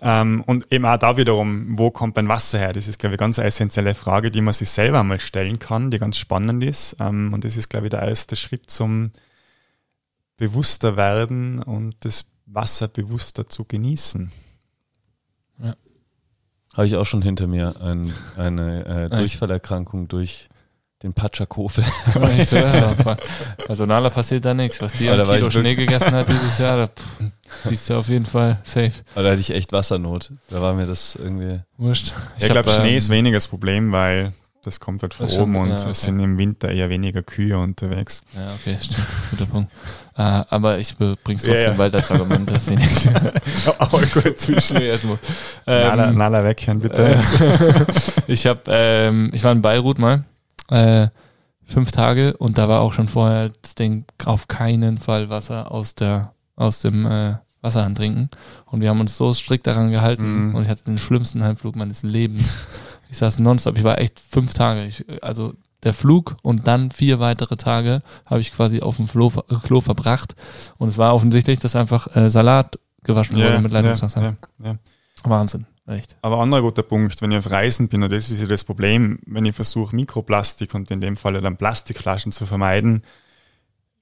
[0.00, 2.72] Ähm, und eben auch da wiederum, wo kommt mein Wasser her?
[2.72, 5.90] Das ist, glaube ich, eine ganz essentielle Frage, die man sich selber mal stellen kann,
[5.90, 6.96] die ganz spannend ist.
[7.00, 9.10] Ähm, und das ist, glaube ich, der erste Schritt zum
[10.36, 14.32] bewusster werden und das Wasser bewusster zu genießen.
[15.62, 15.76] Ja.
[16.74, 20.48] Habe ich auch schon hinter mir ein, eine äh, Durchfallerkrankung durch
[21.02, 21.84] den Patschakofel.
[22.46, 22.94] so, ja,
[23.68, 24.80] also Nala passiert da nichts.
[24.80, 26.88] Was die an Kilo Schnee gegessen hat dieses Jahr, da
[27.68, 28.92] bist du auf jeden Fall safe.
[29.14, 30.30] Aber da hatte ich echt Wassernot.
[30.50, 31.60] Da war mir das irgendwie...
[31.76, 32.12] Wurscht.
[32.36, 34.32] Ich, ich glaube, Schnee ähm, ist weniger das Problem, weil
[34.64, 35.90] das kommt halt von oben schon, und ja, okay.
[35.90, 38.22] es sind im Winter eher weniger Kühe unterwegs.
[38.32, 39.06] Ja, okay, stimmt.
[39.30, 39.72] Guter Punkt.
[40.16, 41.78] Äh, aber ich bring's trotzdem yeah.
[41.78, 43.08] weiter als Argument, dass sie nicht
[43.78, 45.18] auch gut zwischen essen muss.
[45.66, 47.18] Ähm, Nala, Nala weghören, bitte.
[48.28, 50.24] ich habe, ähm, ich war in Beirut mal
[50.68, 51.08] äh,
[51.64, 55.94] fünf Tage und da war auch schon vorher das Ding, auf keinen Fall Wasser aus
[55.94, 58.28] der aus dem äh, Wasserhahn trinken.
[58.66, 60.54] Und wir haben uns so strikt daran gehalten mhm.
[60.54, 62.58] und ich hatte den schlimmsten Heimflug meines Lebens.
[63.08, 64.86] Ich saß nonstop, ich war echt fünf Tage.
[64.86, 65.52] Ich, also
[65.82, 69.30] der Flug und dann vier weitere Tage habe ich quasi auf dem Klo,
[69.62, 70.34] Klo, verbracht.
[70.78, 74.22] Und es war offensichtlich, dass einfach äh, Salat gewaschen yeah, wurde mit Leitungswasser.
[74.22, 74.78] Yeah, yeah,
[75.24, 75.66] Wahnsinn.
[75.86, 76.16] Echt.
[76.22, 79.18] Aber anderer guter Punkt, wenn ich auf Reisen bin, und das ist ja das Problem,
[79.26, 83.02] wenn ich versuche, Mikroplastik und in dem Fall dann Plastikflaschen zu vermeiden,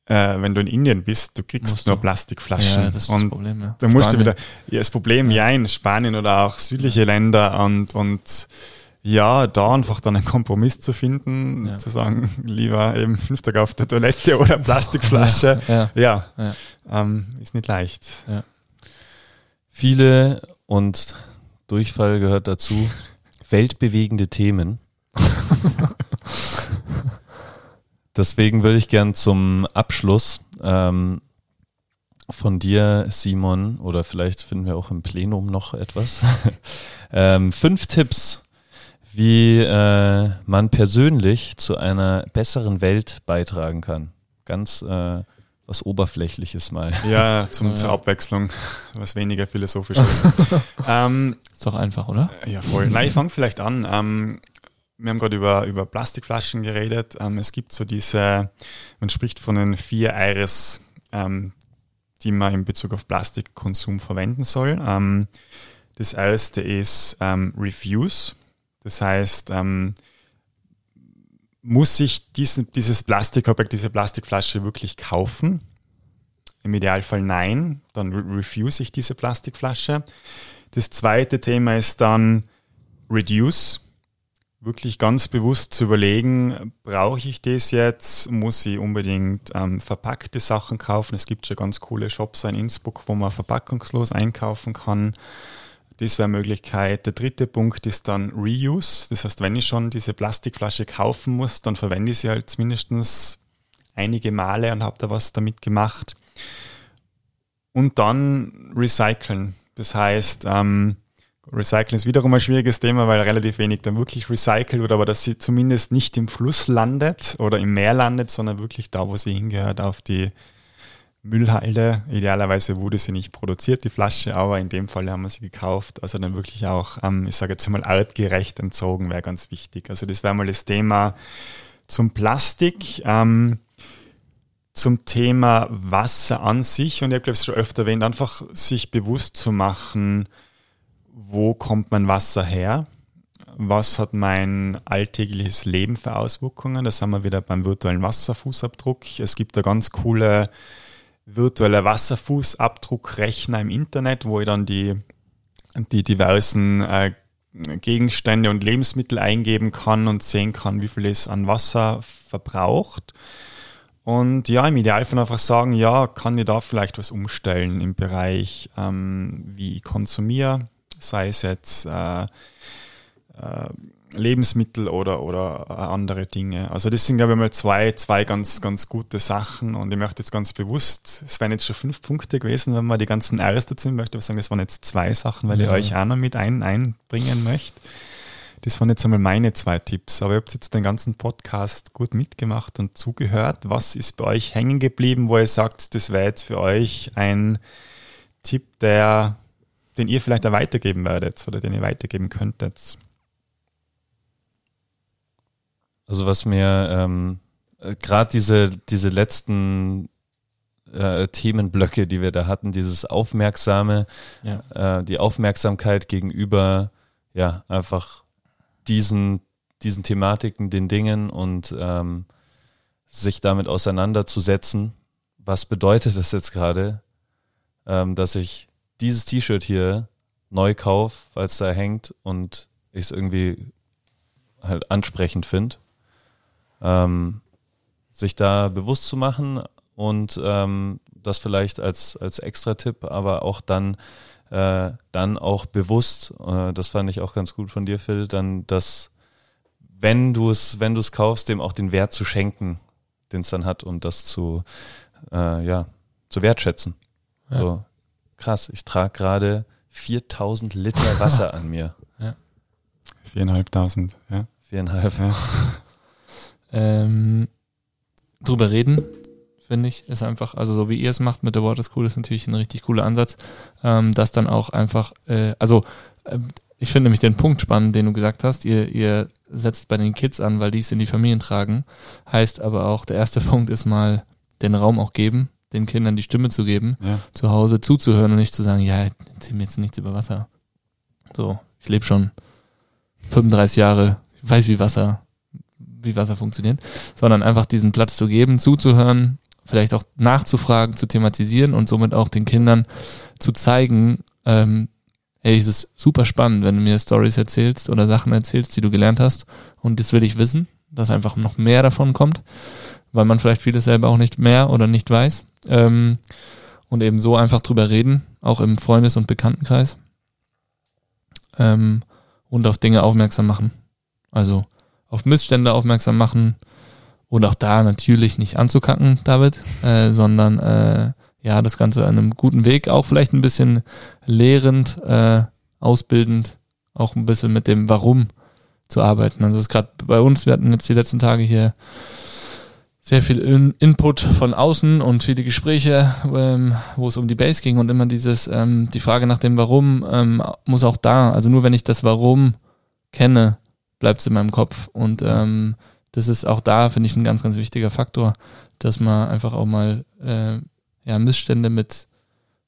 [0.04, 2.02] äh, wenn du in Indien bist, du kriegst musst nur du.
[2.02, 2.82] Plastikflaschen.
[2.82, 3.76] Ja, das ist und das Problem, ja.
[3.78, 4.34] Da musst du wieder,
[4.66, 5.48] ja, das Problem, ja.
[5.48, 8.48] ja, in Spanien oder auch südliche Länder und, und
[9.02, 11.78] ja, da einfach dann einen Kompromiss zu finden, ja.
[11.78, 16.26] zu sagen, lieber eben fünf Tage auf der Toilette oder Plastikflasche, ja, ja.
[16.36, 16.54] ja.
[16.90, 18.24] Ähm, ist nicht leicht.
[19.70, 21.14] Viele und
[21.70, 22.90] Durchfall gehört dazu.
[23.48, 24.80] Weltbewegende Themen.
[28.16, 31.20] Deswegen würde ich gern zum Abschluss ähm,
[32.28, 36.22] von dir, Simon, oder vielleicht finden wir auch im Plenum noch etwas.
[37.12, 38.42] ähm, fünf Tipps,
[39.12, 44.10] wie äh, man persönlich zu einer besseren Welt beitragen kann.
[44.44, 45.22] Ganz äh,
[45.70, 46.92] was Oberflächliches mal.
[47.08, 47.74] Ja, zum, ja.
[47.76, 48.50] zur Abwechslung,
[48.94, 50.24] was weniger philosophisches.
[50.88, 52.28] ähm, ist doch einfach, oder?
[52.44, 52.90] Ja, voll.
[52.90, 53.86] Nein, ich fange vielleicht an.
[53.88, 54.40] Ähm,
[54.98, 57.16] wir haben gerade über, über Plastikflaschen geredet.
[57.20, 58.50] Ähm, es gibt so diese,
[58.98, 60.80] man spricht von den vier Iris,
[61.12, 61.52] ähm,
[62.22, 64.76] die man in Bezug auf Plastikkonsum verwenden soll.
[64.84, 65.28] Ähm,
[65.94, 68.32] das erste ist ähm, Refuse.
[68.82, 69.94] Das heißt, ähm,
[71.62, 75.60] muss ich diesen, dieses Plastikobjekt, diese Plastikflasche wirklich kaufen?
[76.62, 80.04] Im Idealfall nein, dann refuse ich diese Plastikflasche.
[80.72, 82.44] Das zweite Thema ist dann
[83.10, 83.86] Reduce.
[84.62, 88.30] Wirklich ganz bewusst zu überlegen, brauche ich das jetzt?
[88.30, 91.14] Muss ich unbedingt ähm, verpackte Sachen kaufen?
[91.14, 95.14] Es gibt schon ganz coole Shops in Innsbruck, wo man verpackungslos einkaufen kann.
[96.00, 97.04] Das wäre eine Möglichkeit.
[97.04, 99.06] Der dritte Punkt ist dann Reuse.
[99.10, 103.38] Das heißt, wenn ich schon diese Plastikflasche kaufen muss, dann verwende ich sie halt mindestens
[103.94, 106.16] einige Male und habe da was damit gemacht.
[107.72, 109.54] Und dann recyceln.
[109.74, 110.96] Das heißt, ähm,
[111.52, 115.22] Recyceln ist wiederum ein schwieriges Thema, weil relativ wenig dann wirklich recycelt wird, aber dass
[115.24, 119.34] sie zumindest nicht im Fluss landet oder im Meer landet, sondern wirklich da, wo sie
[119.34, 120.30] hingehört, auf die
[121.22, 122.02] Müllhalde.
[122.10, 126.02] Idealerweise wurde sie nicht produziert, die Flasche, aber in dem Fall haben wir sie gekauft.
[126.02, 129.90] Also dann wirklich auch, ähm, ich sage jetzt mal, artgerecht entzogen wäre ganz wichtig.
[129.90, 131.14] Also das wäre mal das Thema
[131.86, 133.02] zum Plastik.
[133.04, 133.58] Ähm,
[134.72, 139.36] zum Thema Wasser an sich, und ich habe es schon öfter erwähnt, einfach sich bewusst
[139.36, 140.28] zu machen,
[141.12, 142.86] wo kommt mein Wasser her?
[143.56, 146.84] Was hat mein alltägliches Leben für Auswirkungen?
[146.84, 149.18] Da sind wir wieder beim virtuellen Wasserfußabdruck.
[149.18, 150.48] Es gibt da ganz coole
[151.36, 154.96] virtuelle Wasserfußabdruckrechner im Internet, wo ich dann die,
[155.92, 157.12] die diversen äh,
[157.52, 163.12] Gegenstände und Lebensmittel eingeben kann und sehen kann, wie viel es an Wasser verbraucht.
[164.04, 168.70] Und ja, im Idealfall einfach sagen, ja, kann ich da vielleicht was umstellen im Bereich,
[168.76, 172.26] ähm, wie ich konsumiere, sei es jetzt äh, äh,
[174.12, 176.70] Lebensmittel oder, oder äh, andere Dinge.
[176.70, 180.22] Also das sind, glaube ich, mal zwei, zwei ganz, ganz gute Sachen und ich möchte
[180.22, 183.66] jetzt ganz bewusst, es wären jetzt schon fünf Punkte gewesen, wenn man die ganzen R's
[183.66, 185.66] dazu möchte, aber sagen, es waren jetzt zwei Sachen, weil ja.
[185.66, 187.80] ich euch auch noch mit ein, einbringen möchte.
[188.62, 192.12] Das waren jetzt einmal meine zwei Tipps, aber ihr habt jetzt den ganzen Podcast gut
[192.12, 193.70] mitgemacht und zugehört.
[193.70, 197.58] Was ist bei euch hängen geblieben, wo ihr sagt, das wäre jetzt für euch ein
[198.42, 199.38] Tipp, der,
[199.96, 202.98] den ihr vielleicht auch weitergeben werdet oder den ihr weitergeben könntet?
[206.10, 207.38] Also was mir ähm,
[207.78, 210.08] äh, gerade diese, diese letzten
[210.92, 214.06] äh, Themenblöcke, die wir da hatten, dieses Aufmerksame,
[214.42, 214.98] Ja.
[214.98, 216.90] äh, die Aufmerksamkeit gegenüber,
[217.32, 218.24] ja, einfach
[218.88, 219.40] diesen,
[219.84, 222.24] diesen Thematiken, den Dingen und ähm,
[223.06, 224.94] sich damit auseinanderzusetzen.
[225.38, 227.02] Was bedeutet das jetzt gerade,
[227.86, 228.66] ähm, dass ich
[229.00, 230.08] dieses T-Shirt hier
[230.50, 233.72] neu kaufe, weil es da hängt und ich es irgendwie
[234.60, 235.76] halt ansprechend finde?
[236.80, 237.40] Ähm,
[238.12, 239.62] sich da bewusst zu machen
[239.94, 243.96] und ähm, das vielleicht als, als Extra-Tipp, aber auch dann,
[244.50, 248.66] äh, dann auch bewusst, äh, das fand ich auch ganz gut von dir, Phil, dann
[248.66, 249.10] das,
[249.78, 252.80] wenn du es, wenn du es kaufst, dem auch den Wert zu schenken,
[253.32, 254.62] den es dann hat und das zu,
[255.32, 255.86] äh, ja,
[256.28, 256.94] zu wertschätzen.
[257.50, 257.60] Ja.
[257.60, 257.84] So,
[258.36, 261.94] krass, ich trage gerade 4000 Liter Wasser an mir.
[263.24, 264.46] Viereinhalbtausend, ja.
[264.60, 265.18] Viereinhalb.
[265.18, 265.34] ja.
[266.72, 267.48] Ähm,
[268.40, 269.04] drüber reden,
[269.70, 272.16] finde ich, ist einfach, also so wie ihr es macht mit der Water School, ist
[272.16, 273.36] natürlich ein richtig cooler Ansatz,
[273.84, 275.84] ähm, das dann auch einfach, äh, also
[276.26, 276.48] ähm,
[276.78, 280.12] ich finde nämlich den Punkt spannend, den du gesagt hast, ihr, ihr setzt bei den
[280.12, 281.84] Kids an, weil die es in die Familien tragen,
[282.32, 284.24] heißt aber auch, der erste Punkt ist mal
[284.60, 287.20] den Raum auch geben, den Kindern die Stimme zu geben, ja.
[287.32, 290.48] zu Hause zuzuhören und nicht zu sagen, ja, erzähl mir jetzt nichts über Wasser.
[291.36, 292.32] So, ich lebe schon
[293.30, 295.22] 35 Jahre, ich weiß, wie Wasser,
[296.02, 296.80] wie Wasser funktioniert,
[297.14, 302.28] sondern einfach diesen Platz zu geben, zuzuhören, vielleicht auch nachzufragen, zu thematisieren und somit auch
[302.28, 302.84] den Kindern
[303.38, 304.88] zu zeigen, ähm,
[305.40, 308.90] hey, es ist super spannend, wenn du mir Stories erzählst oder Sachen erzählst, die du
[308.90, 309.46] gelernt hast
[309.80, 312.42] und das will ich wissen, dass einfach noch mehr davon kommt,
[313.12, 316.18] weil man vielleicht vieles selber auch nicht mehr oder nicht weiß ähm,
[316.88, 319.96] und eben so einfach drüber reden, auch im Freundes- und Bekanntenkreis
[321.58, 322.02] ähm,
[322.48, 323.70] und auf Dinge aufmerksam machen.
[324.30, 324.66] Also
[325.10, 326.56] auf Missstände aufmerksam machen
[327.28, 331.12] und auch da natürlich nicht anzukacken, David, äh, sondern äh,
[331.42, 333.82] ja, das Ganze an einem guten Weg, auch vielleicht ein bisschen
[334.24, 335.42] lehrend, äh,
[335.78, 336.58] ausbildend,
[336.94, 338.28] auch ein bisschen mit dem Warum
[338.88, 339.44] zu arbeiten.
[339.44, 341.74] Also es ist gerade bei uns, wir hatten jetzt die letzten Tage hier
[343.00, 347.62] sehr viel In Input von außen und viele Gespräche, ähm, wo es um die Base
[347.62, 351.48] ging und immer dieses, ähm, die Frage nach dem Warum ähm, muss auch da, also
[351.48, 352.54] nur wenn ich das Warum
[353.12, 353.58] kenne,
[354.00, 355.76] bleibt es in meinem Kopf und ähm,
[356.10, 358.32] das ist auch da, finde ich, ein ganz, ganz wichtiger Faktor,
[358.80, 360.58] dass man einfach auch mal äh,
[361.04, 362.08] ja, Missstände mit,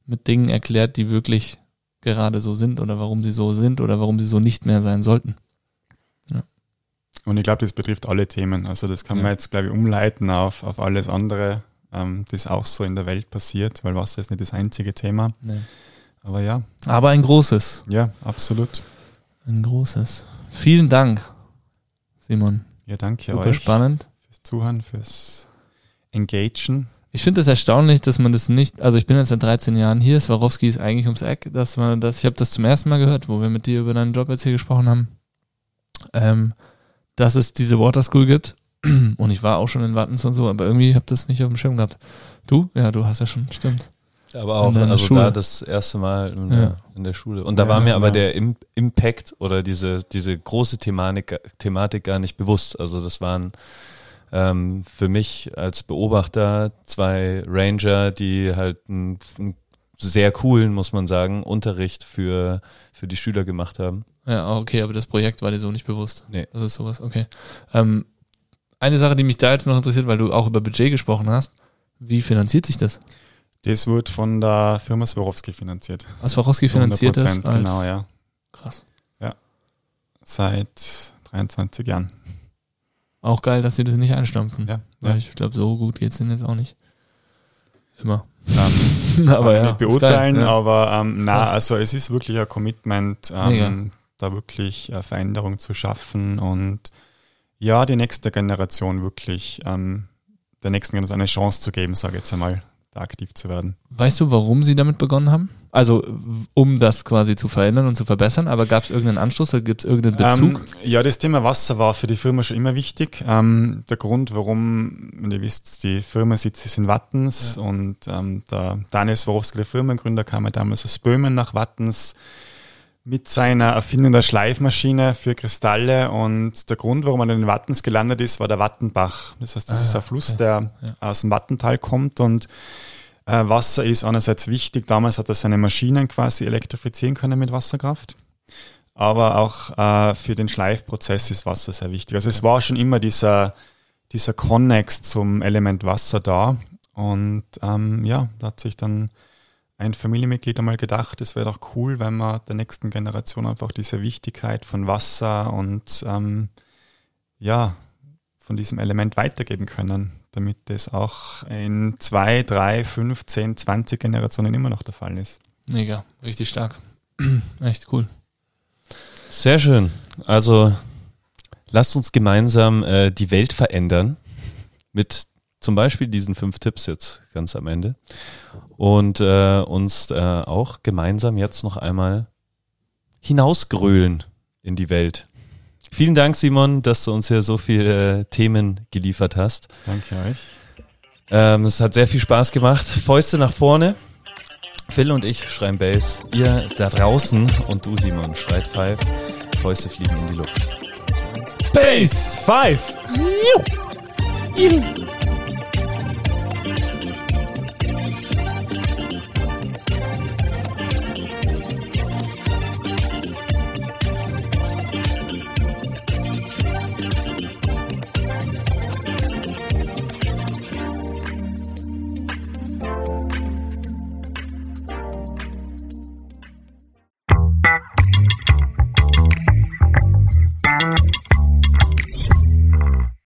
[0.06, 1.58] mit Dingen erklärt, die wirklich
[2.02, 5.02] gerade so sind oder warum sie so sind oder warum sie so nicht mehr sein
[5.02, 5.34] sollten.
[7.24, 8.66] Und ich glaube, das betrifft alle Themen.
[8.66, 9.22] Also das kann Ja.
[9.24, 13.06] man jetzt, glaube ich, umleiten auf, auf alles andere, ähm, das auch so in der
[13.06, 15.28] Welt passiert, weil Wasser ist nicht das einzige Thema.
[16.24, 18.82] Aber ja, Aber ein großes, ja, absolut.
[19.46, 20.26] ein großes.
[20.52, 21.20] Vielen Dank,
[22.20, 22.64] Simon.
[22.86, 24.08] Ja, danke Super euch spannend.
[24.26, 25.48] fürs Zuhören, fürs
[26.12, 26.86] Engagen.
[27.10, 30.00] Ich finde es erstaunlich, dass man das nicht, also ich bin jetzt seit 13 Jahren
[30.00, 32.98] hier, Swarovski ist eigentlich ums Eck, dass man das, ich habe das zum ersten Mal
[32.98, 35.08] gehört, wo wir mit dir über deinen Job jetzt hier gesprochen haben,
[36.12, 36.54] ähm,
[37.16, 38.56] dass es diese Water School gibt.
[38.84, 41.48] Und ich war auch schon in Wattens und so, aber irgendwie habe das nicht auf
[41.48, 41.98] dem Schirm gehabt.
[42.46, 42.68] Du?
[42.74, 43.91] Ja, du hast ja schon, stimmt.
[44.34, 45.20] Aber auch also Schule.
[45.20, 46.56] da das erste Mal in, Ja.
[46.56, 47.44] der, in der Schule.
[47.44, 48.12] Und da Ja, war mir aber ja.
[48.12, 52.78] der Im Impact oder diese, diese große Thematik, Thematik gar nicht bewusst.
[52.80, 53.52] Also das waren
[54.32, 59.54] ähm, für mich als Beobachter zwei Ranger, die halt einen, einen
[59.98, 62.60] sehr coolen, muss man sagen, Unterricht für,
[62.92, 64.04] für die Schüler gemacht haben.
[64.26, 66.24] Ja, okay, aber das Projekt war dir so nicht bewusst.
[66.28, 66.46] Nee.
[66.52, 67.26] Das ist sowas, okay.
[67.74, 68.06] Ähm,
[68.80, 71.52] eine Sache, die mich da jetzt noch interessiert, weil du auch über Budget gesprochen hast,
[72.00, 73.00] wie finanziert sich das?
[73.62, 76.06] Das wird von der Firma Swarovski finanziert.
[76.20, 77.24] Was Swarovski finanziert ist?
[77.24, 78.04] 100%, genau, ja.
[78.50, 78.84] Krass.
[80.24, 82.12] Seit 23 Jahren.
[83.20, 84.66] Auch geil, dass sie das nicht einstampfen.
[84.68, 85.16] Ja, Ja, ja.
[85.16, 86.76] ich glaube, so gut geht's denen jetzt auch nicht.
[88.02, 88.24] Immer.
[88.48, 90.50] Ähm, aber ja, nicht beurteilen, geil, ja.
[90.50, 95.74] aber ähm, na, also es ist wirklich ein Commitment, ähm, da wirklich äh, Veränderung zu
[95.74, 96.90] schaffen und
[97.58, 100.08] ja, die nächste Generation wirklich, ähm,
[100.64, 103.76] der nächsten Generation eine Chance zu geben, sage ich jetzt einmal, da aktiv zu werden.
[103.90, 105.48] Weißt du, warum sie damit begonnen haben?
[105.74, 106.04] Also,
[106.52, 109.82] um das quasi zu verändern und zu verbessern, aber gab es irgendeinen Anstoß oder gibt
[109.82, 110.60] es irgendeinen Bezug?
[110.60, 113.24] Ähm, ja, das Thema Wasser war für die Firma schon immer wichtig.
[113.26, 117.62] Ähm, der Grund, warum, und ihr wisst, die Firma sitzt ist in Wattens Ja.
[117.62, 122.14] und ähm, der Daniel Swarovski, der Firmengründer, kam ja damals aus Böhmen nach Wattens
[123.04, 128.20] mit seiner Erfindung der Schleifmaschine für Kristalle und der Grund, warum er in Wattens gelandet
[128.20, 129.34] ist, war der Wattenbach.
[129.40, 130.38] Das heißt, das Ah, ist ein Fluss, okay.
[130.38, 130.94] der Ja.
[131.00, 132.46] aus dem Wattental kommt und
[133.26, 134.86] äh, Wasser ist einerseits wichtig.
[134.86, 138.16] Damals hat er seine Maschinen quasi elektrifizieren können mit Wasserkraft.
[138.94, 142.14] aber auch äh, für den Schleifprozess ist Wasser sehr wichtig.
[142.14, 143.54] Also es war schon immer dieser,
[144.12, 146.56] dieser Connex zum Element Wasser da.
[146.92, 149.10] Und ähm, ja, da hat sich dann
[149.82, 154.00] ein Familienmitglied einmal gedacht, es wäre doch cool, wenn wir der nächsten Generation einfach diese
[154.00, 156.48] Wichtigkeit von Wasser und ähm,
[157.38, 157.74] ja,
[158.38, 164.54] von diesem Element weitergeben können, damit das auch in zwei, drei, fünf, zehn, zwanzig Generationen
[164.54, 165.40] immer noch der Fall ist.
[165.66, 166.76] Mega, richtig stark.
[167.60, 168.08] Echt cool.
[169.30, 169.90] Sehr schön.
[170.26, 170.76] Also
[171.70, 174.16] lasst uns gemeinsam äh, die Welt verändern
[174.92, 175.24] mit
[175.62, 177.96] zum Beispiel diesen fünf Tipps jetzt ganz am Ende
[178.76, 182.28] und äh, uns äh, auch gemeinsam jetzt noch einmal
[183.20, 184.24] hinausgrölen
[184.62, 185.28] in die Welt.
[185.90, 189.68] Vielen Dank, Simon, dass du uns hier so viele Themen geliefert hast.
[189.86, 190.36] Danke euch.
[191.30, 192.86] Ähm, es hat sehr viel Spaß gemacht.
[192.86, 193.94] Fäuste nach vorne.
[194.88, 196.20] Phil und ich schreien Bass.
[196.34, 198.98] Ihr da draußen und du, Simon, schreit Five.
[199.60, 200.70] Fäuste fliegen in die Luft.
[201.72, 202.36] Bass!
[202.44, 202.98] Five!
[203.16, 203.64] Juhu.
[204.56, 205.21] Juhu.